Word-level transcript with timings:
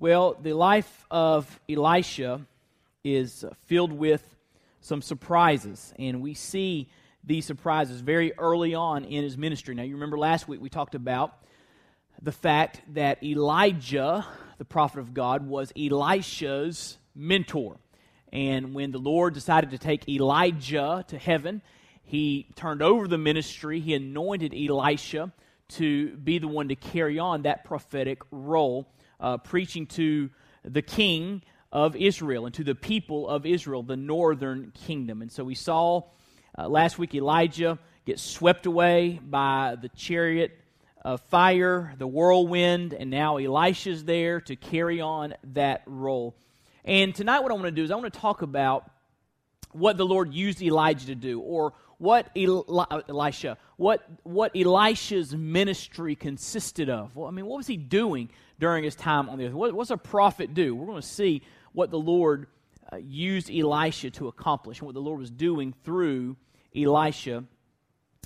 Well, 0.00 0.36
the 0.40 0.52
life 0.52 1.04
of 1.10 1.58
Elisha 1.68 2.42
is 3.02 3.44
filled 3.66 3.90
with 3.90 4.22
some 4.80 5.02
surprises, 5.02 5.92
and 5.98 6.22
we 6.22 6.34
see 6.34 6.88
these 7.24 7.44
surprises 7.44 8.00
very 8.00 8.32
early 8.38 8.76
on 8.76 9.04
in 9.04 9.24
his 9.24 9.36
ministry. 9.36 9.74
Now, 9.74 9.82
you 9.82 9.94
remember 9.94 10.16
last 10.16 10.46
week 10.46 10.60
we 10.60 10.68
talked 10.68 10.94
about 10.94 11.42
the 12.22 12.30
fact 12.30 12.80
that 12.94 13.24
Elijah, 13.24 14.24
the 14.58 14.64
prophet 14.64 15.00
of 15.00 15.14
God, 15.14 15.48
was 15.48 15.72
Elisha's 15.76 16.96
mentor. 17.16 17.76
And 18.32 18.74
when 18.74 18.92
the 18.92 18.98
Lord 18.98 19.34
decided 19.34 19.70
to 19.70 19.78
take 19.78 20.08
Elijah 20.08 21.04
to 21.08 21.18
heaven, 21.18 21.60
he 22.04 22.46
turned 22.54 22.82
over 22.82 23.08
the 23.08 23.18
ministry, 23.18 23.80
he 23.80 23.94
anointed 23.94 24.54
Elisha 24.54 25.32
to 25.70 26.16
be 26.18 26.38
the 26.38 26.46
one 26.46 26.68
to 26.68 26.76
carry 26.76 27.18
on 27.18 27.42
that 27.42 27.64
prophetic 27.64 28.22
role 28.30 28.86
uh, 29.20 29.38
preaching 29.38 29.86
to 29.86 30.30
the 30.64 30.82
king 30.82 31.42
of 31.72 31.96
Israel 31.96 32.46
and 32.46 32.54
to 32.54 32.64
the 32.64 32.74
people 32.74 33.28
of 33.28 33.44
Israel, 33.44 33.82
the 33.82 33.96
northern 33.96 34.72
kingdom. 34.86 35.22
And 35.22 35.30
so 35.30 35.44
we 35.44 35.54
saw 35.54 36.02
uh, 36.56 36.68
last 36.68 36.98
week 36.98 37.14
Elijah 37.14 37.78
get 38.06 38.18
swept 38.18 38.66
away 38.66 39.20
by 39.22 39.76
the 39.80 39.88
chariot 39.90 40.58
of 41.02 41.20
fire, 41.22 41.94
the 41.98 42.06
whirlwind, 42.06 42.92
and 42.94 43.10
now 43.10 43.36
Elisha's 43.36 44.04
there 44.04 44.40
to 44.42 44.56
carry 44.56 45.00
on 45.00 45.34
that 45.54 45.82
role. 45.86 46.34
And 46.84 47.14
tonight, 47.14 47.40
what 47.40 47.50
I 47.50 47.54
want 47.54 47.66
to 47.66 47.70
do 47.70 47.84
is 47.84 47.90
I 47.90 47.96
want 47.96 48.12
to 48.12 48.18
talk 48.18 48.42
about 48.42 48.90
what 49.72 49.96
the 49.96 50.06
Lord 50.06 50.32
used 50.32 50.62
Elijah 50.62 51.06
to 51.06 51.14
do, 51.14 51.40
or 51.40 51.74
what 51.98 52.30
Eli- 52.36 53.02
Elisha, 53.08 53.58
what 53.76 54.04
what 54.22 54.56
Elisha's 54.56 55.36
ministry 55.36 56.14
consisted 56.14 56.88
of. 56.88 57.14
Well, 57.14 57.28
I 57.28 57.30
mean, 57.30 57.46
what 57.46 57.58
was 57.58 57.66
he 57.66 57.76
doing 57.76 58.30
during 58.58 58.84
his 58.84 58.94
time 58.94 59.28
on 59.28 59.38
the 59.38 59.46
earth. 59.46 59.52
What, 59.52 59.72
what's 59.72 59.90
a 59.90 59.96
prophet 59.96 60.54
do? 60.54 60.74
We're 60.74 60.86
going 60.86 61.00
to 61.00 61.06
see 61.06 61.42
what 61.72 61.90
the 61.90 61.98
Lord 61.98 62.46
uh, 62.92 62.96
used 62.96 63.50
Elisha 63.50 64.10
to 64.10 64.28
accomplish 64.28 64.80
and 64.80 64.86
what 64.86 64.94
the 64.94 65.00
Lord 65.00 65.20
was 65.20 65.30
doing 65.30 65.74
through 65.84 66.36
Elisha 66.74 67.44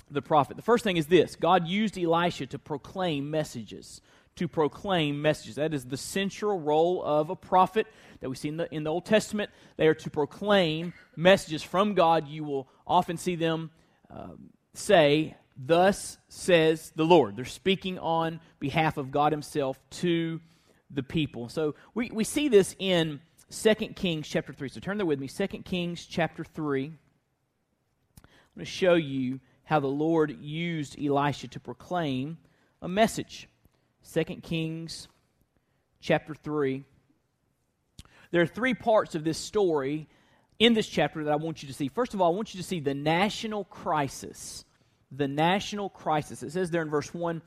the 0.09 0.21
prophet. 0.21 0.57
The 0.57 0.63
first 0.63 0.83
thing 0.83 0.97
is 0.97 1.07
this 1.07 1.35
God 1.35 1.67
used 1.67 1.97
Elisha 1.97 2.45
to 2.47 2.59
proclaim 2.59 3.29
messages. 3.29 4.01
To 4.37 4.47
proclaim 4.47 5.21
messages. 5.21 5.55
That 5.55 5.75
is 5.75 5.85
the 5.85 5.97
central 5.97 6.59
role 6.59 7.03
of 7.03 7.29
a 7.29 7.35
prophet 7.35 7.85
that 8.19 8.29
we 8.29 8.35
see 8.35 8.49
in 8.49 8.57
the, 8.57 8.73
in 8.73 8.83
the 8.83 8.89
Old 8.89 9.05
Testament. 9.05 9.51
They 9.77 9.87
are 9.87 9.93
to 9.93 10.09
proclaim 10.09 10.93
messages 11.15 11.61
from 11.61 11.93
God. 11.93 12.27
You 12.27 12.43
will 12.43 12.67
often 12.87 13.17
see 13.17 13.35
them 13.35 13.69
um, 14.09 14.49
say, 14.73 15.35
Thus 15.55 16.17
says 16.29 16.91
the 16.95 17.05
Lord. 17.05 17.35
They're 17.35 17.45
speaking 17.45 17.99
on 17.99 18.39
behalf 18.59 18.97
of 18.97 19.11
God 19.11 19.31
Himself 19.31 19.79
to 19.91 20.41
the 20.89 21.03
people. 21.03 21.49
So 21.49 21.75
we, 21.93 22.09
we 22.11 22.23
see 22.23 22.47
this 22.47 22.75
in 22.79 23.19
2 23.51 23.73
Kings 23.95 24.27
chapter 24.27 24.53
3. 24.53 24.69
So 24.69 24.79
turn 24.79 24.97
there 24.97 25.05
with 25.05 25.19
me. 25.19 25.27
2 25.27 25.47
Kings 25.63 26.05
chapter 26.05 26.43
3. 26.43 26.85
I'm 26.85 26.93
going 28.55 28.65
to 28.65 28.71
show 28.71 28.95
you 28.95 29.39
how 29.63 29.79
the 29.79 29.87
Lord 29.87 30.37
used 30.41 30.97
Elisha 30.99 31.47
to 31.49 31.59
proclaim 31.59 32.37
a 32.81 32.87
message. 32.87 33.47
2 34.11 34.23
Kings 34.41 35.07
chapter 36.01 36.35
3. 36.35 36.83
There 38.31 38.41
are 38.41 38.47
three 38.47 38.73
parts 38.73 39.15
of 39.15 39.23
this 39.23 39.37
story 39.37 40.07
in 40.59 40.73
this 40.73 40.87
chapter 40.87 41.23
that 41.23 41.31
I 41.31 41.35
want 41.35 41.61
you 41.61 41.67
to 41.67 41.73
see. 41.73 41.87
First 41.87 42.13
of 42.13 42.21
all, 42.21 42.33
I 42.33 42.35
want 42.35 42.53
you 42.53 42.61
to 42.61 42.67
see 42.67 42.79
the 42.79 42.93
national 42.93 43.65
crisis 43.65 44.65
the 45.15 45.27
national 45.27 45.89
crisis. 45.89 46.43
It 46.43 46.51
says 46.51 46.71
there 46.71 46.81
in 46.81 46.89
verse 46.89 47.13
1 47.13 47.41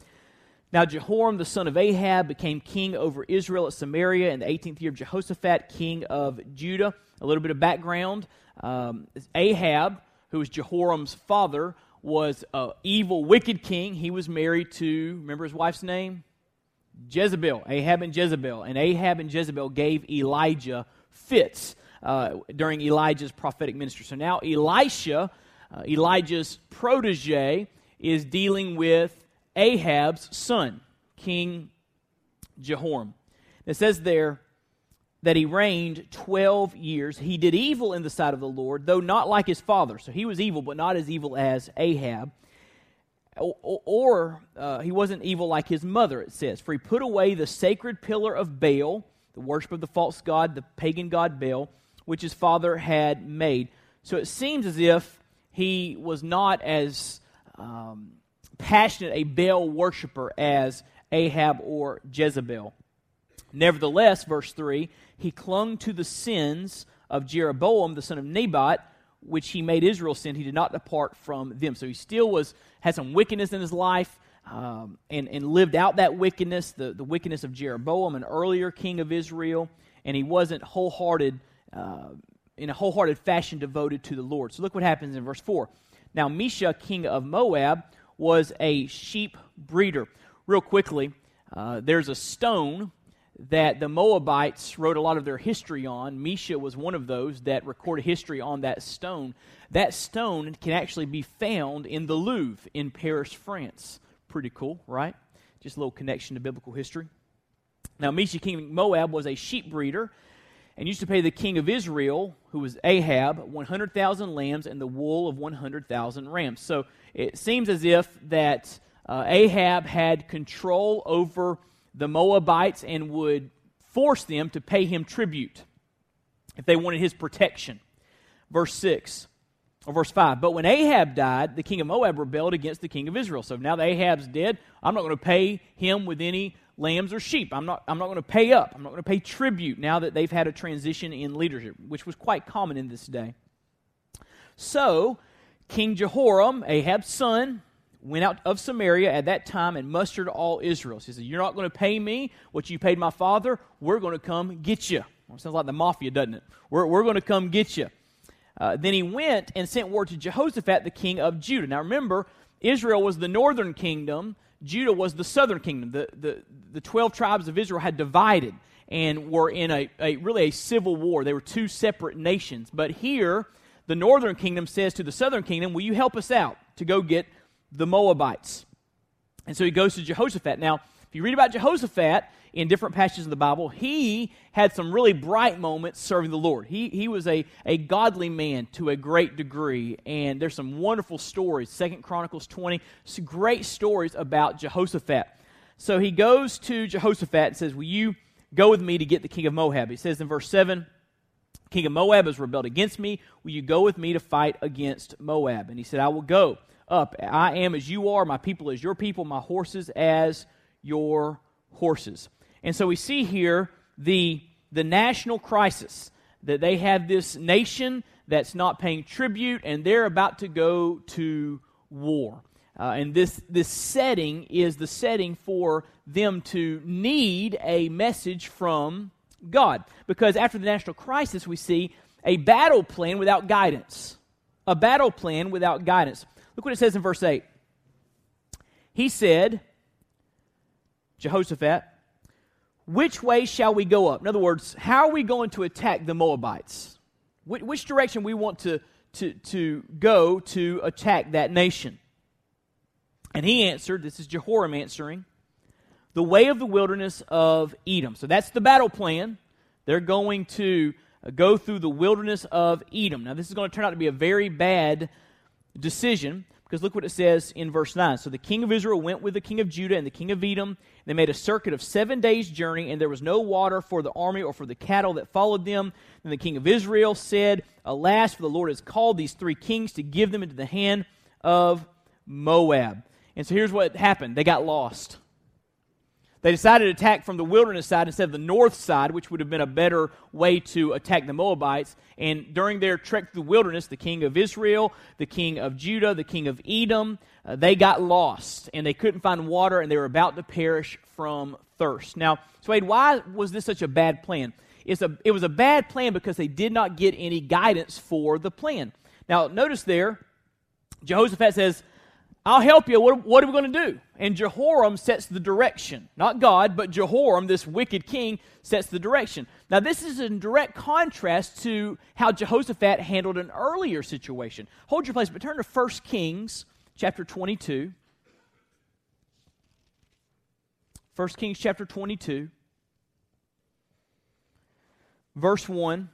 Now 0.73 0.85
Jehoram 0.85 1.37
the 1.37 1.45
son 1.45 1.69
of 1.69 1.77
Ahab 1.77 2.29
became 2.29 2.61
king 2.61 2.97
over 2.97 3.25
Israel 3.25 3.67
at 3.67 3.73
Samaria 3.73 4.33
in 4.33 4.41
the 4.41 4.47
18th 4.47 4.81
year 4.81 4.91
of 4.91 4.97
Jehoshaphat, 4.97 5.69
king 5.69 6.05
of 6.05 6.41
Judah. 6.55 6.95
A 7.21 7.27
little 7.27 7.43
bit 7.43 7.51
of 7.51 7.59
background 7.59 8.27
um, 8.63 9.07
Ahab, 9.35 10.01
who 10.31 10.39
was 10.39 10.49
Jehoram's 10.49 11.15
father, 11.15 11.75
was 12.03 12.45
an 12.55 12.73
evil, 12.83 13.25
wicked 13.25 13.63
king. 13.63 13.95
He 13.95 14.11
was 14.11 14.29
married 14.29 14.73
to, 14.73 15.17
remember 15.17 15.45
his 15.45 15.55
wife's 15.55 15.83
name? 15.83 16.25
Jezebel, 17.11 17.65
Ahab 17.69 18.03
and 18.03 18.17
Jezebel. 18.17 18.63
And 18.63 18.79
Ahab 18.79 19.21
and 19.21 19.33
Jezebel 19.33 19.71
gave 19.71 20.09
Elijah 20.09 20.87
fits 21.11 21.77
uh, 22.03 22.37
during 22.55 22.81
Elijah's 22.81 23.33
prophetic 23.33 23.75
ministry. 23.75 24.05
So 24.05 24.17
now 24.17 24.39
Elisha 24.39 25.31
uh, 25.73 25.83
Elijah's 25.87 26.59
protege 26.71 27.69
is 27.99 28.25
dealing 28.25 28.77
with 28.77 29.25
Ahab's 29.55 30.35
son, 30.37 30.81
King 31.17 31.71
Jehoram. 32.61 33.15
It 33.65 33.75
says 33.75 34.03
there 34.03 34.41
that 35.23 35.35
he 35.37 35.45
reigned 35.45 36.07
12 36.11 36.77
years. 36.77 37.19
He 37.19 37.37
did 37.37 37.55
evil 37.55 37.93
in 37.93 38.03
the 38.03 38.11
sight 38.11 38.35
of 38.35 38.41
the 38.41 38.49
Lord, 38.49 38.87
though 38.87 39.01
not 39.01 39.29
like 39.29 39.47
his 39.47 39.61
father. 39.61 39.99
So 39.99 40.13
he 40.13 40.25
was 40.25 40.41
evil, 40.41 40.63
but 40.63 40.77
not 40.77 40.97
as 40.97 41.11
evil 41.11 41.37
as 41.37 41.71
Ahab. 41.77 42.31
Or, 43.37 43.83
or 43.85 44.41
uh, 44.57 44.81
he 44.81 44.93
wasn't 44.93 45.25
evil 45.25 45.49
like 45.49 45.69
his 45.69 45.85
mother, 45.85 46.23
it 46.23 46.33
says. 46.33 46.61
For 46.61 46.73
he 46.73 46.79
put 46.79 47.03
away 47.03 47.35
the 47.35 47.47
sacred 47.47 48.01
pillar 48.01 48.35
of 48.35 48.61
Baal, 48.61 49.05
the 49.35 49.41
worship 49.41 49.73
of 49.73 49.81
the 49.81 49.87
false 49.87 50.21
god, 50.21 50.55
the 50.55 50.63
pagan 50.77 51.09
god 51.09 51.41
Baal, 51.41 51.71
which 52.05 52.23
his 52.23 52.33
father 52.33 52.77
had 52.77 53.29
made. 53.29 53.69
So 54.03 54.17
it 54.17 54.29
seems 54.29 54.65
as 54.65 54.79
if 54.79 55.21
he 55.57 55.97
was 55.99 56.23
not 56.23 56.61
as 56.61 57.19
um, 57.57 58.11
passionate 58.59 59.15
a 59.15 59.25
Baal 59.25 59.67
worshiper 59.67 60.31
as 60.37 60.83
Ahab 61.11 61.61
or 61.63 62.03
Jezebel. 62.13 62.75
Nevertheless, 63.55 64.25
verse 64.25 64.53
3, 64.53 64.91
he 65.17 65.31
clung 65.31 65.79
to 65.79 65.95
the 65.95 66.05
sins 66.05 66.85
of 67.09 67.25
Jeroboam, 67.25 67.95
the 67.95 68.03
son 68.03 68.19
of 68.19 68.27
Nebat, 68.27 68.87
which 69.21 69.49
he 69.49 69.63
made 69.63 69.83
Israel 69.83 70.15
sin. 70.15 70.35
He 70.35 70.45
did 70.45 70.53
not 70.53 70.73
depart 70.73 71.17
from 71.17 71.55
them. 71.57 71.75
So 71.75 71.87
he 71.87 71.95
still 71.95 72.31
was 72.31 72.53
had 72.81 72.95
some 72.95 73.15
wickedness 73.15 73.55
in 73.55 73.63
his 73.63 73.73
life 73.73 74.19
um, 74.45 74.99
and, 75.09 75.27
and 75.27 75.47
lived 75.47 75.75
out 75.75 75.97
that 75.97 76.19
wickedness, 76.19 76.73
the, 76.73 76.93
the 76.93 77.03
wickedness 77.03 77.45
of 77.45 77.55
Jeroboam, 77.55 78.15
an 78.15 78.25
earlier 78.25 78.71
king 78.71 79.01
of 79.01 79.11
Israel, 79.11 79.71
and 80.05 80.15
he 80.15 80.23
wasn't 80.23 80.63
wholehearted 80.63 81.41
uh, 81.73 82.09
in 82.57 82.71
a 82.71 82.73
wholehearted 82.73 83.19
fashion 83.19 83.59
devoted 83.59 84.03
to 84.05 84.17
the 84.17 84.23
Lord. 84.23 84.53
So 84.53 84.63
look 84.63 84.75
what 84.75 84.83
happens 84.85 85.17
in 85.17 85.25
verse 85.25 85.41
4. 85.41 85.69
Now, 86.15 86.29
Mesha, 86.29 86.79
king 86.79 87.07
of 87.07 87.25
Moab, 87.25 87.83
was 88.17 88.53
a 88.59 88.87
sheep 88.87 89.37
breeder. 89.59 90.09
Real 90.47 90.61
quickly, 90.61 91.13
uh, 91.55 91.81
there's 91.83 92.09
a 92.09 92.15
stone 92.15 92.93
that 93.51 93.81
the 93.81 93.89
Moabites 93.89 94.79
wrote 94.79 94.97
a 94.97 95.01
lot 95.01 95.19
of 95.19 95.27
their 95.27 95.37
history 95.37 95.85
on. 95.87 96.19
Mesha 96.19 96.59
was 96.59 96.77
one 96.77 96.95
of 96.95 97.07
those 97.07 97.43
that 97.43 97.67
recorded 97.67 98.05
history 98.05 98.41
on 98.41 98.63
that 98.63 98.83
stone. 98.83 99.35
That 99.73 99.93
stone 99.93 100.57
can 100.59 100.73
actually 100.73 101.07
be 101.07 101.23
found 101.23 101.85
in 101.85 102.07
the 102.07 102.15
Louvre 102.15 102.71
in 102.73 102.91
Paris, 102.91 103.33
France. 103.33 104.01
Pretty 104.29 104.51
cool, 104.55 104.81
right? 104.87 105.15
Just 105.61 105.77
a 105.77 105.81
little 105.81 105.91
connection 105.91 106.35
to 106.35 106.41
biblical 106.41 106.73
history. 106.73 107.09
Now, 107.99 108.11
Mesha, 108.11 108.41
king 108.41 108.57
of 108.57 108.71
Moab, 108.71 109.13
was 109.13 109.27
a 109.27 109.35
sheep 109.35 109.71
breeder 109.71 110.11
and 110.77 110.87
used 110.87 111.01
to 111.01 111.07
pay 111.07 111.21
the 111.21 111.31
king 111.31 111.59
of 111.59 111.69
Israel, 111.69 112.37
who 112.51 112.59
was 112.61 112.79
Ahab, 112.85 113.39
100,000 113.39 114.35
lambs 114.35 114.67
and 114.67 114.81
the 114.81 114.87
wool 114.87 115.29
of 115.29 115.39
100,000 115.39 116.29
rams. 116.29 116.61
So 116.61 116.85
it 117.15 117.39
seems 117.39 117.69
as 117.69 117.85
if 117.85 118.09
that 118.29 118.79
uh, 119.07 119.25
Ahab 119.27 119.87
had 119.87 120.29
control 120.29 121.03
over 121.07 121.59
the 121.95 122.09
Moabites 122.09 122.85
and 122.85 123.11
would 123.11 123.51
force 123.93 124.25
them 124.25 124.51
to 124.51 124.61
pay 124.61 124.85
him 124.85 125.05
tribute 125.05 125.65
if 126.57 126.67
they 126.67 126.77
wanted 126.77 127.01
his 127.01 127.15
protection. 127.15 127.81
Verse 128.51 128.75
6 128.75 129.29
or 129.87 129.93
verse 129.93 130.11
5. 130.11 130.41
But 130.41 130.51
when 130.51 130.67
Ahab 130.67 131.15
died, 131.15 131.57
the 131.57 131.63
king 131.63 131.81
of 131.81 131.87
Moab 131.87 132.19
rebelled 132.19 132.53
against 132.53 132.81
the 132.81 132.89
king 132.89 133.09
of 133.09 133.17
Israel. 133.17 133.43
So 133.43 133.57
now 133.57 133.77
that 133.77 133.85
Ahab's 133.85 134.27
dead, 134.27 134.59
I'm 134.83 134.95
not 134.95 135.03
going 135.03 135.17
to 135.17 135.25
pay 135.25 135.63
him 135.77 136.05
with 136.05 136.21
any 136.21 136.57
lambs 136.77 137.13
or 137.13 137.21
sheep. 137.21 137.51
I'm 137.53 137.65
not, 137.65 137.83
I'm 137.89 137.99
not 137.99 138.07
going 138.07 138.17
to 138.17 138.23
pay 138.23 138.53
up. 138.53 138.73
I'm 138.75 138.83
not 138.83 138.91
going 138.91 139.03
to 139.03 139.09
pay 139.09 139.21
tribute 139.21 139.79
now 139.79 140.01
that 140.01 140.13
they've 140.13 140.31
had 140.31 140.47
a 140.49 140.53
transition 140.53 141.13
in 141.13 141.35
leadership, 141.35 141.77
which 141.89 142.05
was 142.05 142.15
quite 142.15 142.47
common 142.47 142.77
in 142.77 142.89
this 142.89 143.07
day. 143.07 143.35
So, 144.57 145.19
King 145.69 145.95
Jehoram, 145.95 146.65
Ahab's 146.67 147.09
son, 147.09 147.63
went 148.03 148.25
out 148.25 148.39
of 148.45 148.61
Samaria 148.61 149.13
at 149.13 149.25
that 149.27 149.47
time 149.47 149.77
and 149.77 149.89
mustered 149.89 150.29
all 150.29 150.61
Israel. 150.63 151.01
So 151.01 151.07
he 151.07 151.13
said, 151.13 151.25
You're 151.25 151.43
not 151.43 151.55
going 151.55 151.69
to 151.69 151.77
pay 151.77 151.99
me 151.99 152.33
what 152.53 152.71
you 152.71 152.79
paid 152.79 152.99
my 152.99 153.11
father. 153.11 153.59
We're 153.81 153.99
going 154.01 154.13
to 154.13 154.19
come 154.19 154.63
get 154.63 154.91
you. 154.91 155.05
Well, 155.29 155.39
sounds 155.39 155.55
like 155.55 155.67
the 155.67 155.73
mafia, 155.73 156.11
doesn't 156.11 156.35
it? 156.35 156.43
We're, 156.71 156.87
we're 156.87 157.03
going 157.03 157.17
to 157.17 157.21
come 157.21 157.49
get 157.51 157.77
you. 157.77 157.89
Uh, 158.59 158.77
then 158.77 158.95
he 158.95 159.03
went 159.03 159.53
and 159.55 159.69
sent 159.69 159.89
word 159.89 160.09
to 160.09 160.17
Jehoshaphat, 160.17 160.85
the 160.85 160.91
king 160.91 161.21
of 161.21 161.41
Judah. 161.41 161.67
Now 161.67 161.79
remember, 161.79 162.27
Israel 162.61 163.03
was 163.03 163.19
the 163.19 163.29
northern 163.29 163.75
kingdom, 163.75 164.37
Judah 164.63 164.93
was 164.93 165.15
the 165.15 165.25
southern 165.25 165.61
kingdom. 165.61 165.91
The, 165.93 166.09
the, 166.19 166.43
the 166.73 166.81
12 166.81 167.13
tribes 167.13 167.49
of 167.49 167.59
Israel 167.59 167.81
had 167.81 167.97
divided 167.97 168.55
and 168.89 169.31
were 169.31 169.51
in 169.51 169.71
a, 169.71 169.91
a 170.01 170.17
really 170.17 170.45
a 170.45 170.51
civil 170.51 170.97
war. 170.97 171.25
They 171.25 171.35
were 171.35 171.41
two 171.41 171.69
separate 171.69 172.17
nations. 172.17 172.71
But 172.73 172.91
here, 172.93 173.47
the 173.87 173.97
northern 173.97 174.35
kingdom 174.37 174.67
says 174.67 174.95
to 174.95 175.03
the 175.03 175.13
southern 175.13 175.43
kingdom, 175.43 175.73
Will 175.73 175.83
you 175.83 175.95
help 175.95 176.17
us 176.17 176.31
out 176.31 176.57
to 176.77 176.85
go 176.85 177.03
get 177.03 177.27
the 177.73 177.87
Moabites? 177.87 178.65
And 179.47 179.57
so 179.57 179.65
he 179.65 179.71
goes 179.71 179.95
to 179.95 180.03
Jehoshaphat. 180.03 180.59
Now, 180.59 180.81
if 181.09 181.15
you 181.15 181.23
read 181.23 181.35
about 181.35 181.53
Jehoshaphat 181.53 182.25
in 182.53 182.69
different 182.69 182.95
passages 182.95 183.27
of 183.27 183.31
the 183.31 183.37
Bible, 183.37 183.69
he 183.69 184.33
had 184.53 184.75
some 184.75 184.93
really 184.93 185.13
bright 185.13 185.61
moments 185.61 186.01
serving 186.01 186.31
the 186.31 186.39
Lord. 186.39 186.67
He, 186.67 186.89
he 186.89 187.07
was 187.07 187.27
a, 187.27 187.45
a 187.65 187.77
godly 187.77 188.29
man 188.29 188.67
to 188.73 188.91
a 188.91 188.97
great 188.97 189.37
degree, 189.37 189.99
and 190.07 190.41
there's 190.41 190.55
some 190.55 190.79
wonderful 190.79 191.19
stories. 191.19 191.71
Second 191.71 192.03
Chronicles 192.03 192.47
20, 192.47 192.81
some 193.05 193.25
great 193.25 193.65
stories 193.65 194.15
about 194.15 194.59
Jehoshaphat. 194.59 195.27
So 195.79 195.99
he 195.99 196.11
goes 196.11 196.59
to 196.61 196.87
Jehoshaphat 196.87 197.49
and 197.49 197.57
says, 197.57 197.75
Will 197.75 197.85
you 197.85 198.15
go 198.55 198.71
with 198.71 198.81
me 198.81 198.99
to 198.99 199.05
get 199.05 199.23
the 199.23 199.29
king 199.29 199.47
of 199.47 199.55
Moab? 199.55 199.91
He 199.91 199.97
says 199.97 200.21
in 200.21 200.29
verse 200.29 200.49
7, 200.49 200.87
King 201.71 201.87
of 201.87 201.93
Moab 201.93 202.27
has 202.27 202.39
rebelled 202.39 202.65
against 202.65 202.99
me. 202.99 203.21
Will 203.45 203.51
you 203.51 203.63
go 203.63 203.83
with 203.83 203.99
me 203.99 204.13
to 204.13 204.21
fight 204.21 204.57
against 204.63 205.21
Moab? 205.21 205.69
And 205.69 205.79
he 205.79 205.85
said, 205.85 206.01
I 206.01 206.09
will 206.09 206.23
go 206.23 206.59
up. 206.89 207.15
I 207.21 207.59
am 207.59 207.75
as 207.75 207.91
you 207.91 208.11
are, 208.11 208.25
my 208.25 208.39
people 208.39 208.71
as 208.71 208.83
your 208.83 208.95
people, 208.95 209.25
my 209.25 209.41
horses 209.41 209.89
as 209.91 210.47
your 210.87 211.41
horses. 211.73 212.29
And 212.63 212.75
so 212.75 212.87
we 212.87 212.97
see 212.97 213.25
here 213.25 213.71
the, 213.99 214.41
the 214.73 214.85
national 214.85 215.39
crisis 215.39 216.11
that 216.45 216.61
they 216.61 216.77
have 216.77 217.09
this 217.09 217.37
nation 217.37 218.05
that's 218.29 218.55
not 218.55 218.79
paying 218.79 219.05
tribute 219.05 219.63
and 219.65 219.85
they're 219.85 220.05
about 220.05 220.39
to 220.39 220.49
go 220.49 221.01
to 221.07 221.61
war. 221.91 222.43
Uh, 222.79 222.95
and 222.97 223.15
this, 223.15 223.41
this 223.49 223.69
setting 223.69 224.45
is 224.45 224.77
the 224.77 224.87
setting 224.87 225.35
for 225.35 225.85
them 226.07 226.41
to 226.43 226.81
need 226.85 227.59
a 227.63 227.89
message 227.89 228.49
from 228.49 229.11
God. 229.49 229.85
Because 230.07 230.37
after 230.37 230.59
the 230.59 230.67
national 230.67 230.95
crisis, 230.95 231.47
we 231.47 231.57
see 231.57 231.95
a 232.25 232.37
battle 232.37 232.83
plan 232.83 233.19
without 233.19 233.49
guidance. 233.49 234.19
A 234.67 234.75
battle 234.75 235.11
plan 235.11 235.51
without 235.51 235.85
guidance. 235.85 236.27
Look 236.57 236.65
what 236.65 236.73
it 236.73 236.79
says 236.79 236.97
in 236.97 237.03
verse 237.03 237.23
8. 237.23 237.45
He 238.93 239.09
said, 239.09 239.61
Jehoshaphat, 241.19 241.85
which 242.87 243.23
way 243.23 243.47
shall 243.47 243.75
we 243.75 243.85
go 243.85 244.09
up? 244.09 244.21
In 244.21 244.29
other 244.29 244.39
words, 244.39 244.75
how 244.79 245.09
are 245.09 245.13
we 245.13 245.23
going 245.23 245.51
to 245.51 245.65
attack 245.65 246.07
the 246.07 246.15
Moabites? 246.15 246.99
Which, 247.45 247.85
direction 247.85 248.23
we 248.23 248.35
want 248.35 248.61
to, 248.61 248.81
to, 249.15 249.33
to 249.33 249.85
go 249.99 250.41
to 250.41 250.81
attack 250.83 251.33
that 251.33 251.51
nation? 251.51 251.99
And 253.35 253.45
he 253.45 253.65
answered, 253.65 254.03
this 254.03 254.19
is 254.19 254.27
Jehoram 254.27 254.75
answering, 254.75 255.25
the 256.15 256.23
way 256.23 256.47
of 256.47 256.59
the 256.59 256.67
wilderness 256.67 257.23
of 257.29 257.75
Edom. 257.87 258.15
So 258.15 258.27
that's 258.27 258.51
the 258.51 258.61
battle 258.61 258.89
plan. 258.89 259.39
They're 259.85 260.01
going 260.01 260.47
to 260.47 260.95
go 261.35 261.57
through 261.57 261.81
the 261.81 261.89
wilderness 261.89 262.47
of 262.47 262.83
Edom. 262.93 263.25
Now, 263.25 263.35
this 263.35 263.49
is 263.49 263.55
going 263.55 263.71
to 263.71 263.75
turn 263.75 263.85
out 263.85 263.91
to 263.91 263.97
be 263.97 264.07
a 264.07 264.13
very 264.13 264.49
bad 264.49 265.09
decision 265.79 266.45
because 266.67 266.83
look 266.83 266.97
what 266.97 267.05
it 267.05 267.11
says 267.11 267.53
in 267.53 267.71
verse 267.71 267.95
9. 267.95 268.19
So 268.19 268.29
the 268.29 268.39
king 268.39 268.65
of 268.65 268.73
Israel 268.73 269.01
went 269.01 269.23
with 269.23 269.35
the 269.35 269.41
king 269.41 269.61
of 269.61 269.69
Judah 269.69 269.97
and 269.97 270.05
the 270.05 270.11
king 270.11 270.33
of 270.33 270.43
Edom. 270.43 270.77
They 271.05 271.15
made 271.15 271.31
a 271.31 271.35
circuit 271.35 271.73
of 271.73 271.81
seven 271.81 272.21
days' 272.21 272.51
journey, 272.51 272.91
and 272.91 273.01
there 273.01 273.09
was 273.09 273.23
no 273.23 273.39
water 273.39 273.81
for 273.81 274.03
the 274.03 274.11
army 274.17 274.43
or 274.43 274.53
for 274.53 274.67
the 274.67 274.75
cattle 274.75 275.15
that 275.15 275.29
followed 275.29 275.65
them. 275.65 275.93
Then 276.25 276.31
the 276.31 276.37
king 276.37 276.57
of 276.57 276.67
Israel 276.67 277.15
said, 277.15 277.63
Alas, 277.85 278.35
for 278.35 278.43
the 278.43 278.49
Lord 278.49 278.71
has 278.71 278.81
called 278.81 279.17
these 279.17 279.35
three 279.35 279.55
kings 279.55 279.93
to 279.93 280.03
give 280.03 280.33
them 280.33 280.43
into 280.43 280.57
the 280.57 280.67
hand 280.67 281.07
of 281.43 281.87
Moab. 282.27 283.05
And 283.37 283.47
so 283.47 283.55
here's 283.55 283.73
what 283.73 283.95
happened 283.95 284.35
they 284.35 284.43
got 284.43 284.67
lost. 284.67 285.19
They 286.47 286.53
decided 286.53 286.85
to 286.85 286.91
attack 286.93 287.25
from 287.25 287.39
the 287.39 287.45
wilderness 287.45 287.89
side 287.89 288.07
instead 288.07 288.23
of 288.23 288.31
the 288.31 288.39
north 288.39 288.75
side, 288.75 289.11
which 289.11 289.33
would 289.33 289.41
have 289.41 289.51
been 289.51 289.61
a 289.61 289.67
better 289.67 290.13
way 290.31 290.61
to 290.61 290.93
attack 290.93 291.27
the 291.27 291.33
Moabites. 291.33 291.97
And 292.17 292.55
during 292.55 292.79
their 292.79 292.99
trek 292.99 293.33
through 293.33 293.43
the 293.43 293.49
wilderness, 293.49 293.89
the 293.89 293.97
king 293.97 294.23
of 294.23 294.37
Israel, 294.37 294.93
the 295.19 295.27
king 295.27 295.59
of 295.59 295.77
Judah, 295.77 296.15
the 296.15 296.23
king 296.23 296.47
of 296.47 296.61
Edom, 296.65 297.19
uh, 297.45 297.57
they 297.57 297.75
got 297.75 298.01
lost 298.01 298.71
and 298.73 298.87
they 298.87 298.95
couldn't 298.95 299.23
find 299.23 299.49
water 299.49 299.81
and 299.81 299.91
they 299.91 299.97
were 299.97 300.05
about 300.05 300.37
to 300.37 300.45
perish 300.45 301.01
from 301.17 301.57
thirst. 301.79 302.17
Now, 302.17 302.39
Swade, 302.61 302.85
why 302.85 303.23
was 303.35 303.51
this 303.51 303.65
such 303.65 303.83
a 303.83 303.89
bad 303.89 304.23
plan? 304.23 304.53
It's 304.85 305.03
a, 305.03 305.19
it 305.25 305.33
was 305.33 305.43
a 305.43 305.49
bad 305.49 305.89
plan 305.89 306.13
because 306.13 306.37
they 306.37 306.47
did 306.47 306.71
not 306.71 306.97
get 306.97 307.17
any 307.19 307.41
guidance 307.41 307.99
for 307.99 308.39
the 308.39 308.53
plan. 308.53 308.93
Now, 309.29 309.49
notice 309.49 309.83
there, 309.83 310.21
Jehoshaphat 311.03 311.55
says, 311.55 311.83
I'll 312.47 312.61
help 312.61 312.89
you. 312.89 313.01
What, 313.01 313.27
what 313.27 313.43
are 313.43 313.49
we 313.49 313.53
going 313.53 313.73
to 313.73 313.87
do? 313.87 314.01
And 314.21 314.37
Jehoram 314.37 314.97
sets 314.97 315.27
the 315.27 315.41
direction. 315.41 316.09
Not 316.17 316.39
God, 316.39 316.77
but 316.77 316.93
Jehoram, 316.93 317.49
this 317.49 317.67
wicked 317.67 318.07
king, 318.07 318.39
sets 318.63 318.87
the 318.87 319.01
direction. 319.01 319.49
Now, 319.69 319.81
this 319.81 320.05
is 320.05 320.21
in 320.21 320.39
direct 320.39 320.77
contrast 320.77 321.61
to 321.65 321.99
how 322.15 322.31
Jehoshaphat 322.31 323.01
handled 323.01 323.37
an 323.37 323.51
earlier 323.51 324.05
situation. 324.05 324.69
Hold 324.87 325.09
your 325.09 325.15
place, 325.15 325.29
but 325.29 325.43
turn 325.43 325.57
to 325.57 325.65
1 325.65 325.89
Kings 326.05 326.67
chapter 326.95 327.25
22. 327.25 327.93
1 331.17 331.29
Kings 331.31 331.59
chapter 331.59 331.85
22, 331.85 332.51
verse 335.35 335.67
1. 335.67 336.11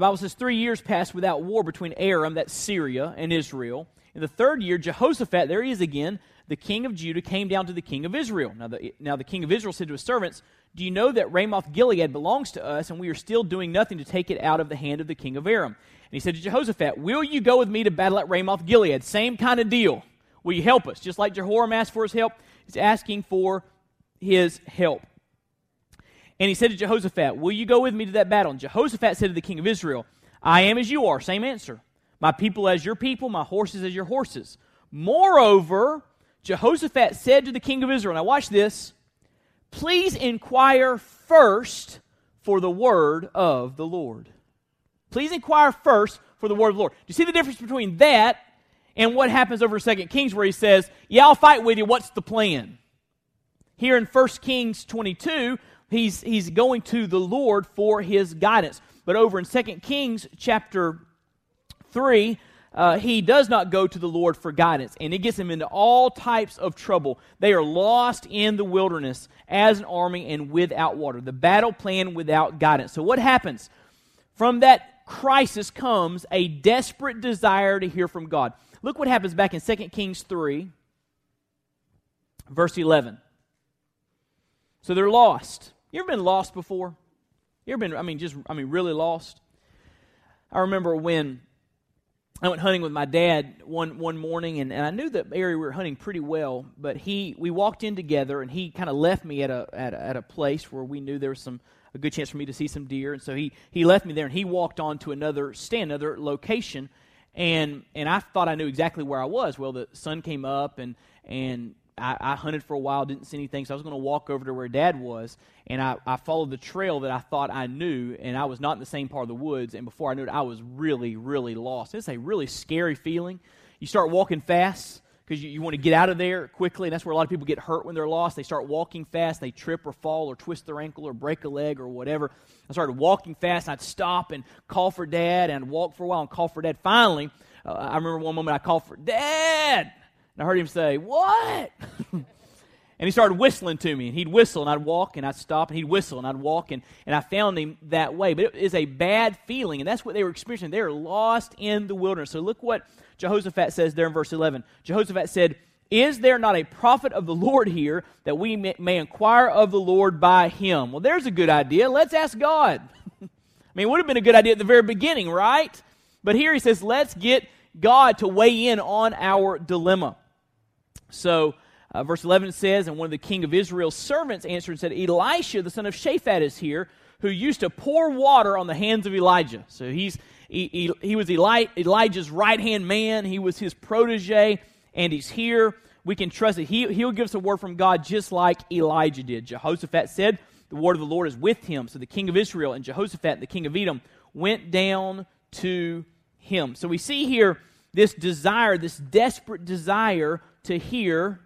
The 0.00 0.06
Bible 0.06 0.16
says 0.16 0.32
three 0.32 0.56
years 0.56 0.80
passed 0.80 1.14
without 1.14 1.42
war 1.42 1.62
between 1.62 1.92
Aram, 1.98 2.32
that's 2.32 2.54
Syria, 2.54 3.12
and 3.18 3.30
Israel. 3.30 3.86
In 4.14 4.22
the 4.22 4.28
third 4.28 4.62
year, 4.62 4.78
Jehoshaphat, 4.78 5.46
there 5.46 5.62
he 5.62 5.72
is 5.72 5.82
again, 5.82 6.20
the 6.48 6.56
king 6.56 6.86
of 6.86 6.94
Judah, 6.94 7.20
came 7.20 7.48
down 7.48 7.66
to 7.66 7.74
the 7.74 7.82
king 7.82 8.06
of 8.06 8.14
Israel. 8.14 8.54
Now 8.56 8.68
the, 8.68 8.94
now 8.98 9.16
the 9.16 9.24
king 9.24 9.44
of 9.44 9.52
Israel 9.52 9.74
said 9.74 9.88
to 9.88 9.92
his 9.92 10.00
servants, 10.00 10.42
Do 10.74 10.86
you 10.86 10.90
know 10.90 11.12
that 11.12 11.30
Ramoth 11.30 11.70
Gilead 11.70 12.14
belongs 12.14 12.50
to 12.52 12.64
us, 12.64 12.88
and 12.88 12.98
we 12.98 13.10
are 13.10 13.14
still 13.14 13.44
doing 13.44 13.72
nothing 13.72 13.98
to 13.98 14.04
take 14.06 14.30
it 14.30 14.42
out 14.42 14.58
of 14.58 14.70
the 14.70 14.74
hand 14.74 15.02
of 15.02 15.06
the 15.06 15.14
king 15.14 15.36
of 15.36 15.46
Aram? 15.46 15.76
And 15.76 16.12
he 16.12 16.18
said 16.18 16.34
to 16.34 16.40
Jehoshaphat, 16.40 16.96
Will 16.96 17.22
you 17.22 17.42
go 17.42 17.58
with 17.58 17.68
me 17.68 17.84
to 17.84 17.90
battle 17.90 18.18
at 18.18 18.30
Ramoth 18.30 18.64
Gilead? 18.64 19.04
Same 19.04 19.36
kind 19.36 19.60
of 19.60 19.68
deal. 19.68 20.02
Will 20.42 20.54
you 20.54 20.62
help 20.62 20.88
us? 20.88 20.98
Just 20.98 21.18
like 21.18 21.34
Jehoram 21.34 21.74
asked 21.74 21.92
for 21.92 22.04
his 22.04 22.14
help, 22.14 22.32
he's 22.64 22.78
asking 22.78 23.24
for 23.24 23.64
his 24.18 24.62
help. 24.66 25.02
And 26.40 26.48
he 26.48 26.54
said 26.54 26.70
to 26.70 26.76
Jehoshaphat, 26.76 27.36
Will 27.36 27.52
you 27.52 27.66
go 27.66 27.80
with 27.80 27.94
me 27.94 28.06
to 28.06 28.12
that 28.12 28.30
battle? 28.30 28.50
And 28.50 28.58
Jehoshaphat 28.58 29.18
said 29.18 29.28
to 29.28 29.34
the 29.34 29.42
king 29.42 29.58
of 29.58 29.66
Israel, 29.66 30.06
I 30.42 30.62
am 30.62 30.78
as 30.78 30.90
you 30.90 31.06
are. 31.06 31.20
Same 31.20 31.44
answer. 31.44 31.82
My 32.18 32.32
people 32.32 32.66
as 32.66 32.84
your 32.84 32.96
people, 32.96 33.28
my 33.28 33.44
horses 33.44 33.84
as 33.84 33.94
your 33.94 34.06
horses. 34.06 34.56
Moreover, 34.90 36.02
Jehoshaphat 36.42 37.14
said 37.16 37.44
to 37.44 37.52
the 37.52 37.60
king 37.60 37.82
of 37.82 37.90
Israel, 37.90 38.14
Now 38.14 38.24
watch 38.24 38.48
this. 38.48 38.94
Please 39.70 40.16
inquire 40.16 40.96
first 40.96 42.00
for 42.40 42.58
the 42.58 42.70
word 42.70 43.28
of 43.34 43.76
the 43.76 43.86
Lord. 43.86 44.30
Please 45.10 45.32
inquire 45.32 45.72
first 45.72 46.20
for 46.38 46.48
the 46.48 46.54
word 46.54 46.70
of 46.70 46.74
the 46.76 46.80
Lord. 46.80 46.92
Do 46.92 46.98
you 47.06 47.14
see 47.14 47.24
the 47.24 47.32
difference 47.32 47.60
between 47.60 47.98
that 47.98 48.38
and 48.96 49.14
what 49.14 49.30
happens 49.30 49.62
over 49.62 49.78
Second 49.78 50.08
Kings 50.08 50.34
where 50.34 50.46
he 50.46 50.52
says, 50.52 50.90
Yeah, 51.08 51.26
I'll 51.26 51.34
fight 51.34 51.62
with 51.62 51.76
you. 51.76 51.84
What's 51.84 52.10
the 52.10 52.22
plan? 52.22 52.78
Here 53.76 53.96
in 53.96 54.06
1 54.06 54.28
Kings 54.42 54.84
22, 54.84 55.58
he's, 55.90 56.20
he's 56.20 56.50
going 56.50 56.82
to 56.82 57.06
the 57.06 57.20
Lord 57.20 57.66
for 57.66 58.00
his 58.00 58.34
guidance. 58.34 58.80
But 59.04 59.16
over 59.16 59.38
in 59.38 59.44
2 59.44 59.62
Kings 59.82 60.26
chapter 60.36 60.98
3, 61.92 62.38
uh, 62.72 62.98
he 62.98 63.20
does 63.20 63.48
not 63.48 63.70
go 63.70 63.86
to 63.86 63.98
the 63.98 64.08
Lord 64.08 64.36
for 64.36 64.52
guidance, 64.52 64.94
and 65.00 65.12
it 65.12 65.18
gets 65.18 65.38
him 65.38 65.50
into 65.50 65.66
all 65.66 66.10
types 66.10 66.56
of 66.56 66.76
trouble. 66.76 67.18
They 67.40 67.52
are 67.52 67.62
lost 67.62 68.26
in 68.30 68.56
the 68.56 68.64
wilderness 68.64 69.28
as 69.48 69.80
an 69.80 69.84
army 69.86 70.32
and 70.32 70.50
without 70.52 70.96
water. 70.96 71.20
The 71.20 71.32
battle 71.32 71.72
plan 71.72 72.14
without 72.14 72.60
guidance. 72.60 72.92
So, 72.92 73.02
what 73.02 73.18
happens? 73.18 73.70
From 74.36 74.60
that 74.60 75.04
crisis 75.04 75.70
comes 75.70 76.24
a 76.30 76.46
desperate 76.46 77.20
desire 77.20 77.80
to 77.80 77.88
hear 77.88 78.06
from 78.06 78.28
God. 78.28 78.52
Look 78.82 78.98
what 78.98 79.08
happens 79.08 79.34
back 79.34 79.52
in 79.52 79.60
2 79.60 79.88
Kings 79.88 80.22
3, 80.22 80.70
verse 82.48 82.78
11. 82.78 83.18
So 84.82 84.94
they're 84.94 85.10
lost. 85.10 85.72
You 85.92 86.00
ever 86.00 86.12
been 86.12 86.24
lost 86.24 86.54
before? 86.54 86.94
You 87.66 87.72
ever 87.72 87.80
been, 87.80 87.96
I 87.96 88.02
mean, 88.02 88.18
just, 88.18 88.36
I 88.46 88.54
mean, 88.54 88.70
really 88.70 88.92
lost? 88.92 89.40
I 90.52 90.60
remember 90.60 90.94
when 90.94 91.40
I 92.40 92.48
went 92.48 92.60
hunting 92.60 92.80
with 92.80 92.92
my 92.92 93.06
dad 93.06 93.62
one, 93.64 93.98
one 93.98 94.16
morning, 94.16 94.60
and, 94.60 94.72
and 94.72 94.86
I 94.86 94.90
knew 94.90 95.10
the 95.10 95.26
area 95.32 95.56
we 95.56 95.64
were 95.64 95.72
hunting 95.72 95.96
pretty 95.96 96.20
well, 96.20 96.64
but 96.78 96.96
he, 96.96 97.34
we 97.38 97.50
walked 97.50 97.82
in 97.82 97.96
together, 97.96 98.40
and 98.40 98.50
he 98.50 98.70
kind 98.70 98.88
of 98.88 98.94
left 98.94 99.24
me 99.24 99.42
at 99.42 99.50
a, 99.50 99.68
at 99.72 99.92
a, 99.92 100.00
at 100.00 100.16
a 100.16 100.22
place 100.22 100.70
where 100.70 100.84
we 100.84 101.00
knew 101.00 101.18
there 101.18 101.30
was 101.30 101.40
some, 101.40 101.60
a 101.92 101.98
good 101.98 102.12
chance 102.12 102.30
for 102.30 102.36
me 102.36 102.46
to 102.46 102.52
see 102.52 102.68
some 102.68 102.84
deer, 102.84 103.12
and 103.12 103.22
so 103.22 103.34
he, 103.34 103.52
he 103.72 103.84
left 103.84 104.06
me 104.06 104.14
there, 104.14 104.26
and 104.26 104.32
he 104.32 104.44
walked 104.44 104.78
on 104.78 104.98
to 105.00 105.10
another 105.10 105.52
stand, 105.54 105.90
another 105.90 106.18
location, 106.18 106.88
and, 107.34 107.82
and 107.96 108.08
I 108.08 108.20
thought 108.20 108.48
I 108.48 108.54
knew 108.54 108.68
exactly 108.68 109.02
where 109.02 109.20
I 109.20 109.26
was. 109.26 109.58
Well, 109.58 109.72
the 109.72 109.88
sun 109.92 110.22
came 110.22 110.44
up, 110.44 110.78
and, 110.78 110.94
and 111.24 111.74
I, 112.00 112.16
I, 112.20 112.36
hunted 112.36 112.62
for 112.64 112.74
a 112.74 112.78
while, 112.78 113.04
didn't 113.04 113.26
see 113.26 113.36
anything, 113.36 113.64
so 113.64 113.74
I 113.74 113.76
was 113.76 113.82
going 113.82 113.92
to 113.92 113.98
walk 113.98 114.30
over 114.30 114.44
to 114.44 114.54
where 114.54 114.68
Dad 114.68 114.98
was, 114.98 115.36
and 115.66 115.80
I, 115.80 115.96
I, 116.06 116.16
followed 116.16 116.50
the 116.50 116.56
trail 116.56 117.00
that 117.00 117.10
I 117.10 117.18
thought 117.18 117.50
I 117.50 117.66
knew, 117.66 118.16
and 118.20 118.36
I 118.36 118.46
was 118.46 118.60
not 118.60 118.72
in 118.72 118.80
the 118.80 118.86
same 118.86 119.08
part 119.08 119.22
of 119.22 119.28
the 119.28 119.34
woods, 119.34 119.74
and 119.74 119.84
before 119.84 120.10
I 120.10 120.14
knew 120.14 120.22
it, 120.22 120.28
I 120.28 120.42
was 120.42 120.60
really, 120.62 121.16
really 121.16 121.54
lost. 121.54 121.94
It's 121.94 122.08
a 122.08 122.16
really 122.16 122.46
scary 122.46 122.94
feeling. 122.94 123.40
You 123.78 123.86
start 123.86 124.10
walking 124.10 124.40
fast 124.40 125.02
because 125.30 125.44
you, 125.44 125.50
you 125.50 125.62
want 125.62 125.74
to 125.74 125.80
get 125.80 125.92
out 125.92 126.08
of 126.08 126.18
there 126.18 126.48
quickly. 126.48 126.88
And 126.88 126.92
that's 126.92 127.04
where 127.04 127.12
a 127.12 127.16
lot 127.16 127.22
of 127.22 127.30
people 127.30 127.46
get 127.46 127.60
hurt 127.60 127.86
when 127.86 127.94
they're 127.94 128.08
lost. 128.08 128.34
They 128.34 128.42
start 128.42 128.66
walking 128.66 129.04
fast, 129.04 129.40
they 129.40 129.52
trip 129.52 129.86
or 129.86 129.92
fall 129.92 130.26
or 130.26 130.34
twist 130.34 130.66
their 130.66 130.80
ankle 130.80 131.04
or 131.04 131.12
break 131.12 131.44
a 131.44 131.48
leg 131.48 131.78
or 131.78 131.86
whatever. 131.86 132.32
I 132.68 132.72
started 132.72 132.98
walking 132.98 133.36
fast. 133.36 133.68
I'd 133.68 133.80
stop 133.80 134.32
and 134.32 134.42
call 134.66 134.90
for 134.90 135.06
dad 135.06 135.50
and 135.50 135.70
walk 135.70 135.94
for 135.94 136.02
a 136.02 136.06
while 136.08 136.20
and 136.20 136.28
call 136.28 136.48
for 136.48 136.62
dad. 136.62 136.78
Finally, 136.78 137.30
uh, 137.64 137.72
I 137.72 137.96
remember 137.96 138.18
one 138.18 138.34
moment 138.34 138.56
I 138.56 138.58
called 138.58 138.84
for 138.84 138.96
dad. 138.96 139.92
And 140.36 140.42
I 140.42 140.44
heard 140.44 140.58
him 140.58 140.66
say, 140.66 140.98
What? 140.98 141.72
And 143.00 143.06
he 143.06 143.12
started 143.12 143.38
whistling 143.38 143.78
to 143.78 143.96
me, 143.96 144.08
and 144.08 144.14
he'd 144.14 144.28
whistle, 144.28 144.60
and 144.60 144.70
I'd 144.70 144.84
walk, 144.84 145.16
and 145.16 145.24
I'd 145.24 145.34
stop, 145.34 145.70
and 145.70 145.76
he'd 145.78 145.84
whistle, 145.84 146.18
and 146.18 146.26
I'd 146.26 146.36
walk, 146.36 146.70
and, 146.70 146.82
and 147.06 147.16
I 147.16 147.20
found 147.20 147.58
him 147.58 147.78
that 147.88 148.14
way. 148.14 148.34
But 148.34 148.44
it 148.44 148.54
is 148.56 148.74
a 148.74 148.84
bad 148.84 149.38
feeling, 149.46 149.80
and 149.80 149.88
that's 149.88 150.04
what 150.04 150.12
they 150.12 150.22
were 150.22 150.28
experiencing. 150.28 150.70
They 150.70 150.82
were 150.82 150.92
lost 150.92 151.54
in 151.56 151.86
the 151.86 151.94
wilderness. 151.94 152.32
So 152.32 152.40
look 152.40 152.62
what 152.62 152.86
Jehoshaphat 153.16 153.72
says 153.72 153.94
there 153.94 154.06
in 154.06 154.12
verse 154.12 154.34
11. 154.34 154.64
Jehoshaphat 154.82 155.30
said, 155.30 155.56
Is 155.90 156.20
there 156.20 156.38
not 156.38 156.56
a 156.56 156.64
prophet 156.64 157.14
of 157.14 157.24
the 157.24 157.34
Lord 157.34 157.68
here 157.68 158.04
that 158.24 158.36
we 158.36 158.54
may, 158.56 158.74
may 158.78 158.98
inquire 158.98 159.48
of 159.48 159.70
the 159.70 159.80
Lord 159.80 160.20
by 160.20 160.50
him? 160.50 160.92
Well, 160.92 161.00
there's 161.00 161.24
a 161.24 161.30
good 161.30 161.48
idea. 161.48 161.88
Let's 161.88 162.12
ask 162.12 162.38
God. 162.38 162.82
I 163.22 163.28
mean, 163.74 163.86
it 163.86 163.90
would 163.90 164.00
have 164.00 164.06
been 164.06 164.18
a 164.18 164.20
good 164.20 164.34
idea 164.34 164.52
at 164.52 164.58
the 164.58 164.64
very 164.64 164.82
beginning, 164.82 165.30
right? 165.30 165.82
But 166.22 166.36
here 166.36 166.52
he 166.52 166.58
says, 166.58 166.82
Let's 166.82 167.14
get 167.14 167.48
God 167.80 168.18
to 168.18 168.28
weigh 168.28 168.66
in 168.66 168.78
on 168.78 169.14
our 169.14 169.58
dilemma. 169.58 170.16
So, 171.10 171.54
uh, 171.92 172.04
verse 172.04 172.24
11 172.24 172.52
says, 172.52 172.88
And 172.88 172.96
one 172.96 173.06
of 173.06 173.10
the 173.10 173.18
king 173.18 173.44
of 173.44 173.52
Israel's 173.52 173.96
servants 173.96 174.44
answered 174.44 174.72
and 174.72 174.80
said, 174.80 174.92
Elisha, 174.92 175.62
the 175.62 175.70
son 175.70 175.86
of 175.86 175.94
Shaphat, 175.94 176.40
is 176.40 176.58
here, 176.58 176.88
who 177.20 177.28
used 177.28 177.60
to 177.60 177.70
pour 177.70 178.10
water 178.10 178.56
on 178.56 178.66
the 178.66 178.74
hands 178.74 179.06
of 179.06 179.14
Elijah. 179.14 179.64
So 179.68 179.90
he's, 179.90 180.16
he, 180.48 180.68
he, 180.68 180.92
he 181.00 181.16
was 181.16 181.30
Eli, 181.30 181.66
Elijah's 181.76 182.30
right 182.30 182.60
hand 182.60 182.86
man, 182.86 183.24
he 183.24 183.38
was 183.38 183.58
his 183.58 183.74
protege, 183.74 184.60
and 184.94 185.12
he's 185.12 185.28
here. 185.28 185.74
We 186.04 186.16
can 186.16 186.30
trust 186.30 186.56
that 186.56 186.64
he, 186.64 186.92
he'll 186.92 187.12
give 187.12 187.24
us 187.24 187.34
a 187.34 187.38
word 187.38 187.58
from 187.58 187.76
God 187.76 188.04
just 188.04 188.32
like 188.32 188.60
Elijah 188.72 189.22
did. 189.22 189.44
Jehoshaphat 189.46 190.08
said, 190.08 190.38
The 190.70 190.76
word 190.76 190.96
of 190.96 191.00
the 191.00 191.06
Lord 191.06 191.28
is 191.28 191.36
with 191.36 191.64
him. 191.64 191.88
So 191.88 191.98
the 191.98 192.06
king 192.06 192.28
of 192.28 192.36
Israel 192.36 192.72
and 192.72 192.84
Jehoshaphat, 192.84 193.40
the 193.40 193.46
king 193.46 193.66
of 193.66 193.76
Edom, 193.76 194.00
went 194.32 194.70
down 194.70 195.26
to 195.52 196.04
him. 196.38 196.74
So 196.74 196.88
we 196.88 196.98
see 196.98 197.26
here 197.26 197.58
this 197.92 198.14
desire, 198.14 198.78
this 198.78 198.96
desperate 198.96 199.64
desire 199.64 200.40
to 200.64 200.78
hear 200.78 201.40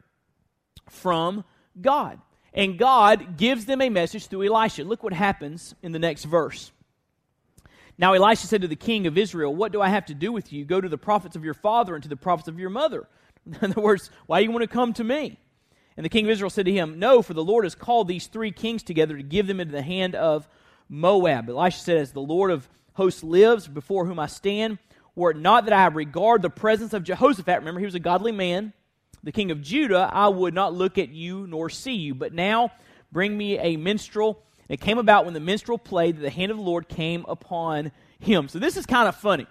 from 0.89 1.45
God. 1.81 2.21
And 2.53 2.79
God 2.79 3.37
gives 3.37 3.65
them 3.65 3.81
a 3.81 3.89
message 3.89 4.29
through 4.29 4.47
Elisha. 4.47 4.85
Look 4.85 5.03
what 5.03 5.13
happens 5.13 5.75
in 5.83 5.93
the 5.93 5.99
next 5.99 6.25
verse. 6.25 6.71
Now 7.99 8.13
Elisha 8.13 8.47
said 8.47 8.63
to 8.63 8.69
the 8.69 8.77
king 8.77 9.07
of 9.07 9.19
Israel, 9.19 9.55
What 9.55 9.73
do 9.73 9.81
I 9.81 9.89
have 9.89 10.07
to 10.07 10.15
do 10.15 10.33
with 10.33 10.53
you? 10.53 10.65
Go 10.65 10.81
to 10.81 10.89
the 10.89 10.99
prophets 10.99 11.37
of 11.37 11.45
your 11.45 11.55
father 11.55 11.95
and 11.95 12.03
to 12.03 12.09
the 12.09 12.17
prophets 12.17 12.49
of 12.49 12.59
your 12.59 12.71
mother. 12.71 13.09
In 13.47 13.71
other 13.71 13.81
words, 13.81 14.11
why 14.27 14.41
do 14.41 14.45
you 14.45 14.51
want 14.51 14.63
to 14.63 14.69
come 14.69 14.93
to 14.95 15.05
me? 15.05 15.39
And 15.97 16.05
the 16.05 16.11
king 16.11 16.25
of 16.25 16.31
Israel 16.31 16.51
said 16.51 16.67
to 16.67 16.73
him, 16.73 16.99
No, 16.99 17.23
for 17.23 17.35
the 17.35 17.45
Lord 17.45 17.65
has 17.65 17.75
called 17.75 18.09
these 18.09 18.27
three 18.27 18.51
kings 18.51 18.83
together 18.83 19.17
to 19.17 19.23
give 19.23 19.47
them 19.47 19.61
into 19.61 19.73
the 19.73 19.83
hand 19.83 20.15
of 20.15 20.49
Moab. 20.89 21.49
Elisha 21.49 21.79
said, 21.79 21.97
As 21.99 22.13
the 22.13 22.21
Lord 22.21 22.51
of 22.51 22.69
hosts 22.95 23.23
lives, 23.23 23.69
before 23.69 24.07
whom 24.07 24.19
I 24.19 24.27
stand, 24.27 24.79
were 25.15 25.31
it 25.31 25.37
not 25.37 25.67
that 25.67 25.75
I 25.75 25.87
regard 25.87 26.43
the 26.43 26.51
presence 26.51 26.93
of 26.93 27.05
Jehoshaphat, 27.05 27.59
remember 27.59 27.81
he 27.81 27.87
was 27.87 27.95
a 27.95 28.01
godly 28.01 28.33
man, 28.33 28.73
the 29.25 29.33
king 29.33 29.51
of 29.51 29.63
Judah, 29.63 30.09
I 30.13 30.29
would 30.29 30.55
not 30.55 30.75
look 30.75 30.99
at 30.99 31.09
you 31.09 31.47
nor 31.47 31.71
see 31.71 31.95
you. 31.95 32.15
But 32.15 32.33
now 32.33 32.71
bring 33.11 33.37
me 33.37 33.59
a 33.59 33.77
minstrel. 33.77 34.43
And 34.69 34.79
it 34.79 34.81
came 34.81 34.99
about 34.99 35.25
when 35.25 35.35
the 35.35 35.41
minstrel 35.41 35.79
played 35.79 36.17
that 36.17 36.23
the 36.23 36.31
hand 36.31 36.51
of 36.51 36.59
the 36.59 36.63
Lord 36.63 36.89
came 36.89 37.25
upon 37.27 37.91
him. 38.21 38.49
So 38.49 38.59
this 38.59 38.77
is 38.77 38.87
kind 38.87 39.09
of 39.09 39.17
funny. 39.17 39.47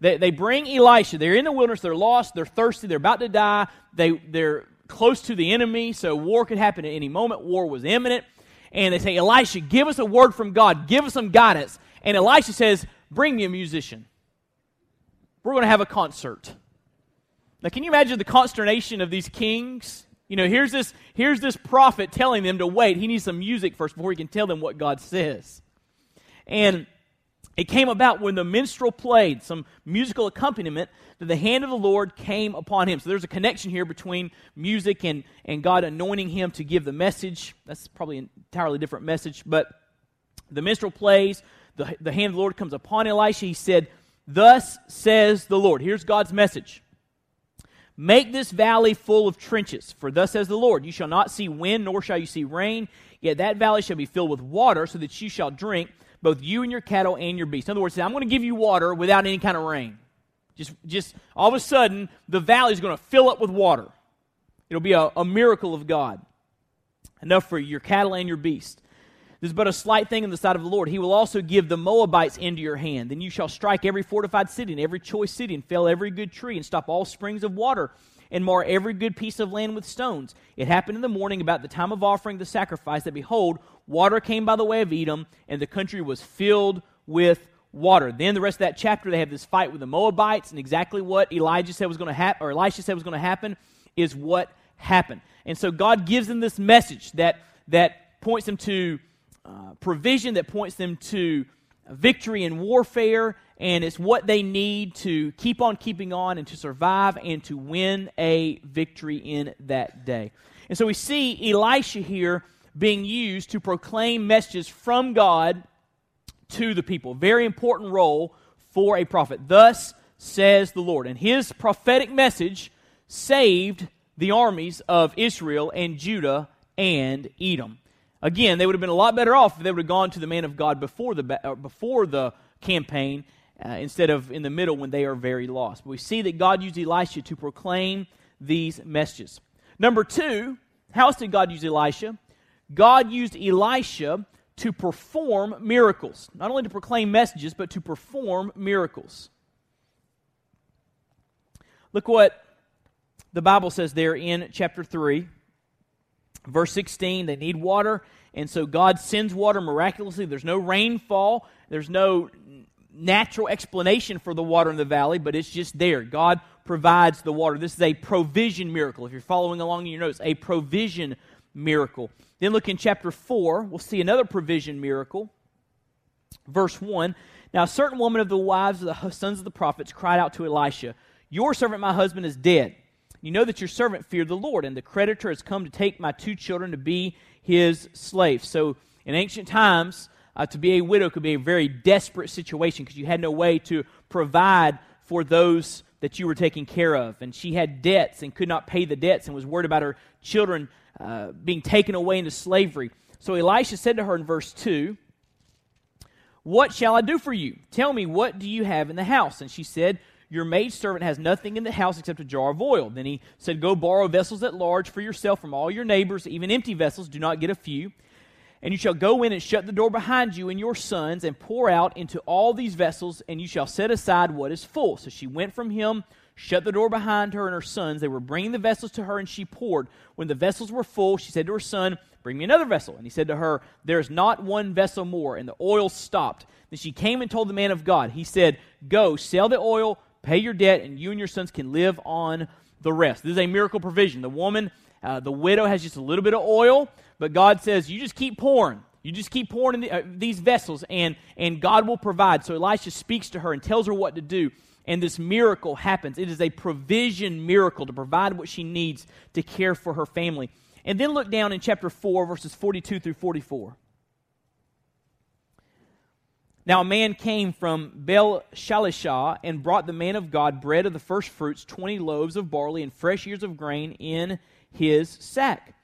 They, 0.00 0.16
they 0.16 0.30
bring 0.30 0.68
Elisha. 0.68 1.18
They're 1.18 1.34
in 1.34 1.44
the 1.44 1.52
wilderness. 1.52 1.80
They're 1.80 1.94
lost. 1.94 2.34
They're 2.34 2.46
thirsty. 2.46 2.86
They're 2.86 2.98
about 2.98 3.20
to 3.20 3.28
die. 3.28 3.66
They, 3.92 4.12
they're 4.12 4.66
close 4.88 5.22
to 5.22 5.34
the 5.34 5.52
enemy, 5.52 5.92
so 5.92 6.14
war 6.14 6.44
could 6.44 6.58
happen 6.58 6.84
at 6.84 6.92
any 6.92 7.08
moment. 7.08 7.42
War 7.42 7.66
was 7.66 7.84
imminent. 7.84 8.24
And 8.72 8.92
they 8.94 8.98
say, 8.98 9.16
Elisha, 9.16 9.60
give 9.60 9.88
us 9.88 9.98
a 9.98 10.04
word 10.04 10.34
from 10.34 10.52
God. 10.52 10.86
Give 10.86 11.04
us 11.04 11.14
some 11.14 11.30
guidance. 11.30 11.78
And 12.02 12.16
Elisha 12.16 12.52
says, 12.52 12.86
Bring 13.10 13.36
me 13.36 13.44
a 13.44 13.48
musician. 13.48 14.06
We're 15.42 15.52
going 15.52 15.62
to 15.62 15.68
have 15.68 15.80
a 15.80 15.86
concert. 15.86 16.54
Now, 17.66 17.70
can 17.70 17.82
you 17.82 17.90
imagine 17.90 18.16
the 18.16 18.24
consternation 18.24 19.00
of 19.00 19.10
these 19.10 19.28
kings? 19.28 20.06
You 20.28 20.36
know, 20.36 20.46
here's 20.46 20.70
this, 20.70 20.94
here's 21.14 21.40
this 21.40 21.56
prophet 21.56 22.12
telling 22.12 22.44
them 22.44 22.58
to 22.58 22.66
wait. 22.68 22.96
He 22.96 23.08
needs 23.08 23.24
some 23.24 23.40
music 23.40 23.74
first 23.74 23.96
before 23.96 24.12
he 24.12 24.16
can 24.16 24.28
tell 24.28 24.46
them 24.46 24.60
what 24.60 24.78
God 24.78 25.00
says. 25.00 25.62
And 26.46 26.86
it 27.56 27.64
came 27.64 27.88
about 27.88 28.20
when 28.20 28.36
the 28.36 28.44
minstrel 28.44 28.92
played 28.92 29.42
some 29.42 29.66
musical 29.84 30.28
accompaniment 30.28 30.90
that 31.18 31.26
the 31.26 31.34
hand 31.34 31.64
of 31.64 31.70
the 31.70 31.76
Lord 31.76 32.14
came 32.14 32.54
upon 32.54 32.88
him. 32.88 33.00
So 33.00 33.10
there's 33.10 33.24
a 33.24 33.26
connection 33.26 33.72
here 33.72 33.84
between 33.84 34.30
music 34.54 35.04
and, 35.04 35.24
and 35.44 35.60
God 35.60 35.82
anointing 35.82 36.28
him 36.28 36.52
to 36.52 36.62
give 36.62 36.84
the 36.84 36.92
message. 36.92 37.56
That's 37.66 37.88
probably 37.88 38.18
an 38.18 38.30
entirely 38.36 38.78
different 38.78 39.06
message. 39.06 39.42
But 39.44 39.66
the 40.52 40.62
minstrel 40.62 40.92
plays, 40.92 41.42
the, 41.74 41.96
the 42.00 42.12
hand 42.12 42.26
of 42.26 42.34
the 42.34 42.38
Lord 42.38 42.56
comes 42.56 42.72
upon 42.72 43.08
Elisha. 43.08 43.46
He 43.46 43.54
said, 43.54 43.88
Thus 44.28 44.78
says 44.86 45.46
the 45.46 45.58
Lord. 45.58 45.82
Here's 45.82 46.04
God's 46.04 46.32
message 46.32 46.84
Make 47.96 48.32
this 48.32 48.50
valley 48.50 48.92
full 48.92 49.26
of 49.26 49.38
trenches, 49.38 49.94
for 49.98 50.10
thus 50.10 50.32
says 50.32 50.48
the 50.48 50.56
Lord, 50.56 50.84
you 50.84 50.92
shall 50.92 51.08
not 51.08 51.30
see 51.30 51.48
wind, 51.48 51.84
nor 51.84 52.02
shall 52.02 52.18
you 52.18 52.26
see 52.26 52.44
rain, 52.44 52.88
yet 53.20 53.38
that 53.38 53.56
valley 53.56 53.80
shall 53.80 53.96
be 53.96 54.04
filled 54.04 54.30
with 54.30 54.42
water, 54.42 54.86
so 54.86 54.98
that 54.98 55.20
you 55.22 55.30
shall 55.30 55.50
drink, 55.50 55.90
both 56.20 56.42
you 56.42 56.62
and 56.62 56.70
your 56.70 56.82
cattle 56.82 57.16
and 57.16 57.38
your 57.38 57.46
beasts. 57.46 57.68
In 57.68 57.72
other 57.72 57.80
words, 57.80 57.98
I'm 57.98 58.12
going 58.12 58.22
to 58.22 58.30
give 58.30 58.44
you 58.44 58.54
water 58.54 58.92
without 58.92 59.24
any 59.24 59.38
kind 59.38 59.56
of 59.56 59.62
rain. 59.62 59.98
Just, 60.56 60.72
just 60.84 61.14
all 61.34 61.48
of 61.48 61.54
a 61.54 61.60
sudden, 61.60 62.08
the 62.28 62.40
valley 62.40 62.72
is 62.72 62.80
going 62.80 62.96
to 62.96 63.02
fill 63.04 63.30
up 63.30 63.40
with 63.40 63.50
water. 63.50 63.88
It'll 64.68 64.80
be 64.80 64.92
a, 64.92 65.10
a 65.16 65.24
miracle 65.24 65.74
of 65.74 65.86
God. 65.86 66.20
Enough 67.22 67.48
for 67.48 67.58
your 67.58 67.80
cattle 67.80 68.14
and 68.14 68.28
your 68.28 68.36
beasts. 68.36 68.80
This 69.40 69.50
is 69.50 69.54
but 69.54 69.68
a 69.68 69.72
slight 69.72 70.08
thing 70.08 70.24
in 70.24 70.30
the 70.30 70.36
sight 70.36 70.56
of 70.56 70.62
the 70.62 70.68
Lord. 70.68 70.88
He 70.88 70.98
will 70.98 71.12
also 71.12 71.42
give 71.42 71.68
the 71.68 71.76
Moabites 71.76 72.38
into 72.38 72.62
your 72.62 72.76
hand. 72.76 73.10
Then 73.10 73.20
you 73.20 73.30
shall 73.30 73.48
strike 73.48 73.84
every 73.84 74.02
fortified 74.02 74.48
city 74.48 74.72
and 74.72 74.80
every 74.80 75.00
choice 75.00 75.30
city, 75.30 75.54
and 75.54 75.64
fell 75.64 75.86
every 75.86 76.10
good 76.10 76.32
tree, 76.32 76.56
and 76.56 76.64
stop 76.64 76.88
all 76.88 77.04
springs 77.04 77.44
of 77.44 77.54
water, 77.54 77.90
and 78.30 78.44
mar 78.44 78.64
every 78.64 78.94
good 78.94 79.16
piece 79.16 79.38
of 79.38 79.52
land 79.52 79.74
with 79.74 79.84
stones. 79.84 80.34
It 80.56 80.68
happened 80.68 80.96
in 80.96 81.02
the 81.02 81.08
morning 81.08 81.40
about 81.40 81.62
the 81.62 81.68
time 81.68 81.92
of 81.92 82.02
offering 82.02 82.38
the 82.38 82.44
sacrifice 82.46 83.04
that, 83.04 83.14
behold, 83.14 83.58
water 83.86 84.20
came 84.20 84.44
by 84.44 84.56
the 84.56 84.64
way 84.64 84.80
of 84.80 84.92
Edom, 84.92 85.26
and 85.48 85.60
the 85.60 85.66
country 85.66 86.00
was 86.00 86.22
filled 86.22 86.82
with 87.06 87.46
water. 87.72 88.10
Then 88.10 88.34
the 88.34 88.40
rest 88.40 88.56
of 88.56 88.60
that 88.60 88.78
chapter, 88.78 89.10
they 89.10 89.18
have 89.18 89.30
this 89.30 89.44
fight 89.44 89.70
with 89.70 89.80
the 89.80 89.86
Moabites, 89.86 90.50
and 90.50 90.58
exactly 90.58 91.02
what 91.02 91.32
Elijah 91.32 91.74
said 91.74 91.86
was 91.86 91.98
going 91.98 92.08
to 92.08 92.14
happen, 92.14 92.44
or 92.44 92.52
Elisha 92.52 92.82
said 92.82 92.94
was 92.94 93.02
going 93.02 93.12
to 93.12 93.18
happen, 93.18 93.56
is 93.96 94.16
what 94.16 94.50
happened. 94.76 95.20
And 95.44 95.56
so 95.56 95.70
God 95.70 96.06
gives 96.06 96.26
them 96.26 96.40
this 96.40 96.58
message 96.58 97.12
that 97.12 97.40
that 97.68 98.20
points 98.20 98.46
them 98.46 98.56
to 98.56 98.98
uh, 99.46 99.74
provision 99.80 100.34
that 100.34 100.48
points 100.48 100.76
them 100.76 100.96
to 100.96 101.44
victory 101.88 102.44
in 102.44 102.58
warfare, 102.58 103.36
and 103.58 103.84
it's 103.84 103.98
what 103.98 104.26
they 104.26 104.42
need 104.42 104.94
to 104.96 105.30
keep 105.32 105.60
on 105.60 105.76
keeping 105.76 106.12
on 106.12 106.36
and 106.36 106.46
to 106.48 106.56
survive 106.56 107.16
and 107.22 107.44
to 107.44 107.56
win 107.56 108.10
a 108.18 108.58
victory 108.64 109.16
in 109.16 109.54
that 109.60 110.04
day. 110.04 110.32
And 110.68 110.76
so 110.76 110.86
we 110.86 110.94
see 110.94 111.50
Elisha 111.50 112.00
here 112.00 112.44
being 112.76 113.04
used 113.04 113.50
to 113.50 113.60
proclaim 113.60 114.26
messages 114.26 114.68
from 114.68 115.12
God 115.14 115.62
to 116.50 116.74
the 116.74 116.82
people. 116.82 117.14
Very 117.14 117.44
important 117.44 117.90
role 117.92 118.34
for 118.72 118.98
a 118.98 119.04
prophet. 119.04 119.40
Thus 119.46 119.94
says 120.18 120.72
the 120.72 120.82
Lord. 120.82 121.06
And 121.06 121.18
his 121.18 121.52
prophetic 121.52 122.10
message 122.10 122.72
saved 123.06 123.86
the 124.18 124.32
armies 124.32 124.80
of 124.88 125.14
Israel 125.16 125.72
and 125.74 125.98
Judah 125.98 126.48
and 126.76 127.28
Edom. 127.40 127.78
Again, 128.26 128.58
they 128.58 128.66
would 128.66 128.74
have 128.74 128.80
been 128.80 128.90
a 128.90 128.94
lot 128.94 129.14
better 129.14 129.36
off 129.36 129.56
if 129.56 129.62
they 129.62 129.70
would 129.70 129.78
have 129.78 129.86
gone 129.86 130.10
to 130.10 130.18
the 130.18 130.26
man 130.26 130.44
of 130.44 130.56
God 130.56 130.80
before 130.80 131.14
the, 131.14 131.40
uh, 131.46 131.54
before 131.54 132.06
the 132.06 132.32
campaign 132.60 133.24
uh, 133.64 133.68
instead 133.68 134.10
of 134.10 134.32
in 134.32 134.42
the 134.42 134.50
middle 134.50 134.76
when 134.76 134.90
they 134.90 135.04
are 135.04 135.14
very 135.14 135.46
lost. 135.46 135.84
But 135.84 135.90
we 135.90 135.96
see 135.96 136.22
that 136.22 136.36
God 136.36 136.60
used 136.60 136.76
Elisha 136.76 137.22
to 137.22 137.36
proclaim 137.36 138.08
these 138.40 138.84
messages. 138.84 139.40
Number 139.78 140.02
two, 140.02 140.58
how 140.90 141.06
else 141.06 141.14
did 141.14 141.30
God 141.30 141.52
use 141.52 141.64
Elisha? 141.64 142.18
God 142.74 143.12
used 143.12 143.36
Elisha 143.36 144.26
to 144.56 144.72
perform 144.72 145.54
miracles. 145.60 146.28
Not 146.34 146.50
only 146.50 146.64
to 146.64 146.68
proclaim 146.68 147.12
messages, 147.12 147.54
but 147.54 147.70
to 147.70 147.80
perform 147.80 148.50
miracles. 148.56 149.30
Look 151.92 152.08
what 152.08 152.42
the 153.32 153.42
Bible 153.42 153.70
says 153.70 153.94
there 153.94 154.16
in 154.16 154.48
chapter 154.50 154.82
3. 154.82 155.28
Verse 156.46 156.72
16, 156.72 157.26
they 157.26 157.36
need 157.36 157.56
water, 157.56 158.02
and 158.34 158.48
so 158.48 158.66
God 158.66 158.98
sends 159.00 159.34
water 159.34 159.60
miraculously. 159.60 160.26
There's 160.26 160.44
no 160.44 160.56
rainfall, 160.56 161.48
there's 161.68 161.90
no 161.90 162.30
natural 162.92 163.48
explanation 163.48 164.18
for 164.18 164.32
the 164.32 164.42
water 164.42 164.70
in 164.70 164.76
the 164.76 164.84
valley, 164.84 165.18
but 165.18 165.34
it's 165.34 165.50
just 165.50 165.78
there. 165.78 166.02
God 166.02 166.40
provides 166.64 167.22
the 167.22 167.32
water. 167.32 167.58
This 167.58 167.74
is 167.74 167.82
a 167.82 167.94
provision 167.94 168.72
miracle. 168.72 169.06
If 169.06 169.12
you're 169.12 169.20
following 169.20 169.60
along 169.60 169.86
in 169.86 169.92
your 169.92 170.00
notes, 170.00 170.20
a 170.22 170.34
provision 170.34 171.16
miracle. 171.54 172.10
Then 172.40 172.52
look 172.52 172.68
in 172.68 172.76
chapter 172.76 173.10
4, 173.10 173.62
we'll 173.62 173.78
see 173.78 174.00
another 174.00 174.24
provision 174.24 174.80
miracle. 174.80 175.32
Verse 176.46 176.80
1 176.80 177.14
Now, 177.52 177.64
a 177.64 177.68
certain 177.68 177.98
woman 177.98 178.20
of 178.20 178.28
the 178.28 178.36
wives 178.36 178.82
of 178.82 178.86
the 178.86 179.10
sons 179.10 179.38
of 179.38 179.44
the 179.44 179.50
prophets 179.50 179.92
cried 179.92 180.18
out 180.18 180.34
to 180.34 180.46
Elisha, 180.46 180.94
Your 181.30 181.54
servant, 181.54 181.80
my 181.80 181.92
husband, 181.92 182.26
is 182.26 182.36
dead. 182.36 182.76
You 183.26 183.32
know 183.32 183.44
that 183.44 183.60
your 183.60 183.66
servant 183.66 184.06
feared 184.06 184.28
the 184.28 184.36
Lord, 184.36 184.64
and 184.64 184.76
the 184.76 184.82
creditor 184.82 185.30
has 185.30 185.42
come 185.42 185.64
to 185.64 185.70
take 185.70 185.98
my 185.98 186.12
two 186.12 186.36
children 186.36 186.70
to 186.70 186.76
be 186.76 187.16
his 187.42 187.88
slaves. 187.92 188.48
So, 188.48 188.76
in 189.04 189.16
ancient 189.16 189.48
times, 189.48 190.08
uh, 190.36 190.46
to 190.46 190.58
be 190.58 190.74
a 190.74 190.80
widow 190.80 191.10
could 191.10 191.24
be 191.24 191.34
a 191.34 191.38
very 191.40 191.66
desperate 191.66 192.30
situation 192.30 192.84
because 192.84 192.96
you 192.96 193.04
had 193.04 193.20
no 193.20 193.32
way 193.32 193.58
to 193.58 193.82
provide 194.08 194.78
for 195.06 195.24
those 195.24 195.82
that 195.98 196.20
you 196.20 196.28
were 196.28 196.36
taking 196.36 196.66
care 196.66 196.94
of. 196.94 197.16
And 197.20 197.34
she 197.34 197.54
had 197.54 197.82
debts 197.82 198.22
and 198.22 198.32
could 198.32 198.48
not 198.48 198.68
pay 198.68 198.84
the 198.84 198.94
debts 198.94 199.26
and 199.26 199.34
was 199.34 199.44
worried 199.44 199.66
about 199.66 199.82
her 199.82 199.96
children 200.22 200.68
uh, 201.00 201.32
being 201.32 201.62
taken 201.62 201.96
away 201.96 202.20
into 202.20 202.30
slavery. 202.30 202.92
So 203.18 203.34
Elisha 203.34 203.76
said 203.76 203.96
to 203.96 204.04
her 204.04 204.14
in 204.14 204.22
verse 204.22 204.52
2, 204.52 204.96
What 206.44 206.72
shall 206.72 206.94
I 206.94 207.00
do 207.00 207.18
for 207.18 207.32
you? 207.32 207.58
Tell 207.72 207.92
me, 207.92 208.06
what 208.06 208.38
do 208.38 208.48
you 208.48 208.62
have 208.62 208.88
in 208.88 208.94
the 208.94 209.02
house? 209.02 209.40
And 209.40 209.50
she 209.50 209.64
said, 209.64 209.98
Your 210.28 210.44
maidservant 210.44 211.04
has 211.04 211.18
nothing 211.18 211.56
in 211.56 211.62
the 211.64 211.72
house 211.72 211.98
except 211.98 212.18
a 212.18 212.24
jar 212.24 212.50
of 212.50 212.60
oil. 212.60 212.90
Then 212.90 213.06
he 213.06 213.20
said, 213.38 213.60
Go 213.60 213.76
borrow 213.76 214.08
vessels 214.08 214.42
at 214.42 214.54
large 214.54 214.90
for 214.90 215.00
yourself 215.00 215.40
from 215.40 215.54
all 215.54 215.70
your 215.70 215.84
neighbors, 215.84 216.26
even 216.26 216.50
empty 216.50 216.74
vessels. 216.74 217.08
Do 217.08 217.18
not 217.18 217.38
get 217.40 217.50
a 217.50 217.54
few. 217.54 217.92
And 218.62 218.72
you 218.72 218.78
shall 218.78 218.94
go 218.94 219.22
in 219.22 219.32
and 219.32 219.42
shut 219.42 219.66
the 219.66 219.72
door 219.72 219.90
behind 219.90 220.36
you 220.36 220.48
and 220.48 220.58
your 220.58 220.74
sons, 220.74 221.22
and 221.22 221.38
pour 221.38 221.70
out 221.70 221.96
into 221.96 222.18
all 222.20 222.54
these 222.54 222.74
vessels, 222.74 223.22
and 223.28 223.40
you 223.40 223.46
shall 223.46 223.66
set 223.66 223.90
aside 223.90 224.32
what 224.32 224.50
is 224.50 224.64
full. 224.64 224.96
So 224.96 225.10
she 225.10 225.28
went 225.28 225.54
from 225.54 225.70
him, 225.70 226.02
shut 226.34 226.64
the 226.64 226.72
door 226.72 226.88
behind 226.88 227.34
her 227.34 227.46
and 227.46 227.54
her 227.54 227.60
sons. 227.60 228.00
They 228.00 228.08
were 228.08 228.18
bringing 228.18 228.52
the 228.52 228.58
vessels 228.58 228.90
to 228.92 229.04
her, 229.04 229.18
and 229.20 229.28
she 229.28 229.44
poured. 229.44 229.86
When 230.16 230.26
the 230.26 230.34
vessels 230.34 230.72
were 230.72 230.82
full, 230.82 231.18
she 231.18 231.30
said 231.30 231.46
to 231.46 231.52
her 231.52 231.60
son, 231.60 231.98
Bring 232.24 232.38
me 232.38 232.44
another 232.44 232.64
vessel. 232.64 232.96
And 232.96 233.06
he 233.06 233.10
said 233.10 233.28
to 233.28 233.36
her, 233.36 233.62
There 233.84 234.00
is 234.00 234.10
not 234.10 234.42
one 234.42 234.74
vessel 234.74 235.04
more. 235.04 235.36
And 235.36 235.48
the 235.48 235.54
oil 235.60 235.88
stopped. 235.88 236.44
Then 236.70 236.78
she 236.78 236.90
came 236.90 237.22
and 237.22 237.30
told 237.30 237.48
the 237.48 237.54
man 237.54 237.70
of 237.70 237.84
God. 237.84 238.10
He 238.10 238.24
said, 238.24 238.58
Go, 238.88 239.14
sell 239.14 239.48
the 239.48 239.60
oil, 239.60 240.00
pay 240.26 240.36
your 240.36 240.52
debt, 240.52 240.82
and 240.82 240.98
you 240.98 241.10
and 241.10 241.18
your 241.18 241.28
sons 241.28 241.50
can 241.50 241.72
live 241.72 241.98
on 242.04 242.48
the 242.82 242.92
rest. 242.92 243.22
This 243.22 243.32
is 243.32 243.38
a 243.38 243.46
miracle 243.46 243.80
provision. 243.80 244.20
The 244.20 244.28
woman, 244.28 244.70
uh, 245.02 245.20
the 245.20 245.32
widow, 245.32 245.66
has 245.66 245.82
just 245.82 245.96
a 245.96 246.02
little 246.02 246.22
bit 246.22 246.34
of 246.34 246.42
oil. 246.42 246.88
But 247.18 247.32
God 247.32 247.62
says, 247.62 247.90
you 247.90 247.98
just 247.98 248.14
keep 248.14 248.36
pouring. 248.36 248.82
You 249.02 249.12
just 249.12 249.30
keep 249.30 249.48
pouring 249.48 249.76
in 249.76 249.80
the, 249.80 249.90
uh, 249.90 250.02
these 250.04 250.40
vessels, 250.40 250.84
and, 250.90 251.14
and 251.36 251.60
God 251.60 251.86
will 251.86 251.96
provide. 251.96 252.44
So 252.44 252.54
Elisha 252.54 252.90
speaks 252.90 253.30
to 253.30 253.40
her 253.40 253.52
and 253.52 253.62
tells 253.62 253.86
her 253.86 253.94
what 253.94 254.16
to 254.16 254.20
do. 254.20 254.50
And 254.84 255.02
this 255.02 255.18
miracle 255.18 255.76
happens. 255.76 256.18
It 256.18 256.28
is 256.28 256.40
a 256.40 256.50
provision 256.50 257.46
miracle 257.46 257.86
to 257.86 257.92
provide 257.92 258.32
what 258.34 258.48
she 258.48 258.64
needs 258.64 259.06
to 259.34 259.42
care 259.42 259.74
for 259.74 259.94
her 259.94 260.06
family. 260.06 260.50
And 260.84 260.98
then 260.98 261.10
look 261.10 261.30
down 261.30 261.52
in 261.52 261.60
chapter 261.60 261.88
4, 261.88 262.26
verses 262.26 262.54
42 262.54 263.00
through 263.00 263.14
44. 263.14 263.76
Now 266.66 266.80
a 266.80 266.84
man 266.84 267.14
came 267.14 267.52
from 267.52 267.92
Baal 267.94 268.42
Shalishah 268.52 269.38
and 269.44 269.62
brought 269.62 269.86
the 269.86 269.92
man 269.92 270.16
of 270.16 270.32
God 270.32 270.60
bread 270.60 270.84
of 270.84 270.92
the 270.92 270.98
first 270.98 271.28
fruits, 271.28 271.64
20 271.64 272.00
loaves 272.00 272.34
of 272.34 272.50
barley, 272.50 272.82
and 272.82 272.92
fresh 272.92 273.24
ears 273.28 273.44
of 273.44 273.56
grain 273.56 273.92
in 273.92 274.40
his 274.72 275.08
sack. 275.08 275.74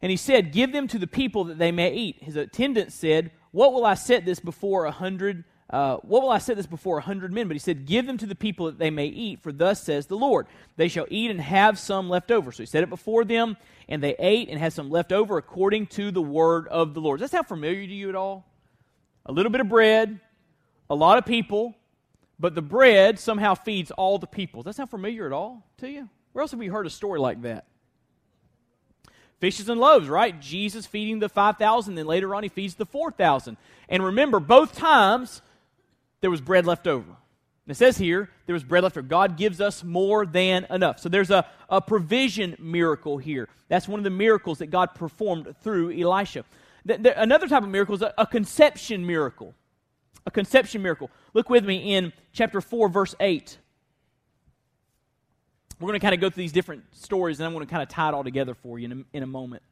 And 0.00 0.10
he 0.10 0.16
said, 0.16 0.52
Give 0.52 0.72
them 0.72 0.88
to 0.88 0.98
the 0.98 1.06
people 1.06 1.44
that 1.44 1.58
they 1.58 1.72
may 1.72 1.92
eat. 1.92 2.22
His 2.22 2.36
attendant 2.36 2.90
said, 2.92 3.32
What 3.50 3.74
will 3.74 3.84
I 3.84 3.94
set 3.94 4.24
this 4.24 4.40
before 4.40 4.86
a 4.86 4.90
hundred? 4.90 5.44
Uh, 5.68 5.96
what 5.96 6.22
will 6.22 6.30
I 6.30 6.38
set 6.38 6.56
this 6.56 6.66
before 6.66 6.98
a 6.98 7.02
hundred 7.02 7.30
men? 7.30 7.46
But 7.46 7.56
he 7.56 7.60
said, 7.60 7.84
Give 7.84 8.06
them 8.06 8.16
to 8.16 8.26
the 8.26 8.34
people 8.34 8.66
that 8.66 8.78
they 8.78 8.90
may 8.90 9.06
eat, 9.06 9.42
for 9.42 9.52
thus 9.52 9.82
says 9.82 10.06
the 10.06 10.16
Lord, 10.16 10.46
They 10.76 10.88
shall 10.88 11.06
eat 11.10 11.30
and 11.30 11.40
have 11.40 11.78
some 11.78 12.08
left 12.08 12.30
over. 12.30 12.50
So 12.50 12.62
he 12.62 12.66
set 12.66 12.82
it 12.82 12.88
before 12.88 13.26
them, 13.26 13.58
and 13.90 14.02
they 14.02 14.16
ate 14.18 14.48
and 14.48 14.58
had 14.58 14.72
some 14.72 14.88
left 14.88 15.12
over 15.12 15.36
according 15.36 15.88
to 15.88 16.10
the 16.10 16.22
word 16.22 16.66
of 16.68 16.94
the 16.94 17.00
Lord. 17.02 17.20
Does 17.20 17.30
that 17.30 17.36
sound 17.36 17.48
familiar 17.48 17.86
to 17.86 17.92
you 17.92 18.08
at 18.08 18.14
all? 18.14 18.46
A 19.26 19.32
little 19.32 19.50
bit 19.50 19.60
of 19.60 19.68
bread, 19.68 20.20
a 20.90 20.94
lot 20.94 21.18
of 21.18 21.24
people, 21.24 21.74
but 22.38 22.54
the 22.54 22.62
bread 22.62 23.18
somehow 23.18 23.54
feeds 23.54 23.90
all 23.90 24.18
the 24.18 24.26
people. 24.26 24.62
Does 24.62 24.76
that 24.76 24.76
sound 24.76 24.90
familiar 24.90 25.26
at 25.26 25.32
all 25.32 25.64
to 25.78 25.88
you? 25.88 26.08
Where 26.32 26.42
else 26.42 26.50
have 26.50 26.60
we 26.60 26.66
heard 26.66 26.86
a 26.86 26.90
story 26.90 27.20
like 27.20 27.42
that? 27.42 27.66
fishes 29.44 29.68
and 29.68 29.78
loaves, 29.78 30.08
right? 30.08 30.40
Jesus 30.40 30.86
feeding 30.86 31.18
the 31.18 31.28
5,000, 31.28 31.96
then 31.96 32.06
later 32.06 32.34
on 32.34 32.44
he 32.44 32.48
feeds 32.48 32.76
the 32.76 32.86
4,000. 32.86 33.58
And 33.90 34.02
remember, 34.02 34.40
both 34.40 34.74
times 34.74 35.42
there 36.22 36.30
was 36.30 36.40
bread 36.40 36.64
left 36.64 36.86
over. 36.86 37.10
And 37.10 37.70
It 37.70 37.74
says 37.74 37.98
here, 37.98 38.30
there 38.46 38.54
was 38.54 38.64
bread 38.64 38.84
left 38.84 38.96
over. 38.96 39.06
God 39.06 39.36
gives 39.36 39.60
us 39.60 39.84
more 39.84 40.24
than 40.24 40.66
enough. 40.70 40.98
So 40.98 41.10
there's 41.10 41.30
a, 41.30 41.46
a 41.68 41.82
provision 41.82 42.56
miracle 42.58 43.18
here. 43.18 43.50
That's 43.68 43.86
one 43.86 44.00
of 44.00 44.04
the 44.04 44.08
miracles 44.08 44.60
that 44.60 44.68
God 44.68 44.94
performed 44.94 45.54
through 45.62 45.92
Elisha. 45.92 46.46
The, 46.84 46.98
the, 46.98 47.20
another 47.20 47.48
type 47.48 47.62
of 47.62 47.68
miracle 47.68 47.94
is 47.94 48.02
a, 48.02 48.12
a 48.18 48.26
conception 48.26 49.06
miracle. 49.06 49.54
A 50.26 50.30
conception 50.30 50.82
miracle. 50.82 51.10
Look 51.32 51.50
with 51.50 51.64
me 51.64 51.94
in 51.94 52.12
chapter 52.32 52.60
4, 52.60 52.88
verse 52.88 53.14
8. 53.20 53.58
We're 55.80 55.88
going 55.88 56.00
to 56.00 56.04
kind 56.04 56.14
of 56.14 56.20
go 56.20 56.30
through 56.30 56.42
these 56.42 56.52
different 56.52 56.84
stories, 56.92 57.40
and 57.40 57.46
I'm 57.46 57.52
going 57.52 57.66
to 57.66 57.70
kind 57.70 57.82
of 57.82 57.88
tie 57.88 58.08
it 58.08 58.14
all 58.14 58.24
together 58.24 58.54
for 58.54 58.78
you 58.78 58.86
in 58.86 58.92
a, 58.92 59.16
in 59.16 59.22
a 59.22 59.26
moment. 59.26 59.62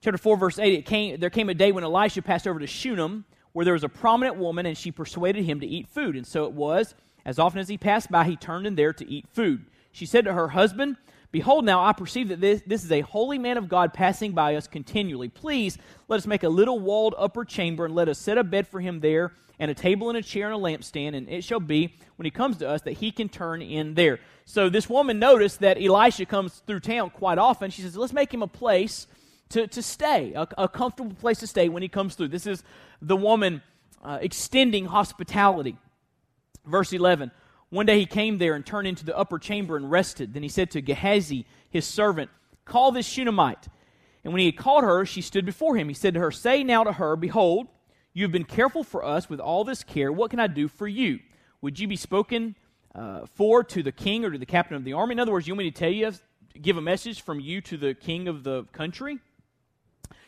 Chapter 0.00 0.18
4, 0.18 0.36
verse 0.36 0.58
8 0.58 0.72
it 0.72 0.86
came, 0.86 1.20
There 1.20 1.30
came 1.30 1.48
a 1.48 1.54
day 1.54 1.72
when 1.72 1.84
Elisha 1.84 2.22
passed 2.22 2.46
over 2.46 2.58
to 2.58 2.66
Shunem, 2.66 3.24
where 3.52 3.64
there 3.64 3.74
was 3.74 3.84
a 3.84 3.88
prominent 3.88 4.36
woman, 4.36 4.66
and 4.66 4.76
she 4.76 4.90
persuaded 4.90 5.44
him 5.44 5.60
to 5.60 5.66
eat 5.66 5.88
food. 5.88 6.16
And 6.16 6.26
so 6.26 6.44
it 6.44 6.52
was, 6.52 6.94
as 7.24 7.38
often 7.38 7.60
as 7.60 7.68
he 7.68 7.78
passed 7.78 8.10
by, 8.10 8.24
he 8.24 8.36
turned 8.36 8.66
in 8.66 8.74
there 8.74 8.92
to 8.92 9.08
eat 9.08 9.26
food. 9.32 9.66
She 9.92 10.06
said 10.06 10.24
to 10.24 10.32
her 10.32 10.48
husband, 10.48 10.96
Behold, 11.34 11.64
now 11.64 11.84
I 11.84 11.92
perceive 11.92 12.28
that 12.28 12.40
this, 12.40 12.62
this 12.64 12.84
is 12.84 12.92
a 12.92 13.00
holy 13.00 13.38
man 13.38 13.56
of 13.56 13.68
God 13.68 13.92
passing 13.92 14.34
by 14.34 14.54
us 14.54 14.68
continually. 14.68 15.28
Please 15.28 15.76
let 16.06 16.18
us 16.18 16.28
make 16.28 16.44
a 16.44 16.48
little 16.48 16.78
walled 16.78 17.12
upper 17.18 17.44
chamber, 17.44 17.86
and 17.86 17.92
let 17.96 18.08
us 18.08 18.20
set 18.20 18.38
a 18.38 18.44
bed 18.44 18.68
for 18.68 18.80
him 18.80 19.00
there 19.00 19.32
and 19.58 19.68
a 19.68 19.74
table 19.74 20.10
and 20.10 20.16
a 20.16 20.22
chair 20.22 20.46
and 20.46 20.54
a 20.54 20.58
lampstand, 20.58 21.16
and 21.16 21.28
it 21.28 21.42
shall 21.42 21.58
be, 21.58 21.92
when 22.14 22.24
he 22.24 22.30
comes 22.30 22.58
to 22.58 22.68
us, 22.68 22.82
that 22.82 22.92
he 22.92 23.10
can 23.10 23.28
turn 23.28 23.62
in 23.62 23.94
there. 23.94 24.20
So 24.44 24.68
this 24.68 24.88
woman 24.88 25.18
noticed 25.18 25.58
that 25.58 25.76
Elisha 25.76 26.24
comes 26.24 26.62
through 26.68 26.78
town 26.78 27.10
quite 27.10 27.38
often. 27.38 27.72
She 27.72 27.82
says, 27.82 27.96
let's 27.96 28.12
make 28.12 28.32
him 28.32 28.44
a 28.44 28.46
place 28.46 29.08
to, 29.48 29.66
to 29.66 29.82
stay, 29.82 30.34
a, 30.34 30.46
a 30.56 30.68
comfortable 30.68 31.16
place 31.16 31.40
to 31.40 31.48
stay 31.48 31.68
when 31.68 31.82
he 31.82 31.88
comes 31.88 32.14
through. 32.14 32.28
This 32.28 32.46
is 32.46 32.62
the 33.02 33.16
woman 33.16 33.60
uh, 34.04 34.18
extending 34.20 34.84
hospitality. 34.84 35.78
Verse 36.64 36.92
11 36.92 37.32
One 37.70 37.86
day 37.86 37.98
he 37.98 38.06
came 38.06 38.38
there 38.38 38.54
and 38.54 38.64
turned 38.64 38.86
into 38.86 39.04
the 39.04 39.16
upper 39.16 39.38
chamber 39.38 39.76
and 39.76 39.90
rested. 39.90 40.34
Then 40.34 40.42
he 40.42 40.48
said 40.48 40.70
to 40.72 40.82
Gehazi, 40.82 41.46
his 41.70 41.86
servant, 41.86 42.30
Call 42.64 42.92
this 42.92 43.06
Shunammite. 43.06 43.68
And 44.22 44.32
when 44.32 44.40
he 44.40 44.46
had 44.46 44.56
called 44.56 44.84
her, 44.84 45.04
she 45.04 45.20
stood 45.20 45.44
before 45.44 45.76
him. 45.76 45.88
He 45.88 45.94
said 45.94 46.14
to 46.14 46.20
her, 46.20 46.30
Say 46.30 46.64
now 46.64 46.84
to 46.84 46.92
her, 46.92 47.16
Behold, 47.16 47.68
you 48.14 48.22
have 48.24 48.32
been 48.32 48.44
careful 48.44 48.84
for 48.84 49.04
us 49.04 49.28
with 49.28 49.40
all 49.40 49.64
this 49.64 49.82
care. 49.82 50.12
What 50.12 50.30
can 50.30 50.40
I 50.40 50.46
do 50.46 50.68
for 50.68 50.88
you? 50.88 51.18
Would 51.60 51.78
you 51.78 51.88
be 51.88 51.96
spoken 51.96 52.54
uh, 52.94 53.26
for 53.34 53.64
to 53.64 53.82
the 53.82 53.92
king 53.92 54.24
or 54.24 54.30
to 54.30 54.38
the 54.38 54.46
captain 54.46 54.76
of 54.76 54.84
the 54.84 54.92
army? 54.92 55.12
In 55.12 55.20
other 55.20 55.32
words, 55.32 55.46
you 55.46 55.54
want 55.54 55.64
me 55.64 55.70
to 55.70 55.78
tell 55.78 55.90
you, 55.90 56.12
give 56.60 56.76
a 56.76 56.82
message 56.82 57.22
from 57.22 57.40
you 57.40 57.60
to 57.62 57.76
the 57.76 57.92
king 57.92 58.28
of 58.28 58.44
the 58.44 58.64
country? 58.72 59.18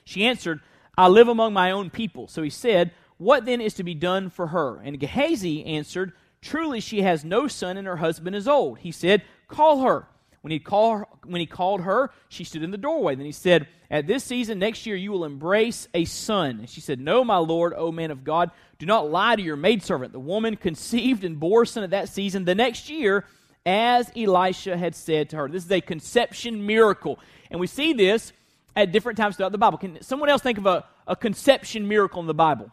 She 0.04 0.24
answered, 0.26 0.60
I 0.98 1.08
live 1.08 1.28
among 1.28 1.52
my 1.52 1.70
own 1.70 1.90
people. 1.90 2.26
So 2.26 2.42
he 2.42 2.50
said, 2.50 2.92
What 3.18 3.44
then 3.44 3.60
is 3.60 3.74
to 3.74 3.84
be 3.84 3.94
done 3.94 4.30
for 4.30 4.48
her? 4.48 4.80
And 4.82 4.98
Gehazi 4.98 5.64
answered, 5.64 6.12
Truly 6.46 6.78
she 6.78 7.02
has 7.02 7.24
no 7.24 7.48
son, 7.48 7.76
and 7.76 7.88
her 7.88 7.96
husband 7.96 8.36
is 8.36 8.46
old. 8.46 8.78
He 8.78 8.92
said, 8.92 9.22
Call 9.48 9.80
her. 9.80 10.06
When 10.42 10.52
he, 10.52 10.60
called 10.60 11.00
her, 11.00 11.06
when 11.24 11.40
he 11.40 11.46
called 11.46 11.80
her, 11.80 12.12
she 12.28 12.44
stood 12.44 12.62
in 12.62 12.70
the 12.70 12.78
doorway. 12.78 13.16
Then 13.16 13.26
he 13.26 13.32
said, 13.32 13.66
At 13.90 14.06
this 14.06 14.22
season 14.22 14.60
next 14.60 14.86
year 14.86 14.94
you 14.94 15.10
will 15.10 15.24
embrace 15.24 15.88
a 15.92 16.04
son. 16.04 16.60
And 16.60 16.70
she 16.70 16.80
said, 16.80 17.00
No, 17.00 17.24
my 17.24 17.38
lord, 17.38 17.74
O 17.76 17.90
man 17.90 18.12
of 18.12 18.22
God, 18.22 18.52
do 18.78 18.86
not 18.86 19.10
lie 19.10 19.34
to 19.34 19.42
your 19.42 19.56
maidservant. 19.56 20.12
The 20.12 20.20
woman 20.20 20.54
conceived 20.54 21.24
and 21.24 21.40
bore 21.40 21.62
a 21.62 21.66
son 21.66 21.82
at 21.82 21.90
that 21.90 22.10
season 22.10 22.44
the 22.44 22.54
next 22.54 22.88
year, 22.88 23.24
as 23.64 24.08
Elisha 24.14 24.76
had 24.76 24.94
said 24.94 25.30
to 25.30 25.38
her. 25.38 25.48
This 25.48 25.64
is 25.64 25.72
a 25.72 25.80
conception 25.80 26.64
miracle. 26.64 27.18
And 27.50 27.58
we 27.58 27.66
see 27.66 27.92
this 27.92 28.32
at 28.76 28.92
different 28.92 29.18
times 29.18 29.34
throughout 29.34 29.50
the 29.50 29.58
Bible. 29.58 29.78
Can 29.78 30.00
someone 30.00 30.28
else 30.28 30.42
think 30.42 30.58
of 30.58 30.66
a, 30.66 30.84
a 31.08 31.16
conception 31.16 31.88
miracle 31.88 32.20
in 32.20 32.28
the 32.28 32.34
Bible? 32.34 32.70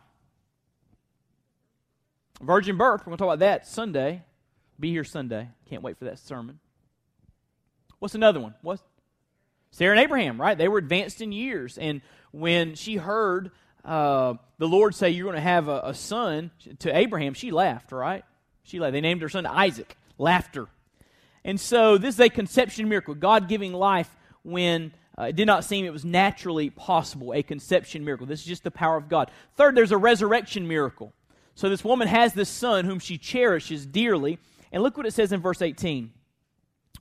Virgin 2.42 2.78
birth. 2.78 3.02
We're 3.02 3.12
going 3.12 3.18
to 3.18 3.22
talk 3.22 3.34
about 3.34 3.40
that 3.40 3.68
Sunday. 3.68 4.24
Be 4.80 4.92
here 4.92 5.04
Sunday. 5.04 5.50
Can't 5.70 5.84
wait 5.84 5.98
for 5.98 6.06
that 6.06 6.20
sermon. 6.20 6.60
What's 8.00 8.16
another 8.16 8.40
one? 8.40 8.56
What? 8.62 8.80
Sarah 9.72 9.92
and 9.92 10.00
Abraham, 10.00 10.40
right? 10.40 10.58
They 10.58 10.68
were 10.68 10.78
advanced 10.78 11.22
in 11.22 11.32
years. 11.32 11.78
And 11.78 12.02
when 12.32 12.76
she 12.76 12.96
heard 12.96 13.52
uh, 13.86 14.36
the 14.58 14.68
Lord 14.68 14.96
say, 14.96 15.10
You're 15.10 15.26
going 15.26 15.36
to 15.36 15.42
have 15.42 15.68
a, 15.68 15.82
a, 15.86 15.94
son 15.94 16.52
to 16.80 16.96
Abraham, 16.96 17.34
she 17.34 17.52
laughed, 17.52 17.92
right? 17.92 18.24
She 18.64 18.80
laughed. 18.80 18.94
They 18.94 19.02
named 19.02 19.22
her 19.22 19.30
son 19.30 19.46
Isaac. 19.46 19.98
Laughter. 20.18 20.68
And 21.44 21.60
so 21.60 21.98
this 21.98 22.16
is 22.16 22.22
a 22.22 22.30
conception 22.30 22.88
miracle, 22.88 23.16
God 23.16 23.50
giving 23.50 23.74
life 23.74 24.10
when 24.44 24.94
uh, 25.18 25.24
it 25.24 25.36
did 25.36 25.48
not 25.48 25.66
seem 25.66 25.86
it 25.86 25.92
was 25.92 26.06
naturally 26.06 26.70
possible, 26.70 27.34
a 27.34 27.44
conception 27.44 28.06
miracle. 28.06 28.26
This 28.26 28.40
is 28.40 28.46
just 28.46 28.64
the 28.64 28.72
power 28.72 28.96
of 28.96 29.10
God. 29.10 29.32
Third, 29.56 29.76
there's 29.76 29.92
a 29.92 29.98
resurrection 29.98 30.68
miracle. 30.68 31.14
So 31.56 31.70
this 31.70 31.84
woman 31.84 32.08
has 32.08 32.34
this 32.34 32.50
son 32.50 32.86
whom 32.86 33.00
she 33.00 33.18
cherishes 33.18 33.86
dearly. 33.86 34.40
And 34.72 34.82
look 34.82 34.98
what 34.98 35.06
it 35.06 35.14
says 35.14 35.32
in 35.32 35.42
verse 35.42 35.62
18. 35.62 36.12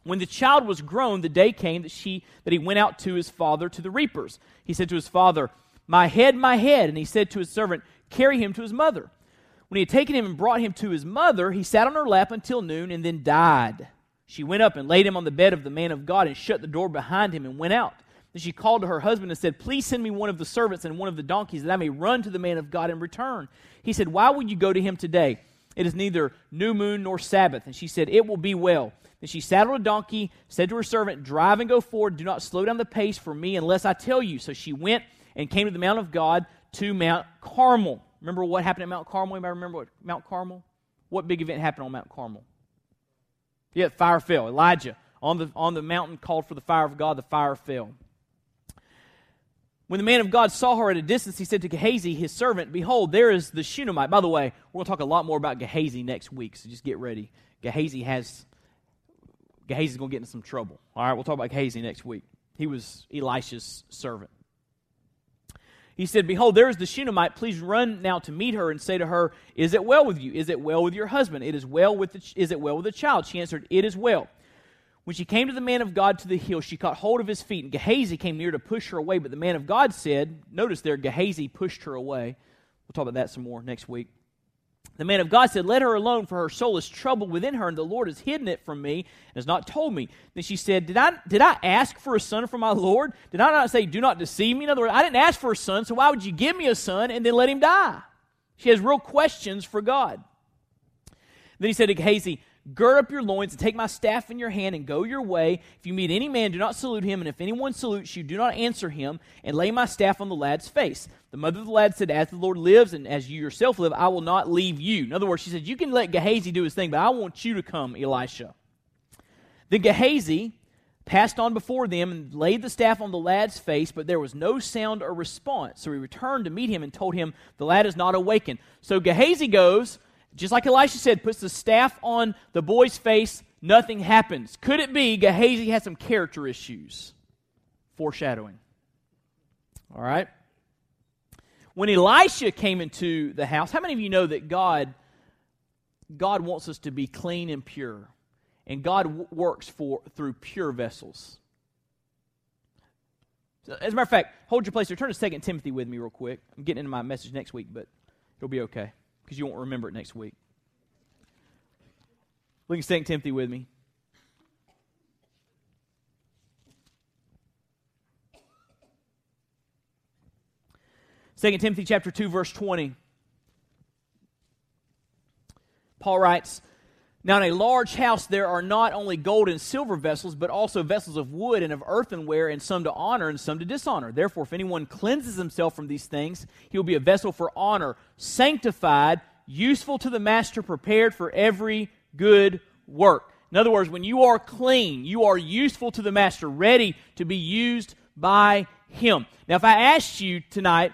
When 0.04 0.18
the 0.18 0.26
child 0.26 0.66
was 0.66 0.80
grown, 0.82 1.20
the 1.20 1.28
day 1.28 1.52
came 1.52 1.82
that, 1.82 1.90
she, 1.90 2.24
that 2.44 2.52
he 2.52 2.58
went 2.58 2.78
out 2.78 2.98
to 3.00 3.14
his 3.14 3.30
father 3.30 3.68
to 3.68 3.82
the 3.82 3.90
reapers. 3.90 4.38
He 4.64 4.72
said 4.72 4.88
to 4.88 4.94
his 4.94 5.08
father, 5.08 5.50
My 5.86 6.08
head, 6.08 6.36
my 6.36 6.56
head. 6.56 6.88
And 6.88 6.98
he 6.98 7.04
said 7.04 7.30
to 7.30 7.38
his 7.38 7.50
servant, 7.50 7.82
Carry 8.10 8.42
him 8.42 8.52
to 8.54 8.62
his 8.62 8.72
mother. 8.72 9.10
When 9.68 9.76
he 9.76 9.82
had 9.82 9.88
taken 9.88 10.14
him 10.14 10.26
and 10.26 10.36
brought 10.36 10.60
him 10.60 10.74
to 10.74 10.90
his 10.90 11.04
mother, 11.04 11.52
he 11.52 11.62
sat 11.62 11.86
on 11.86 11.94
her 11.94 12.06
lap 12.06 12.30
until 12.30 12.60
noon 12.60 12.90
and 12.90 13.02
then 13.02 13.22
died. 13.22 13.88
She 14.26 14.44
went 14.44 14.62
up 14.62 14.76
and 14.76 14.88
laid 14.88 15.06
him 15.06 15.16
on 15.16 15.24
the 15.24 15.30
bed 15.30 15.52
of 15.52 15.62
the 15.62 15.70
man 15.70 15.92
of 15.92 16.04
God 16.04 16.26
and 16.26 16.36
shut 16.36 16.60
the 16.60 16.66
door 16.66 16.88
behind 16.88 17.32
him 17.32 17.46
and 17.46 17.58
went 17.58 17.72
out. 17.72 17.94
Then 18.32 18.40
she 18.40 18.52
called 18.52 18.82
to 18.82 18.88
her 18.88 19.00
husband 19.00 19.30
and 19.30 19.38
said, 19.38 19.58
Please 19.58 19.84
send 19.84 20.02
me 20.02 20.10
one 20.10 20.30
of 20.30 20.38
the 20.38 20.44
servants 20.44 20.84
and 20.84 20.98
one 20.98 21.08
of 21.08 21.16
the 21.16 21.22
donkeys 21.22 21.62
that 21.62 21.72
I 21.72 21.76
may 21.76 21.90
run 21.90 22.22
to 22.22 22.30
the 22.30 22.38
man 22.38 22.58
of 22.58 22.70
God 22.70 22.90
and 22.90 23.00
return. 23.00 23.48
He 23.82 23.92
said, 23.92 24.08
Why 24.08 24.30
would 24.30 24.50
you 24.50 24.56
go 24.56 24.72
to 24.72 24.80
him 24.80 24.96
today? 24.96 25.40
It 25.76 25.86
is 25.86 25.94
neither 25.94 26.32
new 26.50 26.74
moon 26.74 27.02
nor 27.02 27.18
Sabbath. 27.18 27.64
And 27.66 27.76
she 27.76 27.86
said, 27.86 28.08
It 28.08 28.26
will 28.26 28.36
be 28.36 28.54
well. 28.54 28.92
Then 29.20 29.28
she 29.28 29.40
saddled 29.40 29.80
a 29.80 29.84
donkey, 29.84 30.30
said 30.48 30.70
to 30.70 30.76
her 30.76 30.82
servant, 30.82 31.24
Drive 31.24 31.60
and 31.60 31.68
go 31.68 31.80
forward. 31.80 32.16
Do 32.16 32.24
not 32.24 32.42
slow 32.42 32.64
down 32.64 32.78
the 32.78 32.84
pace 32.84 33.18
for 33.18 33.34
me 33.34 33.56
unless 33.56 33.84
I 33.84 33.92
tell 33.92 34.22
you. 34.22 34.38
So 34.38 34.52
she 34.52 34.72
went 34.72 35.04
and 35.36 35.50
came 35.50 35.66
to 35.66 35.72
the 35.72 35.78
Mount 35.78 35.98
of 35.98 36.10
God 36.10 36.46
to 36.72 36.94
Mount 36.94 37.26
Carmel. 37.40 38.02
Remember 38.20 38.44
what 38.44 38.64
happened 38.64 38.84
at 38.84 38.88
Mount 38.88 39.08
Carmel? 39.08 39.36
Anybody 39.36 39.50
remember 39.50 39.78
what 39.78 39.88
Mount 40.02 40.24
Carmel? 40.24 40.64
What 41.08 41.28
big 41.28 41.42
event 41.42 41.60
happened 41.60 41.84
on 41.84 41.92
Mount 41.92 42.08
Carmel? 42.08 42.42
Yeah, 43.74 43.88
fire 43.88 44.20
fell. 44.20 44.48
Elijah 44.48 44.96
on 45.22 45.38
the, 45.38 45.50
on 45.54 45.74
the 45.74 45.82
mountain 45.82 46.16
called 46.16 46.46
for 46.46 46.54
the 46.54 46.60
fire 46.60 46.84
of 46.84 46.96
God. 46.96 47.16
The 47.16 47.22
fire 47.22 47.54
fell. 47.54 47.90
When 49.92 49.98
the 49.98 50.04
man 50.04 50.22
of 50.22 50.30
God 50.30 50.50
saw 50.50 50.76
her 50.76 50.90
at 50.90 50.96
a 50.96 51.02
distance, 51.02 51.36
he 51.36 51.44
said 51.44 51.60
to 51.60 51.68
Gehazi, 51.68 52.14
his 52.14 52.32
servant, 52.32 52.72
Behold, 52.72 53.12
there 53.12 53.30
is 53.30 53.50
the 53.50 53.62
Shunammite. 53.62 54.08
By 54.08 54.22
the 54.22 54.28
way, 54.28 54.54
we're 54.72 54.78
going 54.78 54.86
to 54.86 54.88
talk 54.88 55.00
a 55.00 55.04
lot 55.04 55.26
more 55.26 55.36
about 55.36 55.58
Gehazi 55.58 56.02
next 56.02 56.32
week, 56.32 56.56
so 56.56 56.70
just 56.70 56.82
get 56.82 56.96
ready. 56.96 57.30
Gehazi 57.60 58.02
has, 58.04 58.46
Gehazi's 59.68 59.98
going 59.98 60.08
to 60.08 60.14
get 60.14 60.22
into 60.22 60.30
some 60.30 60.40
trouble. 60.40 60.80
All 60.96 61.04
right, 61.04 61.12
we'll 61.12 61.24
talk 61.24 61.34
about 61.34 61.50
Gehazi 61.50 61.82
next 61.82 62.06
week. 62.06 62.22
He 62.56 62.66
was 62.66 63.06
Elisha's 63.14 63.84
servant. 63.90 64.30
He 65.94 66.06
said, 66.06 66.26
Behold, 66.26 66.54
there 66.54 66.70
is 66.70 66.78
the 66.78 66.86
Shunammite. 66.86 67.36
Please 67.36 67.60
run 67.60 68.00
now 68.00 68.18
to 68.20 68.32
meet 68.32 68.54
her 68.54 68.70
and 68.70 68.80
say 68.80 68.96
to 68.96 69.04
her, 69.04 69.32
Is 69.56 69.74
it 69.74 69.84
well 69.84 70.06
with 70.06 70.18
you? 70.18 70.32
Is 70.32 70.48
it 70.48 70.58
well 70.58 70.82
with 70.82 70.94
your 70.94 71.08
husband? 71.08 71.44
It 71.44 71.54
is 71.54 71.66
well 71.66 71.94
with 71.94 72.12
the, 72.12 72.32
is 72.34 72.50
it 72.50 72.58
well 72.58 72.76
with 72.76 72.84
the 72.84 72.92
child? 72.92 73.26
She 73.26 73.40
answered, 73.40 73.66
It 73.68 73.84
is 73.84 73.94
well. 73.94 74.28
When 75.04 75.14
she 75.14 75.24
came 75.24 75.48
to 75.48 75.52
the 75.52 75.60
man 75.60 75.82
of 75.82 75.94
God 75.94 76.20
to 76.20 76.28
the 76.28 76.38
hill, 76.38 76.60
she 76.60 76.76
caught 76.76 76.96
hold 76.96 77.20
of 77.20 77.26
his 77.26 77.42
feet, 77.42 77.64
and 77.64 77.72
Gehazi 77.72 78.16
came 78.16 78.38
near 78.38 78.52
to 78.52 78.58
push 78.58 78.90
her 78.90 78.98
away. 78.98 79.18
But 79.18 79.32
the 79.32 79.36
man 79.36 79.56
of 79.56 79.66
God 79.66 79.92
said, 79.92 80.42
Notice 80.50 80.80
there, 80.80 80.96
Gehazi 80.96 81.48
pushed 81.48 81.84
her 81.84 81.94
away. 81.94 82.36
We'll 82.86 82.92
talk 82.94 83.02
about 83.02 83.14
that 83.14 83.30
some 83.30 83.42
more 83.42 83.62
next 83.62 83.88
week. 83.88 84.08
The 84.98 85.04
man 85.04 85.20
of 85.20 85.30
God 85.30 85.50
said, 85.50 85.66
Let 85.66 85.82
her 85.82 85.94
alone, 85.94 86.26
for 86.26 86.38
her 86.38 86.48
soul 86.48 86.76
is 86.76 86.88
troubled 86.88 87.30
within 87.30 87.54
her, 87.54 87.66
and 87.66 87.76
the 87.76 87.84
Lord 87.84 88.06
has 88.06 88.20
hidden 88.20 88.46
it 88.46 88.64
from 88.64 88.80
me 88.80 88.98
and 88.98 89.34
has 89.34 89.46
not 89.46 89.66
told 89.66 89.92
me. 89.92 90.08
Then 90.34 90.44
she 90.44 90.54
said, 90.54 90.86
Did 90.86 90.96
I, 90.96 91.12
did 91.26 91.40
I 91.40 91.58
ask 91.64 91.98
for 91.98 92.14
a 92.14 92.20
son 92.20 92.46
from 92.46 92.60
my 92.60 92.70
Lord? 92.70 93.12
Did 93.32 93.40
I 93.40 93.50
not 93.50 93.70
say, 93.70 93.86
Do 93.86 94.00
not 94.00 94.18
deceive 94.18 94.56
me? 94.56 94.64
In 94.64 94.70
other 94.70 94.82
words, 94.82 94.92
I 94.94 95.02
didn't 95.02 95.16
ask 95.16 95.40
for 95.40 95.52
a 95.52 95.56
son, 95.56 95.84
so 95.84 95.96
why 95.96 96.10
would 96.10 96.24
you 96.24 96.30
give 96.30 96.56
me 96.56 96.68
a 96.68 96.76
son 96.76 97.10
and 97.10 97.26
then 97.26 97.34
let 97.34 97.48
him 97.48 97.58
die? 97.58 98.00
She 98.56 98.68
has 98.68 98.78
real 98.78 99.00
questions 99.00 99.64
for 99.64 99.82
God. 99.82 100.22
Then 101.58 101.68
he 101.68 101.72
said 101.72 101.86
to 101.86 101.94
Gehazi, 101.94 102.40
Gird 102.74 102.98
up 102.98 103.10
your 103.10 103.24
loins 103.24 103.52
and 103.52 103.58
take 103.58 103.74
my 103.74 103.88
staff 103.88 104.30
in 104.30 104.38
your 104.38 104.50
hand 104.50 104.76
and 104.76 104.86
go 104.86 105.02
your 105.02 105.20
way. 105.20 105.60
If 105.80 105.86
you 105.86 105.92
meet 105.92 106.12
any 106.12 106.28
man, 106.28 106.52
do 106.52 106.58
not 106.58 106.76
salute 106.76 107.02
him, 107.02 107.20
and 107.20 107.28
if 107.28 107.40
anyone 107.40 107.72
salutes 107.72 108.14
you, 108.14 108.22
do 108.22 108.36
not 108.36 108.54
answer 108.54 108.88
him, 108.88 109.18
and 109.42 109.56
lay 109.56 109.72
my 109.72 109.84
staff 109.84 110.20
on 110.20 110.28
the 110.28 110.36
lad's 110.36 110.68
face. 110.68 111.08
The 111.32 111.38
mother 111.38 111.58
of 111.58 111.66
the 111.66 111.72
lad 111.72 111.96
said, 111.96 112.08
As 112.10 112.30
the 112.30 112.36
Lord 112.36 112.56
lives, 112.56 112.92
and 112.92 113.08
as 113.08 113.28
you 113.28 113.40
yourself 113.40 113.80
live, 113.80 113.92
I 113.92 114.06
will 114.08 114.20
not 114.20 114.48
leave 114.48 114.80
you. 114.80 115.02
In 115.02 115.12
other 115.12 115.26
words, 115.26 115.42
she 115.42 115.50
said, 115.50 115.66
You 115.66 115.76
can 115.76 115.90
let 115.90 116.12
Gehazi 116.12 116.52
do 116.52 116.62
his 116.62 116.72
thing, 116.72 116.90
but 116.90 117.00
I 117.00 117.08
want 117.08 117.44
you 117.44 117.54
to 117.54 117.64
come, 117.64 117.96
Elisha. 117.96 118.54
Then 119.68 119.80
Gehazi 119.80 120.52
passed 121.04 121.40
on 121.40 121.54
before 121.54 121.88
them 121.88 122.12
and 122.12 122.32
laid 122.32 122.62
the 122.62 122.70
staff 122.70 123.00
on 123.00 123.10
the 123.10 123.18
lad's 123.18 123.58
face, 123.58 123.90
but 123.90 124.06
there 124.06 124.20
was 124.20 124.36
no 124.36 124.60
sound 124.60 125.02
or 125.02 125.12
response. 125.12 125.80
So 125.80 125.90
he 125.90 125.98
returned 125.98 126.44
to 126.44 126.50
meet 126.50 126.70
him 126.70 126.84
and 126.84 126.92
told 126.92 127.14
him, 127.14 127.34
The 127.56 127.64
lad 127.64 127.86
is 127.86 127.96
not 127.96 128.14
awakened. 128.14 128.60
So 128.82 129.00
Gehazi 129.00 129.48
goes 129.48 129.98
just 130.34 130.52
like 130.52 130.66
Elisha 130.66 130.98
said, 130.98 131.22
puts 131.22 131.40
the 131.40 131.48
staff 131.48 131.98
on 132.02 132.34
the 132.52 132.62
boy's 132.62 132.96
face, 132.96 133.42
nothing 133.60 134.00
happens. 134.00 134.56
Could 134.60 134.80
it 134.80 134.92
be 134.92 135.16
Gehazi 135.16 135.68
had 135.68 135.82
some 135.82 135.96
character 135.96 136.46
issues? 136.46 137.12
Foreshadowing. 137.96 138.58
All 139.94 140.02
right? 140.02 140.28
When 141.74 141.88
Elisha 141.88 142.50
came 142.50 142.80
into 142.80 143.32
the 143.34 143.46
house, 143.46 143.70
how 143.70 143.80
many 143.80 143.94
of 143.94 144.00
you 144.00 144.10
know 144.10 144.26
that 144.26 144.48
God 144.48 144.94
God 146.14 146.42
wants 146.42 146.68
us 146.68 146.78
to 146.80 146.90
be 146.90 147.06
clean 147.06 147.48
and 147.48 147.64
pure? 147.64 148.08
And 148.66 148.82
God 148.82 149.04
w- 149.04 149.26
works 149.30 149.68
for 149.68 150.02
through 150.14 150.34
pure 150.34 150.70
vessels. 150.70 151.38
So, 153.64 153.76
as 153.80 153.92
a 153.92 153.96
matter 153.96 154.02
of 154.02 154.10
fact, 154.10 154.34
hold 154.48 154.66
your 154.66 154.72
place 154.72 154.88
there. 154.88 154.96
Turn 154.96 155.12
to 155.12 155.30
2 155.30 155.38
Timothy 155.38 155.70
with 155.70 155.88
me 155.88 155.98
real 155.98 156.10
quick. 156.10 156.40
I'm 156.56 156.64
getting 156.64 156.80
into 156.80 156.90
my 156.90 157.02
message 157.02 157.32
next 157.32 157.54
week, 157.54 157.68
but 157.72 157.86
it'll 158.38 158.48
be 158.48 158.60
okay 158.62 158.92
because 159.32 159.38
you 159.38 159.46
won't 159.46 159.60
remember 159.60 159.88
it 159.88 159.94
next 159.94 160.14
week. 160.14 160.34
Look 162.68 162.78
at 162.78 162.84
2 162.84 163.04
Timothy 163.04 163.32
with 163.32 163.48
me. 163.48 163.66
Second 171.34 171.60
Timothy 171.60 171.86
chapter 171.86 172.10
2 172.10 172.28
verse 172.28 172.52
20. 172.52 172.94
Paul 175.98 176.18
writes, 176.18 176.60
Now 177.24 177.36
in 177.36 177.52
a 177.52 177.54
large 177.54 177.94
house 177.94 178.26
there 178.26 178.48
are 178.48 178.62
not 178.62 178.92
only 178.92 179.16
gold 179.16 179.48
and 179.48 179.60
silver 179.60 179.96
vessels, 179.96 180.34
but 180.34 180.50
also 180.50 180.82
vessels 180.82 181.16
of 181.16 181.32
wood 181.32 181.62
and 181.62 181.72
of 181.72 181.82
earthenware, 181.86 182.48
and 182.48 182.60
some 182.60 182.84
to 182.84 182.92
honor 182.92 183.28
and 183.28 183.38
some 183.38 183.60
to 183.60 183.64
dishonor. 183.64 184.10
Therefore, 184.10 184.42
if 184.42 184.52
anyone 184.52 184.86
cleanses 184.86 185.36
himself 185.36 185.76
from 185.76 185.86
these 185.86 186.06
things, 186.06 186.46
he 186.68 186.78
will 186.78 186.84
be 186.84 186.96
a 186.96 187.00
vessel 187.00 187.30
for 187.30 187.52
honor, 187.56 187.96
sanctified, 188.16 189.20
useful 189.46 189.98
to 189.98 190.10
the 190.10 190.18
master, 190.18 190.62
prepared 190.62 191.14
for 191.14 191.30
every 191.30 191.90
good 192.16 192.60
work. 192.88 193.32
In 193.52 193.58
other 193.58 193.70
words, 193.70 193.88
when 193.88 194.02
you 194.02 194.24
are 194.24 194.38
clean, 194.38 195.04
you 195.04 195.24
are 195.24 195.38
useful 195.38 195.92
to 195.92 196.02
the 196.02 196.10
master, 196.10 196.48
ready 196.48 196.96
to 197.16 197.24
be 197.24 197.36
used 197.36 197.94
by 198.16 198.66
him. 198.88 199.26
Now, 199.46 199.56
if 199.56 199.64
I 199.64 199.94
asked 199.94 200.20
you 200.20 200.40
tonight, 200.50 200.92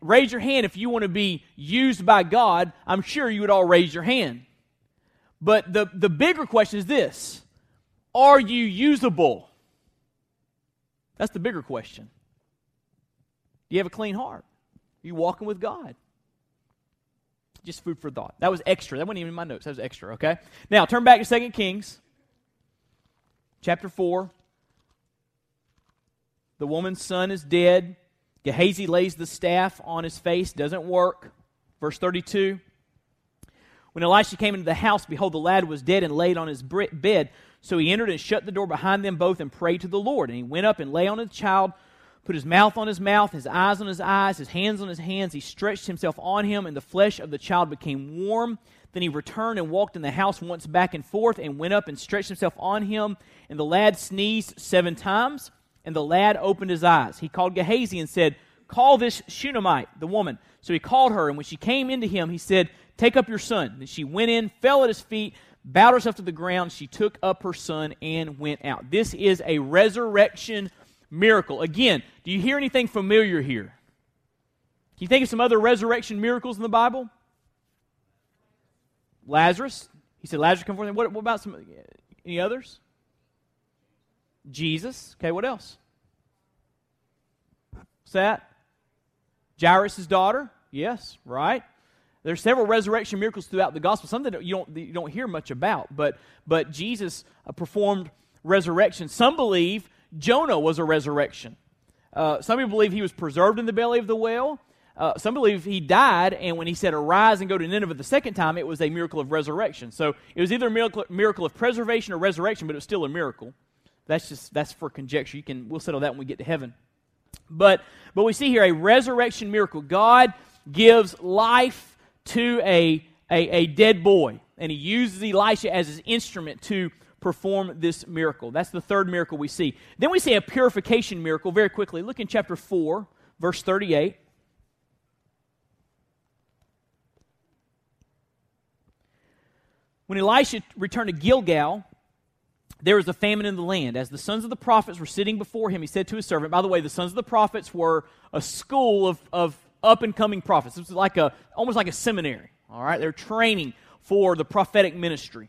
raise 0.00 0.32
your 0.32 0.40
hand 0.40 0.64
if 0.64 0.76
you 0.76 0.88
want 0.88 1.02
to 1.02 1.08
be 1.08 1.44
used 1.54 2.06
by 2.06 2.22
God, 2.22 2.72
I'm 2.86 3.02
sure 3.02 3.28
you 3.28 3.42
would 3.42 3.50
all 3.50 3.64
raise 3.64 3.92
your 3.92 4.04
hand. 4.04 4.45
But 5.40 5.72
the, 5.72 5.88
the 5.92 6.08
bigger 6.08 6.46
question 6.46 6.78
is 6.78 6.86
this 6.86 7.42
Are 8.14 8.40
you 8.40 8.64
usable? 8.64 9.48
That's 11.16 11.32
the 11.32 11.40
bigger 11.40 11.62
question. 11.62 12.10
Do 13.68 13.74
you 13.74 13.80
have 13.80 13.86
a 13.86 13.90
clean 13.90 14.14
heart? 14.14 14.44
Are 14.44 15.06
you 15.06 15.14
walking 15.14 15.46
with 15.46 15.60
God? 15.60 15.94
Just 17.64 17.82
food 17.82 17.98
for 17.98 18.10
thought. 18.10 18.34
That 18.38 18.50
was 18.50 18.62
extra. 18.64 18.98
That 18.98 19.06
wasn't 19.06 19.18
even 19.20 19.28
in 19.30 19.34
my 19.34 19.44
notes. 19.44 19.64
That 19.64 19.70
was 19.70 19.78
extra, 19.80 20.14
okay? 20.14 20.38
Now, 20.70 20.84
turn 20.84 21.02
back 21.02 21.18
to 21.18 21.24
Second 21.24 21.52
Kings, 21.52 22.00
chapter 23.60 23.88
4. 23.88 24.30
The 26.58 26.66
woman's 26.66 27.02
son 27.02 27.30
is 27.30 27.42
dead. 27.42 27.96
Gehazi 28.44 28.86
lays 28.86 29.16
the 29.16 29.26
staff 29.26 29.80
on 29.84 30.04
his 30.04 30.16
face. 30.16 30.52
Doesn't 30.52 30.84
work. 30.84 31.32
Verse 31.80 31.98
32. 31.98 32.60
When 33.96 34.02
Elisha 34.02 34.36
came 34.36 34.52
into 34.52 34.66
the 34.66 34.74
house, 34.74 35.06
behold, 35.06 35.32
the 35.32 35.38
lad 35.38 35.64
was 35.64 35.80
dead 35.80 36.02
and 36.02 36.14
laid 36.14 36.36
on 36.36 36.48
his 36.48 36.62
bed. 36.62 37.30
So 37.62 37.78
he 37.78 37.90
entered 37.90 38.10
and 38.10 38.20
shut 38.20 38.44
the 38.44 38.52
door 38.52 38.66
behind 38.66 39.02
them 39.02 39.16
both 39.16 39.40
and 39.40 39.50
prayed 39.50 39.80
to 39.80 39.88
the 39.88 39.98
Lord. 39.98 40.28
And 40.28 40.36
he 40.36 40.42
went 40.42 40.66
up 40.66 40.80
and 40.80 40.92
lay 40.92 41.08
on 41.08 41.16
the 41.16 41.24
child 41.24 41.72
put 42.26 42.34
his 42.34 42.44
mouth 42.44 42.76
on 42.76 42.88
his 42.88 43.00
mouth, 43.00 43.32
his 43.32 43.46
eyes 43.46 43.80
on 43.80 43.86
his 43.86 44.00
eyes, 44.00 44.36
his 44.36 44.48
hands 44.48 44.82
on 44.82 44.88
his 44.88 44.98
hands. 44.98 45.32
He 45.32 45.40
stretched 45.40 45.86
himself 45.86 46.16
on 46.18 46.44
him, 46.44 46.66
and 46.66 46.76
the 46.76 46.80
flesh 46.80 47.20
of 47.20 47.30
the 47.30 47.38
child 47.38 47.70
became 47.70 48.26
warm. 48.26 48.58
Then 48.92 49.02
he 49.02 49.08
returned 49.08 49.58
and 49.58 49.70
walked 49.70 49.96
in 49.96 50.02
the 50.02 50.10
house 50.10 50.42
once 50.42 50.66
back 50.66 50.92
and 50.92 51.06
forth, 51.06 51.38
and 51.38 51.58
went 51.58 51.72
up 51.72 51.88
and 51.88 51.98
stretched 51.98 52.28
himself 52.28 52.54
on 52.58 52.82
him. 52.82 53.16
And 53.48 53.58
the 53.58 53.64
lad 53.64 53.96
sneezed 53.96 54.60
seven 54.60 54.96
times, 54.96 55.52
and 55.84 55.94
the 55.94 56.02
lad 56.02 56.36
opened 56.36 56.70
his 56.70 56.84
eyes. 56.84 57.20
He 57.20 57.28
called 57.28 57.54
Gehazi 57.54 58.00
and 58.00 58.08
said, 58.08 58.36
Call 58.68 58.98
this 58.98 59.22
Shunammite, 59.28 60.00
the 60.00 60.08
woman. 60.08 60.38
So 60.60 60.72
he 60.72 60.80
called 60.80 61.12
her, 61.12 61.28
and 61.28 61.36
when 61.36 61.44
she 61.44 61.56
came 61.56 61.88
into 61.88 62.08
him, 62.08 62.30
he 62.30 62.38
said, 62.38 62.68
Take 62.96 63.16
up 63.16 63.28
your 63.28 63.38
son. 63.38 63.76
And 63.80 63.88
she 63.88 64.04
went 64.04 64.30
in, 64.30 64.50
fell 64.60 64.82
at 64.82 64.88
his 64.88 65.00
feet, 65.00 65.34
bowed 65.64 65.92
herself 65.92 66.16
to 66.16 66.22
the 66.22 66.32
ground. 66.32 66.72
She 66.72 66.86
took 66.86 67.18
up 67.22 67.42
her 67.42 67.52
son 67.52 67.94
and 68.00 68.38
went 68.38 68.64
out. 68.64 68.90
This 68.90 69.14
is 69.14 69.42
a 69.44 69.58
resurrection 69.58 70.70
miracle. 71.10 71.62
Again, 71.62 72.02
do 72.24 72.30
you 72.30 72.40
hear 72.40 72.56
anything 72.56 72.88
familiar 72.88 73.42
here? 73.42 73.74
Can 74.96 75.04
you 75.04 75.08
think 75.08 75.24
of 75.24 75.28
some 75.28 75.40
other 75.40 75.60
resurrection 75.60 76.20
miracles 76.20 76.56
in 76.56 76.62
the 76.62 76.68
Bible? 76.68 77.10
Lazarus. 79.26 79.88
He 80.20 80.26
said, 80.26 80.38
Lazarus 80.38 80.64
come 80.64 80.76
forth. 80.76 80.94
What, 80.94 81.12
what 81.12 81.20
about 81.20 81.42
some 81.42 81.56
any 82.24 82.40
others? 82.40 82.80
Jesus. 84.50 85.16
Okay, 85.18 85.32
what 85.32 85.44
else? 85.44 85.76
What's 87.72 88.12
that? 88.12 88.50
Jairus' 89.60 90.06
daughter. 90.06 90.50
Yes, 90.70 91.18
right. 91.24 91.62
There's 92.26 92.40
several 92.40 92.66
resurrection 92.66 93.20
miracles 93.20 93.46
throughout 93.46 93.72
the 93.72 93.78
gospel. 93.78 94.08
something 94.08 94.32
that 94.32 94.42
you 94.42 94.56
don't, 94.56 94.76
you 94.76 94.92
don't 94.92 95.12
hear 95.12 95.28
much 95.28 95.52
about, 95.52 95.94
but, 95.94 96.18
but 96.44 96.72
Jesus 96.72 97.24
uh, 97.46 97.52
performed 97.52 98.10
resurrection. 98.42 99.06
Some 99.06 99.36
believe 99.36 99.88
Jonah 100.18 100.58
was 100.58 100.80
a 100.80 100.84
resurrection. 100.84 101.56
Uh, 102.12 102.42
some 102.42 102.58
people 102.58 102.70
believe 102.70 102.90
he 102.90 103.00
was 103.00 103.12
preserved 103.12 103.60
in 103.60 103.66
the 103.66 103.72
belly 103.72 104.00
of 104.00 104.08
the 104.08 104.16
whale. 104.16 104.58
uh, 104.96 105.16
some 105.18 105.34
believe 105.34 105.62
he 105.62 105.78
died, 105.78 106.34
and 106.34 106.56
when 106.56 106.66
he 106.66 106.74
said, 106.74 106.94
Arise 106.94 107.40
and 107.40 107.48
go 107.48 107.56
to 107.56 107.68
Nineveh 107.68 107.94
the 107.94 108.02
second 108.02 108.34
time, 108.34 108.58
it 108.58 108.66
was 108.66 108.80
a 108.80 108.90
miracle 108.90 109.20
of 109.20 109.30
resurrection. 109.30 109.92
So 109.92 110.16
it 110.34 110.40
was 110.40 110.50
either 110.50 110.66
a 110.66 110.70
miracle, 110.70 111.04
miracle 111.08 111.46
of 111.46 111.54
preservation 111.54 112.12
or 112.12 112.18
resurrection, 112.18 112.66
but 112.66 112.74
it 112.74 112.78
was 112.78 112.82
still 112.82 113.04
a 113.04 113.08
miracle. 113.08 113.54
That's 114.08 114.28
just 114.28 114.52
that's 114.52 114.72
for 114.72 114.90
conjecture. 114.90 115.36
You 115.36 115.44
can 115.44 115.68
we'll 115.68 115.78
settle 115.78 116.00
that 116.00 116.10
when 116.10 116.18
we 116.18 116.24
get 116.24 116.38
to 116.38 116.44
heaven. 116.44 116.74
But 117.48 117.82
but 118.16 118.24
we 118.24 118.32
see 118.32 118.48
here 118.48 118.64
a 118.64 118.72
resurrection 118.72 119.52
miracle. 119.52 119.80
God 119.80 120.34
gives 120.72 121.20
life 121.20 121.95
to 122.26 122.60
a, 122.64 123.04
a, 123.30 123.48
a 123.48 123.66
dead 123.66 124.02
boy, 124.02 124.40
and 124.58 124.70
he 124.70 124.78
uses 124.78 125.22
Elisha 125.22 125.72
as 125.74 125.88
his 125.88 126.02
instrument 126.04 126.62
to 126.62 126.90
perform 127.20 127.76
this 127.80 128.06
miracle. 128.06 128.50
That's 128.50 128.70
the 128.70 128.80
third 128.80 129.08
miracle 129.08 129.38
we 129.38 129.48
see. 129.48 129.76
Then 129.98 130.10
we 130.10 130.18
see 130.18 130.34
a 130.34 130.40
purification 130.40 131.22
miracle 131.22 131.50
very 131.50 131.68
quickly. 131.68 132.02
Look 132.02 132.20
in 132.20 132.26
chapter 132.26 132.56
4, 132.56 133.06
verse 133.40 133.62
38. 133.62 134.16
When 140.06 140.18
Elisha 140.18 140.62
returned 140.76 141.08
to 141.08 141.12
Gilgal, 141.12 141.84
there 142.80 142.96
was 142.96 143.08
a 143.08 143.12
famine 143.12 143.46
in 143.46 143.56
the 143.56 143.62
land. 143.62 143.96
As 143.96 144.08
the 144.08 144.18
sons 144.18 144.44
of 144.44 144.50
the 144.50 144.56
prophets 144.56 145.00
were 145.00 145.06
sitting 145.06 145.38
before 145.38 145.70
him, 145.70 145.80
he 145.80 145.86
said 145.86 146.06
to 146.08 146.16
his 146.16 146.26
servant, 146.26 146.52
by 146.52 146.62
the 146.62 146.68
way, 146.68 146.80
the 146.80 146.88
sons 146.88 147.10
of 147.10 147.16
the 147.16 147.22
prophets 147.22 147.74
were 147.74 148.04
a 148.32 148.40
school 148.40 149.08
of, 149.08 149.18
of 149.32 149.56
up 149.86 150.02
and 150.02 150.14
coming 150.14 150.42
prophets. 150.42 150.76
Was 150.76 150.90
like 150.90 151.16
a, 151.16 151.32
almost 151.54 151.76
like 151.76 151.88
a 151.88 151.92
seminary. 151.92 152.50
All 152.68 152.82
right, 152.82 153.00
they're 153.00 153.12
training 153.12 153.72
for 154.00 154.36
the 154.36 154.44
prophetic 154.44 154.94
ministry. 154.94 155.48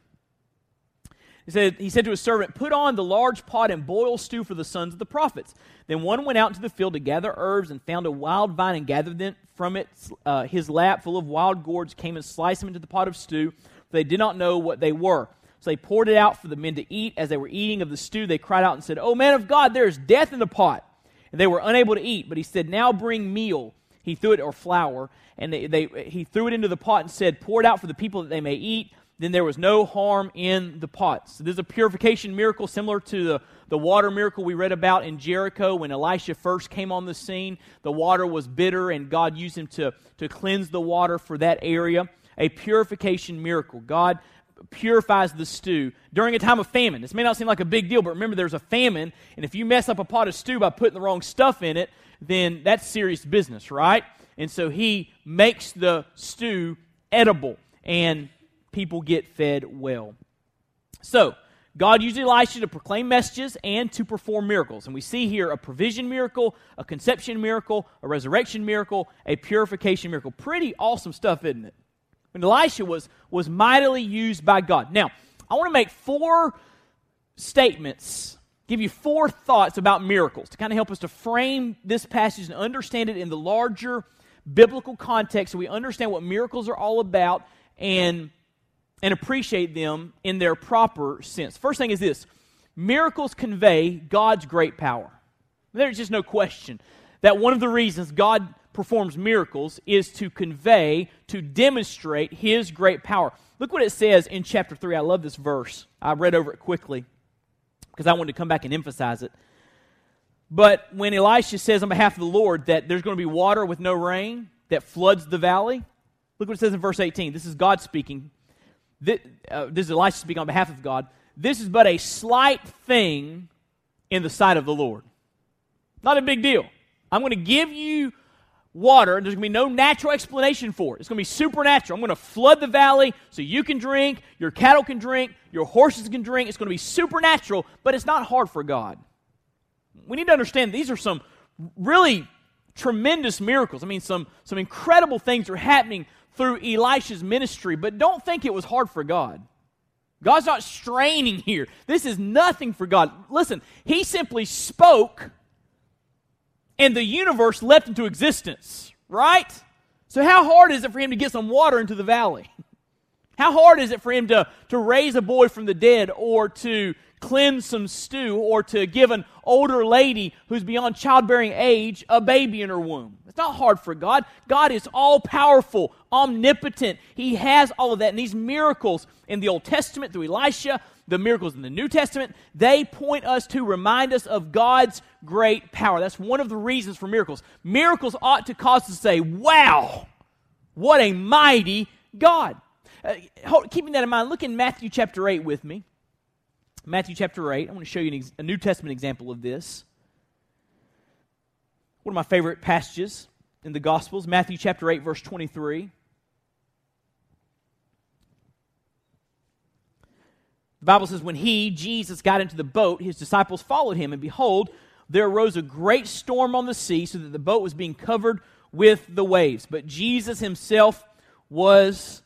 He 1.45 1.51
said, 1.51 1.75
he 1.79 1.89
said 1.89 2.03
to 2.03 2.11
his 2.11 2.19
servant, 2.19 2.55
Put 2.55 2.73
on 2.73 2.95
the 2.95 3.03
large 3.03 3.45
pot 3.45 3.71
and 3.71 3.87
boil 3.87 4.17
stew 4.17 4.43
for 4.43 4.53
the 4.53 4.65
sons 4.65 4.93
of 4.93 4.99
the 4.99 5.05
prophets. 5.05 5.55
Then 5.87 6.01
one 6.01 6.25
went 6.25 6.37
out 6.37 6.49
into 6.49 6.61
the 6.61 6.69
field 6.69 6.93
to 6.93 6.99
gather 6.99 7.33
herbs 7.37 7.71
and 7.71 7.81
found 7.83 8.05
a 8.05 8.11
wild 8.11 8.51
vine 8.51 8.75
and 8.75 8.85
gathered 8.85 9.17
them 9.17 9.35
from 9.55 9.77
it. 9.77 9.87
Uh, 10.25 10.43
his 10.43 10.69
lap 10.69 11.03
full 11.03 11.17
of 11.17 11.25
wild 11.25 11.63
gourds 11.63 11.93
came 11.93 12.17
and 12.17 12.25
sliced 12.25 12.59
them 12.59 12.67
into 12.67 12.79
the 12.79 12.87
pot 12.87 13.07
of 13.07 13.15
stew. 13.15 13.51
For 13.51 13.93
they 13.93 14.03
did 14.03 14.19
not 14.19 14.37
know 14.37 14.57
what 14.57 14.81
they 14.81 14.91
were. 14.91 15.29
So 15.61 15.71
they 15.71 15.77
poured 15.77 16.09
it 16.09 16.17
out 16.17 16.41
for 16.41 16.49
the 16.49 16.57
men 16.57 16.75
to 16.75 16.93
eat. 16.93 17.13
As 17.15 17.29
they 17.29 17.37
were 17.37 17.47
eating 17.47 17.81
of 17.81 17.89
the 17.89 17.97
stew, 17.97 18.27
they 18.27 18.37
cried 18.37 18.65
out 18.65 18.73
and 18.73 18.83
said, 18.83 18.99
Oh, 18.99 19.15
man 19.15 19.33
of 19.33 19.47
God, 19.47 19.73
there 19.73 19.87
is 19.87 19.97
death 19.97 20.33
in 20.33 20.39
the 20.39 20.47
pot. 20.47 20.83
And 21.31 21.39
they 21.39 21.47
were 21.47 21.61
unable 21.63 21.95
to 21.95 22.01
eat. 22.01 22.27
But 22.27 22.37
he 22.37 22.43
said, 22.43 22.67
Now 22.67 22.91
bring 22.91 23.33
meal. 23.33 23.73
He 24.07 24.15
threw 24.15 24.31
it, 24.31 24.39
or 24.39 24.51
flour, 24.51 25.09
and 25.37 25.53
they, 25.53 25.67
they, 25.67 25.87
he 26.07 26.23
threw 26.23 26.47
it 26.47 26.53
into 26.53 26.67
the 26.67 26.77
pot 26.77 27.01
and 27.01 27.11
said, 27.11 27.39
Pour 27.39 27.61
it 27.61 27.65
out 27.65 27.79
for 27.79 27.87
the 27.87 27.93
people 27.93 28.23
that 28.23 28.29
they 28.29 28.41
may 28.41 28.55
eat 28.55 28.91
then 29.19 29.31
there 29.31 29.43
was 29.43 29.57
no 29.57 29.85
harm 29.85 30.31
in 30.35 30.79
the 30.79 30.87
pots. 30.87 31.37
So 31.37 31.43
this 31.43 31.53
is 31.53 31.59
a 31.59 31.63
purification 31.63 32.35
miracle 32.35 32.67
similar 32.67 32.99
to 33.01 33.23
the, 33.23 33.41
the 33.67 33.77
water 33.77 34.11
miracle 34.11 34.43
we 34.43 34.53
read 34.53 34.71
about 34.71 35.05
in 35.05 35.17
Jericho 35.17 35.75
when 35.75 35.91
Elisha 35.91 36.35
first 36.35 36.69
came 36.69 36.91
on 36.91 37.05
the 37.05 37.13
scene. 37.13 37.57
The 37.81 37.91
water 37.91 38.27
was 38.27 38.47
bitter, 38.47 38.91
and 38.91 39.09
God 39.09 39.35
used 39.35 39.57
him 39.57 39.67
to, 39.67 39.93
to 40.19 40.29
cleanse 40.29 40.69
the 40.69 40.81
water 40.81 41.17
for 41.17 41.37
that 41.39 41.59
area. 41.63 42.07
A 42.37 42.49
purification 42.49 43.41
miracle. 43.41 43.79
God 43.79 44.19
purifies 44.69 45.33
the 45.33 45.45
stew 45.45 45.91
during 46.13 46.35
a 46.35 46.39
time 46.39 46.59
of 46.59 46.67
famine. 46.67 47.01
This 47.01 47.13
may 47.13 47.23
not 47.23 47.37
seem 47.37 47.47
like 47.47 47.59
a 47.59 47.65
big 47.65 47.89
deal, 47.89 48.03
but 48.03 48.11
remember 48.11 48.35
there's 48.35 48.53
a 48.53 48.59
famine, 48.59 49.13
and 49.35 49.45
if 49.45 49.55
you 49.55 49.65
mess 49.65 49.89
up 49.89 49.97
a 49.97 50.05
pot 50.05 50.27
of 50.27 50.35
stew 50.35 50.59
by 50.59 50.69
putting 50.69 50.93
the 50.93 51.01
wrong 51.01 51.21
stuff 51.23 51.63
in 51.63 51.77
it, 51.77 51.89
then 52.21 52.61
that's 52.63 52.85
serious 52.85 53.23
business, 53.23 53.71
right? 53.71 54.03
And 54.37 54.49
so 54.49 54.69
he 54.69 55.11
makes 55.25 55.71
the 55.71 56.05
stew 56.15 56.77
edible. 57.11 57.57
And 57.83 58.29
people 58.77 59.01
get 59.01 59.27
fed 59.27 59.65
well. 59.79 60.13
So, 61.01 61.35
God 61.77 62.01
used 62.01 62.17
Elisha 62.17 62.59
to 62.59 62.67
proclaim 62.67 63.07
messages 63.07 63.55
and 63.63 63.91
to 63.93 64.03
perform 64.03 64.47
miracles. 64.47 64.85
And 64.85 64.95
we 64.95 65.01
see 65.01 65.27
here 65.27 65.51
a 65.51 65.57
provision 65.57 66.09
miracle, 66.09 66.55
a 66.77 66.83
conception 66.83 67.39
miracle, 67.39 67.87
a 68.01 68.07
resurrection 68.07 68.65
miracle, 68.65 69.07
a 69.25 69.35
purification 69.35 70.11
miracle. 70.11 70.31
Pretty 70.31 70.73
awesome 70.77 71.13
stuff, 71.13 71.45
isn't 71.45 71.65
it? 71.65 71.73
When 72.31 72.43
Elisha 72.43 72.83
was, 72.83 73.09
was 73.29 73.47
mightily 73.47 74.01
used 74.01 74.43
by 74.43 74.61
God. 74.61 74.91
Now, 74.91 75.11
I 75.49 75.55
want 75.55 75.67
to 75.67 75.73
make 75.73 75.89
four 75.89 76.53
statements, 77.35 78.37
give 78.67 78.81
you 78.81 78.89
four 78.89 79.29
thoughts 79.29 79.77
about 79.77 80.03
miracles 80.03 80.49
to 80.49 80.57
kind 80.57 80.71
of 80.71 80.75
help 80.75 80.91
us 80.91 80.99
to 80.99 81.07
frame 81.07 81.77
this 81.83 82.05
passage 82.05 82.45
and 82.45 82.53
understand 82.53 83.09
it 83.09 83.17
in 83.17 83.29
the 83.29 83.37
larger 83.37 84.03
biblical 84.51 84.95
context 84.95 85.51
so 85.51 85.57
we 85.57 85.67
understand 85.67 86.11
what 86.11 86.23
miracles 86.23 86.69
are 86.69 86.77
all 86.77 86.99
about 86.99 87.45
and 87.77 88.29
and 89.03 89.13
appreciate 89.13 89.75
them 89.75 90.13
in 90.23 90.39
their 90.39 90.55
proper 90.55 91.21
sense. 91.21 91.55
First 91.55 91.77
thing 91.77 91.91
is 91.91 91.99
this 91.99 92.25
miracles 92.75 93.33
convey 93.33 93.91
God's 93.91 94.45
great 94.45 94.77
power. 94.77 95.11
There's 95.73 95.97
just 95.97 96.11
no 96.11 96.23
question 96.23 96.81
that 97.21 97.37
one 97.37 97.53
of 97.53 97.59
the 97.59 97.69
reasons 97.69 98.11
God 98.11 98.53
performs 98.73 99.17
miracles 99.17 99.79
is 99.85 100.11
to 100.13 100.29
convey, 100.29 101.09
to 101.27 101.41
demonstrate 101.41 102.33
His 102.33 102.71
great 102.71 103.03
power. 103.03 103.33
Look 103.59 103.73
what 103.73 103.81
it 103.81 103.91
says 103.91 104.27
in 104.27 104.43
chapter 104.43 104.75
3. 104.75 104.95
I 104.95 104.99
love 104.99 105.21
this 105.21 105.35
verse. 105.35 105.87
I 106.01 106.13
read 106.13 106.35
over 106.35 106.51
it 106.53 106.59
quickly 106.59 107.05
because 107.97 108.05
I 108.05 108.13
wanted 108.13 108.33
to 108.33 108.37
come 108.37 108.47
back 108.47 108.63
and 108.63 108.71
emphasize 108.75 109.23
it. 109.23 109.31
But 110.51 110.87
when 110.93 111.15
Elisha 111.15 111.57
says 111.57 111.81
on 111.81 111.89
behalf 111.89 112.13
of 112.13 112.19
the 112.19 112.25
Lord 112.25 112.67
that 112.67 112.87
there's 112.87 113.01
going 113.01 113.17
to 113.17 113.19
be 113.19 113.25
water 113.25 113.65
with 113.65 113.79
no 113.79 113.93
rain 113.93 114.49
that 114.69 114.83
floods 114.83 115.25
the 115.25 115.39
valley, 115.39 115.83
look 116.37 116.47
what 116.47 116.55
it 116.55 116.59
says 116.59 116.75
in 116.75 116.79
verse 116.79 116.99
18. 116.99 117.33
This 117.33 117.47
is 117.47 117.55
God 117.55 117.81
speaking. 117.81 118.29
This, 119.01 119.19
uh, 119.49 119.65
this 119.71 119.87
is 119.87 119.91
Elisha 119.91 120.19
speaking 120.19 120.39
on 120.39 120.45
behalf 120.45 120.69
of 120.69 120.83
God. 120.83 121.07
This 121.35 121.59
is 121.59 121.69
but 121.69 121.87
a 121.87 121.97
slight 121.97 122.61
thing 122.85 123.49
in 124.11 124.21
the 124.21 124.29
sight 124.29 124.57
of 124.57 124.65
the 124.65 124.73
Lord. 124.73 125.03
Not 126.03 126.17
a 126.17 126.21
big 126.21 126.43
deal. 126.43 126.65
I'm 127.11 127.21
going 127.21 127.31
to 127.31 127.35
give 127.35 127.71
you 127.71 128.13
water, 128.77 129.17
and 129.17 129.25
there's 129.25 129.35
going 129.35 129.41
to 129.41 129.49
be 129.49 129.53
no 129.53 129.67
natural 129.67 130.13
explanation 130.13 130.71
for 130.71 130.95
it. 130.95 130.99
It's 130.99 131.09
going 131.09 131.17
to 131.17 131.21
be 131.21 131.25
supernatural. 131.25 131.95
I'm 131.95 132.01
going 132.01 132.09
to 132.09 132.15
flood 132.15 132.59
the 132.59 132.67
valley 132.67 133.13
so 133.31 133.41
you 133.41 133.63
can 133.63 133.79
drink, 133.79 134.21
your 134.37 134.51
cattle 134.51 134.83
can 134.83 134.99
drink, 134.99 135.31
your 135.51 135.65
horses 135.65 136.07
can 136.07 136.21
drink. 136.21 136.47
It's 136.47 136.57
going 136.57 136.67
to 136.67 136.73
be 136.73 136.77
supernatural, 136.77 137.65
but 137.83 137.95
it's 137.95 138.05
not 138.05 138.25
hard 138.25 138.49
for 138.49 138.63
God. 138.63 138.99
We 140.07 140.15
need 140.15 140.27
to 140.27 140.33
understand 140.33 140.71
these 140.71 140.91
are 140.91 140.97
some 140.97 141.21
really 141.75 142.27
tremendous 142.75 143.41
miracles. 143.41 143.83
I 143.83 143.87
mean, 143.87 144.01
some, 144.01 144.27
some 144.43 144.57
incredible 144.57 145.17
things 145.17 145.49
are 145.49 145.55
happening 145.55 146.05
through 146.35 146.59
Elisha's 146.63 147.23
ministry, 147.23 147.75
but 147.75 147.97
don't 147.97 148.23
think 148.23 148.45
it 148.45 148.53
was 148.53 148.63
hard 148.63 148.89
for 148.89 149.03
God. 149.03 149.41
God's 150.23 150.45
not 150.45 150.63
straining 150.63 151.39
here. 151.39 151.67
This 151.87 152.05
is 152.05 152.17
nothing 152.17 152.73
for 152.73 152.87
God. 152.87 153.11
Listen, 153.29 153.61
he 153.83 154.03
simply 154.03 154.45
spoke 154.45 155.31
and 156.79 156.95
the 156.95 157.03
universe 157.03 157.63
leapt 157.63 157.87
into 157.87 158.05
existence, 158.05 158.91
right? 159.09 159.51
So, 160.07 160.23
how 160.23 160.43
hard 160.43 160.71
is 160.71 160.83
it 160.83 160.91
for 160.91 160.99
him 160.99 161.11
to 161.11 161.15
get 161.15 161.31
some 161.31 161.49
water 161.49 161.79
into 161.79 161.95
the 161.95 162.03
valley? 162.03 162.51
How 163.37 163.51
hard 163.51 163.79
is 163.79 163.91
it 163.91 164.01
for 164.01 164.11
him 164.11 164.29
to, 164.29 164.47
to 164.69 164.79
raise 164.79 165.13
a 165.13 165.21
boy 165.21 165.47
from 165.47 165.65
the 165.65 165.75
dead 165.75 166.09
or 166.15 166.49
to 166.49 166.95
cleanse 167.19 167.67
some 167.67 167.87
stew 167.87 168.35
or 168.35 168.63
to 168.63 168.85
give 168.85 169.11
an 169.11 169.25
older 169.43 169.85
lady 169.85 170.33
who's 170.49 170.63
beyond 170.63 170.95
childbearing 170.95 171.51
age 171.51 172.03
a 172.09 172.19
baby 172.19 172.61
in 172.61 172.69
her 172.69 172.79
womb. 172.79 173.17
It's 173.27 173.37
not 173.37 173.55
hard 173.55 173.79
for 173.79 173.95
God. 173.95 174.25
God 174.47 174.71
is 174.71 174.87
all 174.93 175.19
powerful, 175.19 175.93
omnipotent. 176.11 176.99
He 177.15 177.35
has 177.35 177.71
all 177.77 177.93
of 177.93 177.99
that. 177.99 178.09
And 178.09 178.19
these 178.19 178.35
miracles 178.35 179.07
in 179.27 179.39
the 179.39 179.49
Old 179.49 179.63
Testament 179.63 180.13
through 180.13 180.33
Elisha, 180.33 180.81
the 181.07 181.17
miracles 181.17 181.55
in 181.55 181.61
the 181.61 181.69
New 181.69 181.87
Testament, 181.87 182.35
they 182.53 182.83
point 182.83 183.25
us 183.25 183.47
to 183.47 183.63
remind 183.63 184.13
us 184.13 184.25
of 184.25 184.51
God's 184.51 185.01
great 185.23 185.71
power. 185.71 185.99
That's 185.99 186.19
one 186.19 186.39
of 186.39 186.49
the 186.49 186.57
reasons 186.57 186.97
for 186.97 187.07
miracles. 187.07 187.43
Miracles 187.63 188.15
ought 188.21 188.47
to 188.47 188.53
cause 188.53 188.83
us 188.83 188.87
to 188.87 188.93
say, 188.93 189.19
wow, 189.19 190.07
what 190.73 190.99
a 190.99 191.13
mighty 191.13 191.87
God. 192.17 192.59
Uh, 193.03 193.15
keeping 193.71 193.93
that 193.93 194.03
in 194.03 194.09
mind, 194.09 194.29
look 194.29 194.43
in 194.43 194.57
Matthew 194.57 194.89
chapter 194.89 195.27
8 195.27 195.43
with 195.43 195.63
me. 195.63 195.83
Matthew 196.85 197.15
chapter 197.15 197.51
8. 197.51 197.69
I 197.69 197.71
want 197.71 197.85
to 197.85 197.89
show 197.89 197.99
you 197.99 198.15
ex- 198.15 198.33
a 198.37 198.43
New 198.43 198.57
Testament 198.57 198.91
example 198.91 199.31
of 199.31 199.41
this. 199.41 199.85
One 202.03 202.11
of 202.11 202.15
my 202.15 202.23
favorite 202.23 202.61
passages 202.61 203.27
in 203.63 203.73
the 203.73 203.79
Gospels, 203.79 204.27
Matthew 204.27 204.57
chapter 204.57 204.89
8, 204.89 205.03
verse 205.03 205.21
23. 205.21 205.91
The 210.79 210.85
Bible 210.85 211.07
says, 211.07 211.21
When 211.21 211.35
he, 211.35 211.69
Jesus, 211.69 212.21
got 212.21 212.41
into 212.41 212.55
the 212.55 212.63
boat, 212.63 213.01
his 213.01 213.17
disciples 213.17 213.61
followed 213.61 213.97
him, 213.97 214.13
and 214.13 214.21
behold, 214.21 214.69
there 215.09 215.27
arose 215.27 215.57
a 215.57 215.61
great 215.61 216.07
storm 216.07 216.55
on 216.55 216.65
the 216.65 216.73
sea, 216.73 217.05
so 217.05 217.17
that 217.17 217.31
the 217.31 217.39
boat 217.39 217.61
was 217.61 217.73
being 217.73 217.93
covered 217.93 218.41
with 218.71 219.05
the 219.07 219.23
waves. 219.23 219.65
But 219.69 219.87
Jesus 219.87 220.39
himself 220.39 221.03
was 221.49 222.21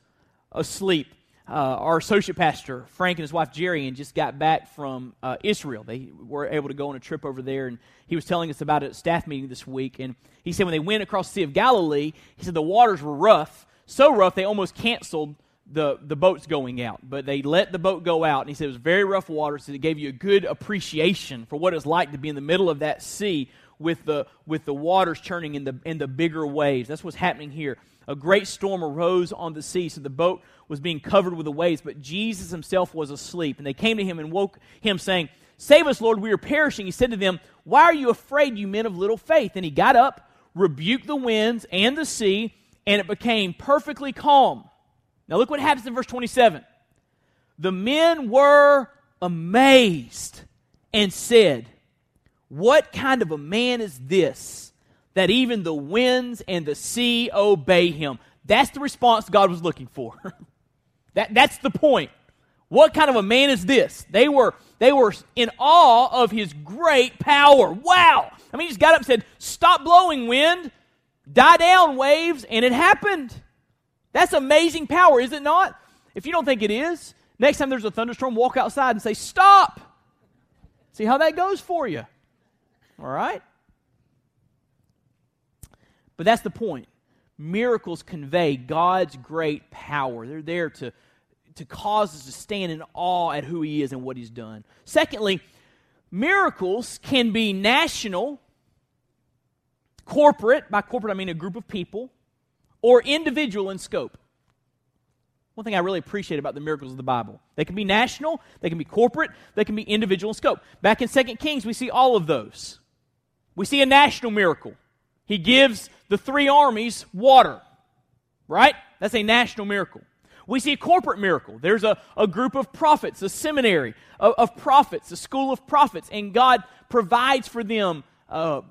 asleep 0.52 1.08
uh, 1.52 1.54
our 1.54 1.98
associate 1.98 2.38
pastor, 2.38 2.86
Frank, 2.92 3.20
and 3.20 3.24
his 3.24 3.34
wife 3.34 3.52
Jerry, 3.52 3.86
and 3.86 3.98
just 3.98 4.16
got 4.16 4.40
back 4.40 4.74
from 4.74 5.14
uh, 5.22 5.36
Israel. 5.44 5.84
They 5.84 6.08
were 6.26 6.48
able 6.48 6.70
to 6.70 6.74
go 6.74 6.90
on 6.90 6.96
a 6.96 7.00
trip 7.00 7.26
over 7.26 7.42
there, 7.42 7.68
and 7.68 7.78
he 8.08 8.16
was 8.16 8.24
telling 8.24 8.50
us 8.50 8.62
about 8.62 8.84
it 8.84 8.88
at 8.88 8.96
staff 8.96 9.28
meeting 9.28 9.50
this 9.50 9.68
week. 9.68 10.00
And 10.00 10.16
he 10.44 10.54
said 10.54 10.66
when 10.66 10.72
they 10.72 10.80
went 10.80 11.04
across 11.04 11.28
the 11.28 11.34
Sea 11.34 11.44
of 11.44 11.52
Galilee, 11.52 12.14
he 12.38 12.46
said 12.46 12.54
the 12.54 12.62
waters 12.62 13.02
were 13.02 13.16
rough, 13.16 13.66
so 13.86 14.16
rough 14.16 14.34
they 14.34 14.46
almost 14.46 14.76
canceled 14.76 15.36
the, 15.69 15.97
the 16.02 16.15
boats 16.15 16.47
going 16.47 16.82
out. 16.82 17.00
But 17.04 17.26
they 17.26 17.41
let 17.41 17.71
the 17.71 17.80
boat 17.80 18.04
go 18.04 18.24
out, 18.24 18.41
and 18.41 18.50
he 18.50 18.56
said 18.56 18.65
it 18.65 18.67
was 18.67 18.78
very 18.78 19.04
rough 19.04 19.30
water, 19.30 19.58
so 19.58 19.71
it 19.71 19.82
gave 19.82 19.97
you 20.00 20.10
a 20.10 20.13
good 20.13 20.45
appreciation 20.45 21.45
for 21.45 21.58
what 21.58 21.74
it's 21.74 21.86
like 21.86 22.12
to 22.12 22.17
be 22.17 22.30
in 22.30 22.36
the 22.36 22.41
middle 22.41 22.69
of 22.69 22.80
that 22.80 23.02
sea 23.02 23.50
with 23.80 24.04
the, 24.06 24.28
with 24.45 24.65
the 24.65 24.74
waters 24.74 25.19
churning 25.19 25.56
in 25.56 25.63
the, 25.63 25.76
in 25.86 25.97
the 25.97 26.08
bigger 26.08 26.45
waves. 26.45 26.88
That's 26.88 27.04
what's 27.04 27.17
happening 27.17 27.52
here. 27.52 27.78
A 28.08 28.15
great 28.15 28.47
storm 28.47 28.84
arose 28.84 29.32
on 29.32 29.54
the 29.54 29.62
sea, 29.62 29.89
so 29.89 30.02
the 30.02 30.10
boat 30.10 30.41
was 30.67 30.80
being 30.80 31.00
covered 31.00 31.34
with 31.34 31.45
the 31.45 31.52
waves, 31.52 31.82
but 31.82 32.02
Jesus 32.02 32.50
himself 32.50 32.93
was 32.93 33.12
asleep. 33.12 33.58
And 33.58 33.65
they 33.65 33.74
came 33.74 33.97
to 33.97 34.04
him 34.04 34.19
and 34.19 34.32
woke 34.32 34.58
him, 34.82 34.97
saying, 34.97 35.30
Save 35.58 35.86
us, 35.86 36.02
Lord, 36.02 36.19
we 36.19 36.32
are 36.32 36.38
perishing. 36.38 36.88
He 36.88 36.91
said 36.91 37.12
to 37.12 37.17
them, 37.17 37.39
Why 37.63 37.84
are 37.84 37.93
you 37.93 38.10
afraid, 38.10 38.58
you 38.58 38.67
men 38.67 38.88
of 38.88 38.97
little 38.97 39.17
faith? 39.17 39.52
And 39.56 39.63
he 39.63 39.69
got 39.69 39.95
up, 39.95 40.32
rebuked 40.56 41.06
the 41.06 41.15
winds 41.15 41.67
and 41.71 41.95
the 41.95 42.06
sea, 42.06 42.56
and 42.88 43.00
it 43.00 43.08
became 43.08 43.54
perfectly 43.54 44.12
calm. 44.12 44.67
Now 45.28 45.38
look 45.38 45.50
what 45.50 45.60
happens 45.60 45.88
in 45.88 45.94
verse 45.94 46.06
27. 46.06 46.64
The 47.60 47.72
men 47.72 48.30
were 48.30 48.88
amazed 49.22 50.42
and 50.94 51.14
said, 51.14 51.68
What 52.50 52.92
kind 52.92 53.22
of 53.22 53.32
a 53.32 53.38
man 53.38 53.82
is 53.82 54.00
this 54.00 54.74
that 55.14 55.30
even 55.30 55.64
the 55.64 55.74
winds 55.74 56.42
and 56.48 56.66
the 56.66 56.76
sea 56.76 57.30
obey 57.34 57.92
him? 57.92 58.20
That's 58.46 58.72
the 58.72 58.80
response 58.80 59.30
God 59.30 59.50
was 59.50 59.62
looking 59.62 59.88
for. 59.88 60.14
that, 61.14 61.34
that's 61.34 61.58
the 61.60 61.70
point. 61.70 62.12
What 62.70 62.94
kind 62.94 63.10
of 63.10 63.18
a 63.18 63.22
man 63.22 63.50
is 63.50 63.66
this? 63.66 64.06
They 64.10 64.30
were, 64.30 64.56
they 64.80 64.94
were 64.94 65.14
in 65.36 65.52
awe 65.60 66.24
of 66.24 66.32
his 66.32 66.54
great 66.54 67.20
power. 67.20 67.72
Wow. 67.72 68.32
I 68.54 68.58
mean, 68.58 68.68
he 68.68 68.70
just 68.70 68.80
got 68.80 68.94
up 68.94 69.00
and 69.00 69.06
said, 69.06 69.26
Stop 69.38 69.84
blowing, 69.84 70.28
wind, 70.28 70.72
die 71.32 71.58
down, 71.58 71.98
waves, 71.98 72.46
and 72.46 72.64
it 72.64 72.72
happened. 72.72 73.36
That's 74.13 74.34
amazing 74.34 74.88
power, 74.88 75.19
is 75.19 75.32
it 75.32 75.41
not? 75.41 75.80
If 76.15 76.26
you 76.26 76.32
don't 76.32 76.45
think 76.45 76.62
it 76.62 76.71
is, 76.71 77.13
next 77.39 77.58
time 77.58 77.69
there's 77.69 77.86
a 77.86 77.91
thunderstorm, 77.91 78.36
walk 78.36 78.58
outside 78.58 78.91
and 78.91 79.02
say, 79.02 79.13
Stop. 79.13 79.80
See 80.93 81.06
how 81.06 81.17
that 81.19 81.36
goes 81.36 81.62
for 81.62 81.88
you. 81.88 82.06
All 83.00 83.08
right? 83.08 83.41
But 86.17 86.26
that's 86.26 86.41
the 86.41 86.50
point. 86.50 86.88
Miracles 87.38 88.04
convey 88.04 88.56
God's 88.56 89.15
great 89.15 89.71
power. 89.71 90.28
They're 90.28 90.41
there 90.41 90.69
to, 90.69 90.93
to 91.56 91.65
cause 91.65 92.13
us 92.13 92.26
to 92.26 92.32
stand 92.32 92.71
in 92.71 92.84
awe 92.93 93.32
at 93.32 93.43
who 93.43 93.62
He 93.62 93.82
is 93.82 93.93
and 93.93 94.04
what 94.04 94.17
He's 94.17 94.30
done. 94.30 94.63
Secondly, 94.86 95.39
miracles 96.12 97.00
can 97.02 97.32
be 97.32 97.54
national, 97.54 98.39
corporate, 100.06 100.69
by 100.69 100.82
corporate 100.82 101.12
I 101.12 101.15
mean 101.15 101.30
a 101.30 101.34
group 101.34 101.56
of 101.56 101.67
people, 101.67 102.12
or 102.82 103.02
individual 103.02 103.70
in 103.70 103.78
scope. 103.78 104.17
One 105.56 105.65
thing 105.65 105.76
I 105.76 105.80
really 105.80 106.00
appreciate 106.00 106.39
about 106.39 106.56
the 106.56 106.62
miracles 106.62 106.91
of 106.91 106.98
the 106.98 107.04
Bible. 107.04 107.39
They 107.56 107.65
can 107.65 107.76
be 107.76 107.84
national, 107.84 108.41
they 108.62 108.70
can 108.70 108.78
be 108.78 108.86
corporate, 108.86 109.32
they 109.56 109.65
can 109.65 109.76
be 109.76 109.84
individual 109.84 110.32
in 110.32 110.36
scope. 110.36 110.60
Back 110.82 111.02
in 111.02 111.08
2 111.08 111.36
Kings, 111.36 111.65
we 111.65 111.74
see 111.74 111.89
all 111.89 112.15
of 112.15 112.26
those. 112.26 112.80
We 113.56 113.65
see 113.65 113.82
a 113.82 113.86
national 113.86 114.32
miracle. 114.32 114.74
He 115.26 115.38
gives 115.38 115.89
the 116.10 116.17
three 116.17 116.48
armies 116.48 117.06
water, 117.13 117.62
right? 118.48 118.76
That's 119.00 119.15
a 119.15 119.24
national 119.24 119.65
miracle. 119.65 120.02
We 120.48 120.60
see 120.60 120.74
a 120.74 120.78
corporate 120.78 121.20
miracle. 121.20 121.60
There's 121.60 121.84
a, 121.84 121.98
a 122.17 122.28
group 122.28 122.56
of 122.56 122.74
prophets, 122.74 123.22
a 123.22 123.30
seminary 123.30 123.94
of, 124.20 124.34
of 124.38 124.58
prophets, 124.58 125.12
a 125.12 125.15
school 125.15 125.52
of 125.52 125.67
prophets, 125.67 126.10
and 126.12 126.34
God 126.34 126.63
provides 126.89 127.48
for 127.48 127.63
them 127.63 128.04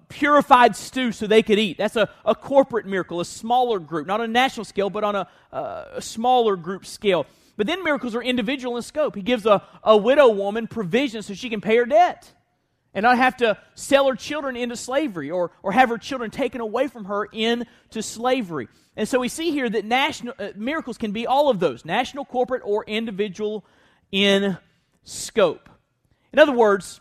purified 0.09 0.75
stew 0.75 1.12
so 1.12 1.27
they 1.27 1.42
could 1.42 1.59
eat. 1.59 1.77
That's 1.77 1.96
a, 1.96 2.09
a 2.25 2.35
corporate 2.35 2.87
miracle, 2.87 3.20
a 3.20 3.25
smaller 3.25 3.79
group, 3.79 4.07
not 4.07 4.20
on 4.20 4.31
a 4.31 4.33
national 4.33 4.64
scale, 4.64 4.88
but 4.88 5.05
on 5.05 5.14
a, 5.14 5.29
a 5.53 6.01
smaller 6.01 6.57
group 6.57 6.87
scale. 6.87 7.27
But 7.57 7.66
then 7.66 7.85
miracles 7.85 8.14
are 8.14 8.23
individual 8.23 8.77
in 8.77 8.83
scope. 8.83 9.14
He 9.14 9.23
gives 9.23 9.44
a, 9.44 9.62
a 9.83 9.94
widow 9.96 10.29
woman 10.31 10.66
provision 10.66 11.23
so 11.23 11.35
she 11.35 11.51
can 11.51 11.61
pay 11.61 11.77
her 11.77 11.85
debt 11.85 12.33
and 12.94 13.03
not 13.03 13.18
have 13.18 13.37
to 13.37 13.59
sell 13.75 14.09
her 14.09 14.16
children 14.16 14.57
into 14.57 14.77
slavery 14.77 15.31
or, 15.31 15.51
or 15.62 15.73
have 15.73 15.90
her 15.90 15.99
children 15.99 16.31
taken 16.31 16.61
away 16.61 16.87
from 16.87 17.05
her 17.05 17.27
into 17.27 18.03
slavery. 18.03 18.68
And 18.96 19.07
so 19.09 19.20
we 19.20 19.29
see 19.29 19.51
here 19.51 19.68
that 19.68 19.85
national 19.85 20.35
uh, 20.38 20.49
miracles 20.57 20.99
can 20.99 21.12
be 21.12 21.27
all 21.27 21.51
of 21.51 21.61
those 21.61 21.85
national, 21.85 22.25
corporate, 22.25 22.62
or 22.64 22.85
individual 22.87 23.64
in 24.11 24.57
scope. 25.05 25.68
In 26.33 26.38
other 26.38 26.53
words, 26.53 27.01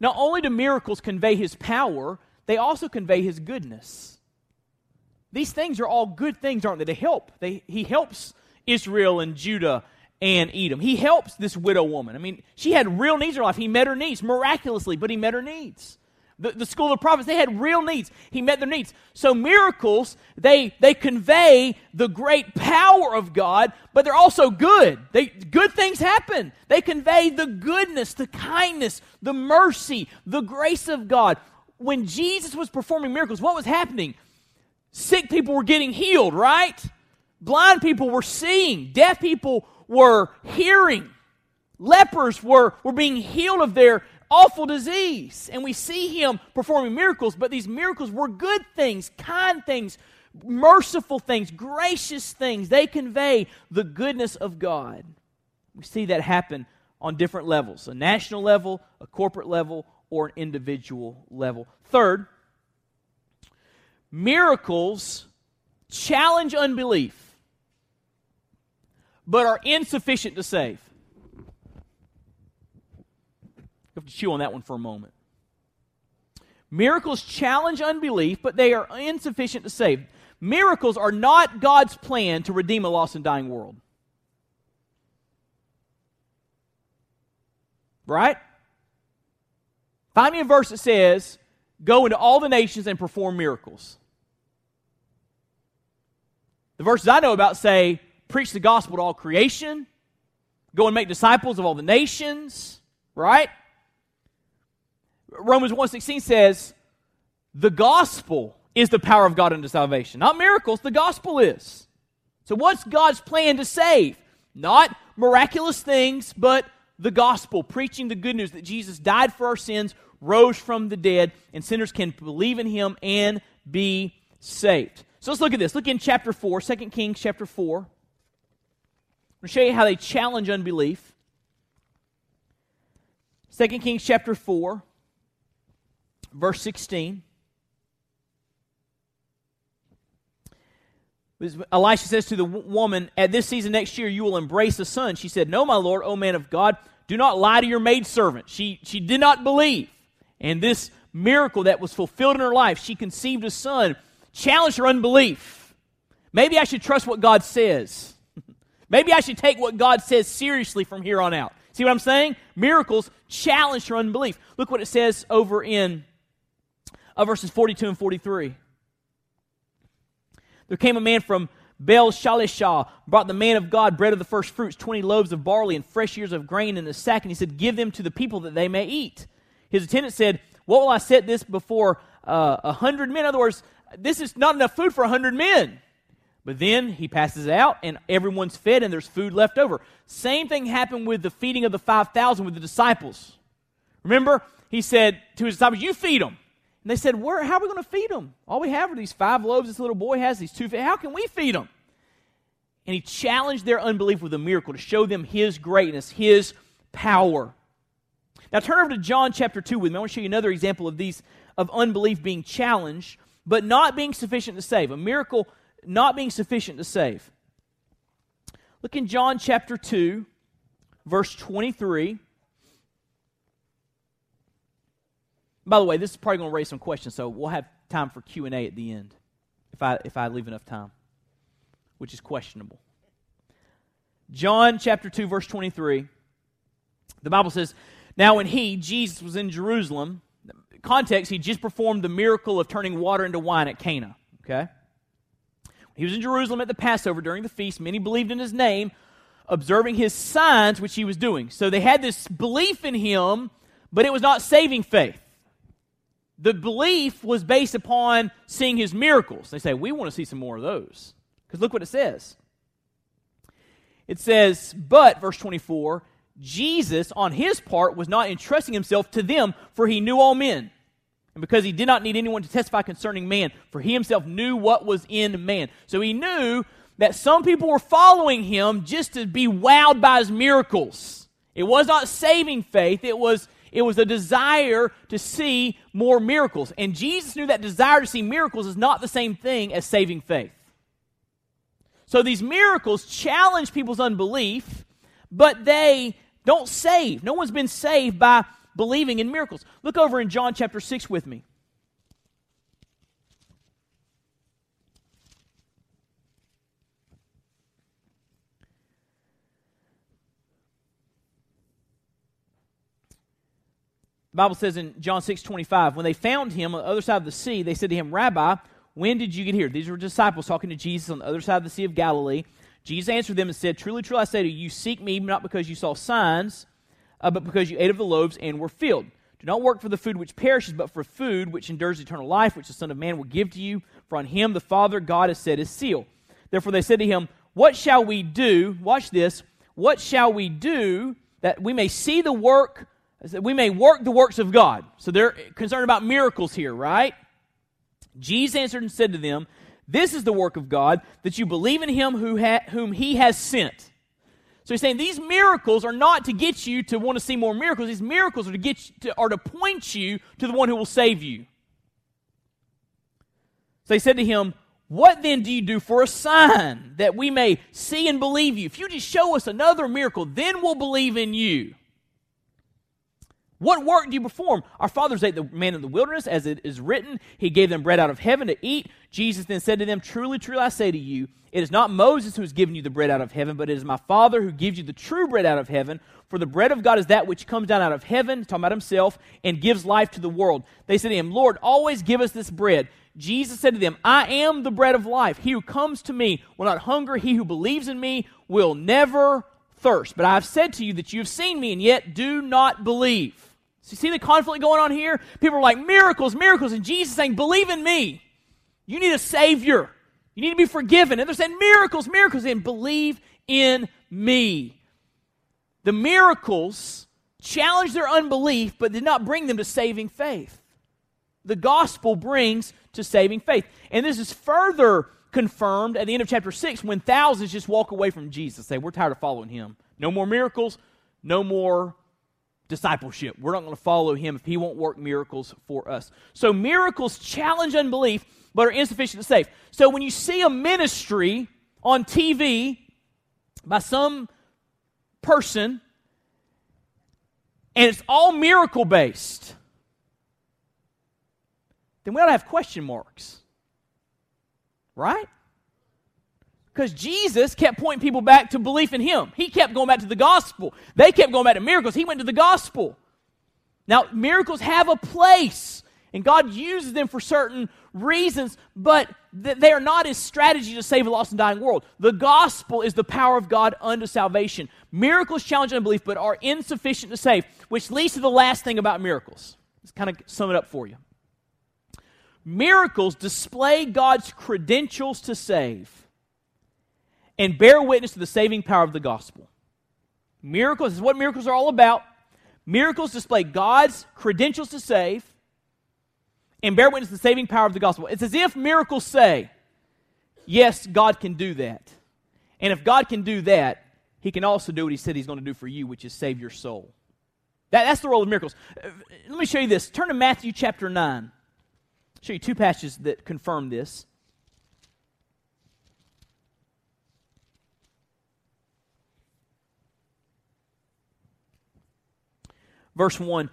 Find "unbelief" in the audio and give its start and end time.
66.54-67.36, 77.80-78.38, 130.50-131.14, 154.86-155.74, 163.96-164.38, 203.80-204.20, 211.72-212.22, 293.98-294.84, 418.08-418.76, 437.74-438.24, 475.72-476.04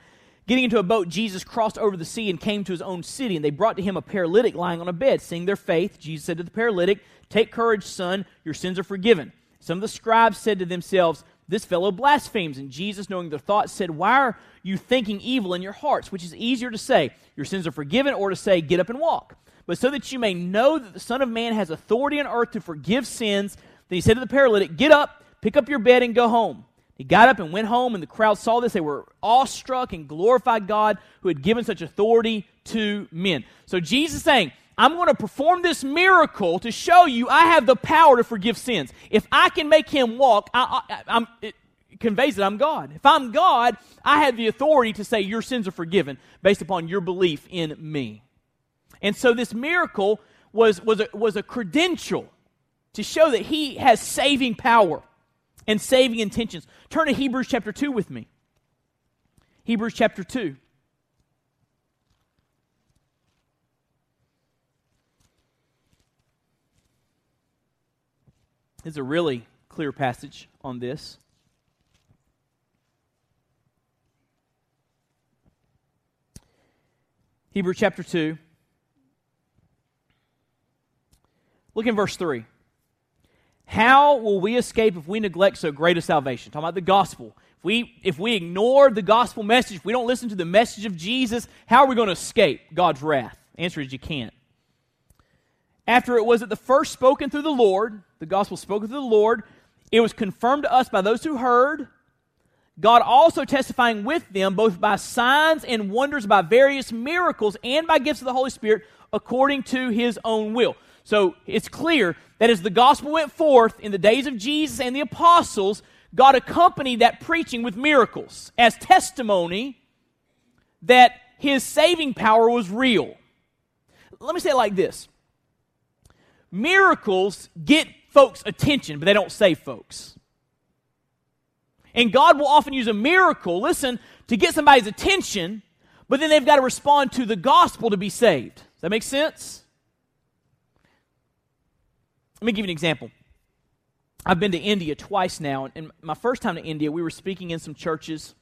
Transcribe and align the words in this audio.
Getting 0.48 0.64
into 0.64 0.80
a 0.80 0.84
boat, 0.84 1.10
Jesus 1.10 1.44
crossed 1.44 1.78
over 1.78 1.98
the 1.98 2.06
sea 2.06 2.30
and 2.30 2.40
came 2.40 2.64
to 2.64 2.72
his 2.72 2.82
own 2.82 3.04
city, 3.04 3.36
and 3.36 3.44
they 3.44 3.50
brought 3.50 3.76
to 3.76 3.84
him 3.84 3.98
a 3.98 4.02
paralytic 4.02 4.56
lying 4.56 4.80
on 4.80 4.88
a 4.88 4.94
bed. 4.94 5.22
Seeing 5.22 5.44
their 5.44 5.58
faith, 5.58 6.00
Jesus 6.00 6.24
said 6.24 6.38
to 6.38 6.44
the 6.44 6.50
paralytic, 6.50 7.00
Take 7.28 7.52
courage, 7.52 7.84
son, 7.84 8.26
your 8.46 8.54
sins 8.54 8.80
are 8.80 8.84
forgiven. 8.84 9.34
Some 9.60 9.80
of 9.80 9.82
the 9.82 9.90
scribes 9.90 10.38
said 10.38 10.60
to 10.60 10.66
themselves, 10.66 11.26
This 11.48 11.66
fellow 11.66 11.92
blasphemes. 11.92 12.58
And 12.58 12.70
Jesus, 12.70 13.10
knowing 13.10 13.30
their 13.30 13.40
thoughts, 13.40 13.72
said, 13.72 13.92
Why 13.92 14.18
are 14.20 14.40
you 14.64 14.78
thinking 14.78 15.20
evil 15.22 15.54
in 15.54 15.62
your 15.62 15.74
hearts? 15.74 16.12
Which 16.12 16.24
is 16.24 16.36
easier 16.36 16.72
to 16.72 16.78
say, 16.78 17.12
Your 17.36 17.46
sins 17.46 17.68
are 17.68 17.72
forgiven, 17.72 18.14
or 18.14 18.30
to 18.30 18.36
say, 18.36 18.62
Get 18.62 18.80
up 18.80 18.90
and 18.90 19.00
walk. 19.00 19.36
But 19.66 19.78
so 19.78 19.90
that 19.92 20.12
you 20.12 20.20
may 20.20 20.34
know 20.34 20.80
that 20.80 20.94
the 20.94 21.00
Son 21.00 21.22
of 21.22 21.30
Man 21.30 21.54
has 21.54 21.70
authority 21.70 22.20
on 22.20 22.28
earth 22.28 22.52
to 22.52 22.62
forgive 22.62 23.06
sins, 23.06 23.56
then 23.90 23.98
he 23.98 24.02
said 24.02 24.16
to 24.16 24.20
the 24.20 24.28
paralytic, 24.28 24.78
Get 24.78 24.92
up, 24.92 25.24
pick 25.42 25.58
up 25.58 25.70
your 25.70 25.80
bed, 25.80 26.04
and 26.04 26.16
go 26.16 26.30
home. 26.30 26.66
He 26.96 27.04
got 27.04 27.30
up 27.30 27.40
and 27.40 27.52
went 27.52 27.68
home, 27.68 27.96
and 27.96 28.02
the 28.04 28.08
crowd 28.08 28.38
saw 28.38 28.60
this. 28.60 28.74
They 28.74 28.80
were 28.80 29.08
awestruck 29.24 29.92
and 29.92 30.08
glorified 30.08 30.68
God 30.68 31.00
who 31.22 31.30
had 31.30 31.42
given 31.42 31.64
such 31.64 31.82
authority 31.82 32.48
to 32.66 33.08
men. 33.12 33.44
So 33.66 33.80
Jesus 33.80 34.22
saying, 34.22 34.52
I'm 34.78 34.94
going 34.94 35.08
to 35.08 35.16
perform 35.16 35.62
this 35.62 35.84
miracle 35.84 36.60
to 36.60 36.72
show 36.72 37.06
you 37.06 37.30
I 37.30 37.46
have 37.48 37.66
the 37.66 37.76
power 37.76 38.18
to 38.18 38.24
forgive 38.24 38.58
sins. 38.58 38.92
If 39.10 39.28
I 39.32 39.50
can 39.50 39.70
make 39.70 39.90
him 39.90 40.18
walk, 40.18 40.50
I, 40.54 40.82
I, 41.08 41.28
it 41.42 41.56
conveys 42.00 42.36
that 42.38 42.46
I'm 42.46 42.58
God. 42.58 42.92
If 42.96 43.06
I'm 43.06 43.32
God, 43.32 43.78
I 44.04 44.24
have 44.24 44.38
the 44.38 44.48
authority 44.48 44.94
to 44.94 45.04
say 45.04 45.22
your 45.22 45.42
sins 45.42 45.68
are 45.68 45.72
forgiven 45.72 46.18
based 46.42 46.62
upon 46.62 46.88
your 46.88 47.02
belief 47.02 47.48
in 47.50 47.76
me. 47.78 48.24
And 49.02 49.16
so 49.16 49.34
this 49.34 49.54
miracle 49.54 50.20
was, 50.54 50.82
was, 50.82 51.00
a, 51.00 51.08
was 51.14 51.36
a 51.36 51.44
credential 51.44 52.30
to 52.94 53.04
show 53.04 53.32
that 53.32 53.44
he 53.44 53.76
has 53.76 54.02
saving 54.02 54.56
power 54.56 55.02
and 55.68 55.80
saving 55.80 56.20
intentions. 56.20 56.68
Turn 56.90 57.08
to 57.08 57.14
Hebrews 57.14 57.48
chapter 57.48 57.72
2 57.72 57.92
with 57.92 58.10
me. 58.10 58.28
Hebrews 59.64 59.94
chapter 59.94 60.24
2. 60.24 60.56
Is 68.84 68.98
a 68.98 69.04
really 69.04 69.48
clear 69.70 69.92
passage 69.92 70.50
on 70.64 70.80
this. 70.80 71.18
Hebrew 77.52 77.74
chapter 77.74 78.02
2. 78.02 78.38
Look 81.76 81.86
in 81.86 81.96
verse 81.96 82.16
3. 82.16 82.46
How 83.66 84.18
will 84.18 84.42
we 84.42 84.58
escape 84.58 84.98
if 84.98 85.08
we 85.08 85.20
neglect 85.20 85.58
so 85.58 85.72
great 85.72 85.98
a 85.98 86.02
salvation? 86.02 86.52
Talking 86.52 86.66
about 86.66 86.76
the 86.76 86.82
gospel. 86.82 87.36
If 87.58 87.64
we, 87.64 87.96
if 88.04 88.20
we 88.20 88.36
ignore 88.36 88.90
the 88.90 89.02
gospel 89.02 89.44
message, 89.44 89.78
if 89.78 89.86
we 89.86 89.94
don't 89.94 90.08
listen 90.08 90.30
to 90.30 90.36
the 90.36 90.46
message 90.46 90.86
of 90.86 90.98
Jesus, 90.98 91.48
how 91.68 91.84
are 91.84 91.88
we 91.88 91.96
going 91.96 92.08
to 92.08 92.14
escape 92.14 92.62
God's 92.74 93.02
wrath? 93.02 93.38
answer 93.58 93.80
is 93.80 93.94
you 93.94 94.00
can't. 94.00 94.34
After 95.92 96.16
it 96.16 96.26
was 96.26 96.42
at 96.42 96.48
the 96.48 96.56
first 96.56 96.94
spoken 96.94 97.30
through 97.30 97.42
the 97.42 97.50
Lord, 97.50 98.02
the 98.20 98.26
gospel 98.26 98.56
spoken 98.56 98.88
through 98.88 99.02
the 99.02 99.06
Lord, 99.06 99.44
it 99.92 100.00
was 100.00 100.14
confirmed 100.14 100.64
to 100.64 100.72
us 100.72 100.88
by 100.88 101.02
those 101.02 101.22
who 101.22 101.36
heard, 101.36 101.90
God 102.80 103.02
also 103.02 103.44
testifying 103.44 104.06
with 104.06 104.24
them, 104.30 104.56
both 104.56 104.80
by 104.80 104.96
signs 104.96 105.66
and 105.66 105.92
wonders, 105.92 106.26
by 106.26 106.44
various 106.44 106.94
miracles, 106.94 107.58
and 107.62 107.86
by 107.88 108.00
gifts 108.00 108.22
of 108.22 108.26
the 108.26 108.32
Holy 108.32 108.52
Spirit, 108.52 108.84
according 109.12 109.64
to 109.64 109.90
his 109.90 110.18
own 110.24 110.54
will. 110.54 110.78
So 111.04 111.36
it's 111.46 111.68
clear 111.68 112.16
that 112.40 112.50
as 112.50 112.62
the 112.62 112.70
gospel 112.70 113.12
went 113.12 113.34
forth 113.34 113.78
in 113.82 113.92
the 113.92 113.98
days 113.98 114.28
of 114.28 114.38
Jesus 114.38 114.80
and 114.80 114.96
the 114.96 115.02
apostles, 115.02 115.84
God 116.16 116.36
accompanied 116.36 117.00
that 117.00 117.20
preaching 117.20 117.64
with 117.64 117.76
miracles 117.76 118.54
as 118.58 118.78
testimony 118.78 119.78
that 120.84 121.16
his 121.38 121.64
saving 121.64 122.14
power 122.14 122.50
was 122.50 122.70
real. 122.70 123.18
Let 124.22 124.34
me 124.34 124.40
say 124.40 124.52
it 124.52 124.56
like 124.56 124.76
this 124.76 125.10
Miracles 126.52 127.50
get 127.64 127.88
folks' 128.10 128.44
attention, 128.46 129.00
but 129.00 129.06
they 129.06 129.14
don't 129.14 129.32
save 129.32 129.60
folks. 129.60 130.18
And 131.94 132.12
God 132.12 132.38
will 132.38 132.48
often 132.48 132.74
use 132.74 132.88
a 132.88 132.94
miracle, 132.94 133.62
listen, 133.62 134.00
to 134.28 134.38
get 134.38 134.54
somebody's 134.54 134.88
attention, 134.88 135.62
but 136.08 136.20
then 136.20 136.30
they've 136.30 136.46
got 136.46 136.58
to 136.58 136.62
respond 136.62 137.12
to 137.14 137.26
the 137.26 137.36
gospel 137.36 137.90
to 137.90 137.98
be 137.98 138.10
saved. 138.10 138.56
Does 138.56 138.82
that 138.82 138.90
make 138.90 139.04
sense? 139.04 139.64
Let 142.42 142.46
me 142.48 142.52
give 142.54 142.66
you 142.66 142.68
an 142.68 142.72
example. 142.72 143.12
I've 144.26 144.40
been 144.40 144.52
to 144.52 144.58
India 144.58 144.96
twice 144.96 145.40
now, 145.40 145.70
and 145.76 145.92
my 146.02 146.14
first 146.14 146.42
time 146.42 146.56
to 146.56 146.64
India, 146.64 146.92
we 146.92 147.02
were 147.02 147.10
speaking 147.10 147.52
in 147.52 147.60
some 147.60 147.74
churches. 147.74 148.36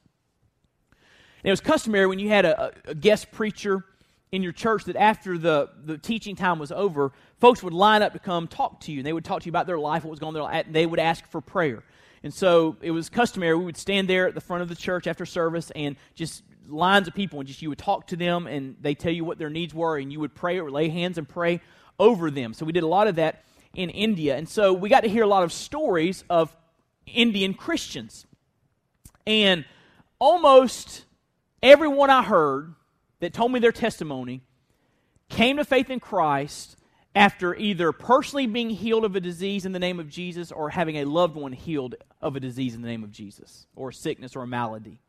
And 1.42 1.48
it 1.48 1.50
was 1.50 1.60
customary 1.60 2.06
when 2.06 2.18
you 2.18 2.28
had 2.28 2.44
a, 2.44 2.72
a 2.86 2.94
guest 2.94 3.30
preacher 3.30 3.84
in 4.32 4.42
your 4.42 4.52
church 4.52 4.84
that 4.84 4.96
after 4.96 5.36
the, 5.36 5.70
the 5.84 5.98
teaching 5.98 6.36
time 6.36 6.58
was 6.58 6.70
over, 6.70 7.12
folks 7.38 7.62
would 7.62 7.72
line 7.72 8.02
up 8.02 8.12
to 8.12 8.18
come 8.18 8.46
talk 8.46 8.80
to 8.80 8.92
you. 8.92 9.00
And 9.00 9.06
they 9.06 9.12
would 9.12 9.24
talk 9.24 9.42
to 9.42 9.46
you 9.46 9.50
about 9.50 9.66
their 9.66 9.78
life, 9.78 10.04
what 10.04 10.10
was 10.10 10.20
going 10.20 10.36
on, 10.36 10.52
and 10.52 10.74
they 10.74 10.86
would 10.86 11.00
ask 11.00 11.26
for 11.26 11.40
prayer. 11.40 11.82
And 12.22 12.32
so 12.32 12.76
it 12.80 12.90
was 12.90 13.08
customary. 13.08 13.56
We 13.56 13.64
would 13.64 13.76
stand 13.76 14.08
there 14.08 14.28
at 14.28 14.34
the 14.34 14.40
front 14.40 14.62
of 14.62 14.68
the 14.68 14.74
church 14.76 15.06
after 15.06 15.26
service 15.26 15.72
and 15.74 15.96
just 16.14 16.42
lines 16.68 17.08
of 17.08 17.14
people, 17.14 17.40
and 17.40 17.48
just 17.48 17.62
you 17.62 17.68
would 17.70 17.78
talk 17.78 18.06
to 18.08 18.16
them, 18.16 18.46
and 18.46 18.76
they 18.80 18.94
tell 18.94 19.12
you 19.12 19.24
what 19.24 19.38
their 19.38 19.50
needs 19.50 19.74
were, 19.74 19.96
and 19.96 20.12
you 20.12 20.20
would 20.20 20.34
pray 20.34 20.60
or 20.60 20.70
lay 20.70 20.88
hands 20.88 21.18
and 21.18 21.28
pray 21.28 21.60
over 21.98 22.30
them. 22.30 22.54
So 22.54 22.64
we 22.64 22.72
did 22.72 22.84
a 22.84 22.88
lot 22.88 23.08
of 23.08 23.16
that 23.16 23.44
in 23.74 23.90
India. 23.90 24.36
And 24.36 24.48
so 24.48 24.72
we 24.72 24.88
got 24.88 25.00
to 25.00 25.08
hear 25.08 25.24
a 25.24 25.28
lot 25.28 25.42
of 25.42 25.52
stories 25.52 26.24
of 26.30 26.54
Indian 27.06 27.54
Christians. 27.54 28.26
And 29.26 29.64
almost 30.18 31.04
everyone 31.62 32.10
I 32.10 32.22
heard 32.22 32.74
that 33.20 33.32
told 33.32 33.52
me 33.52 33.60
their 33.60 33.72
testimony 33.72 34.42
came 35.28 35.56
to 35.56 35.64
faith 35.64 35.90
in 35.90 36.00
Christ 36.00 36.76
after 37.14 37.54
either 37.54 37.92
personally 37.92 38.46
being 38.46 38.70
healed 38.70 39.04
of 39.04 39.16
a 39.16 39.20
disease 39.20 39.64
in 39.64 39.72
the 39.72 39.78
name 39.78 39.98
of 39.98 40.08
Jesus 40.08 40.52
or 40.52 40.70
having 40.70 40.96
a 40.96 41.04
loved 41.04 41.36
one 41.36 41.52
healed 41.52 41.94
of 42.20 42.36
a 42.36 42.40
disease 42.40 42.74
in 42.74 42.82
the 42.82 42.88
name 42.88 43.02
of 43.02 43.10
Jesus 43.10 43.66
or 43.74 43.92
sickness 43.92 44.36
or 44.36 44.42
a 44.42 44.46
malady. 44.46 45.00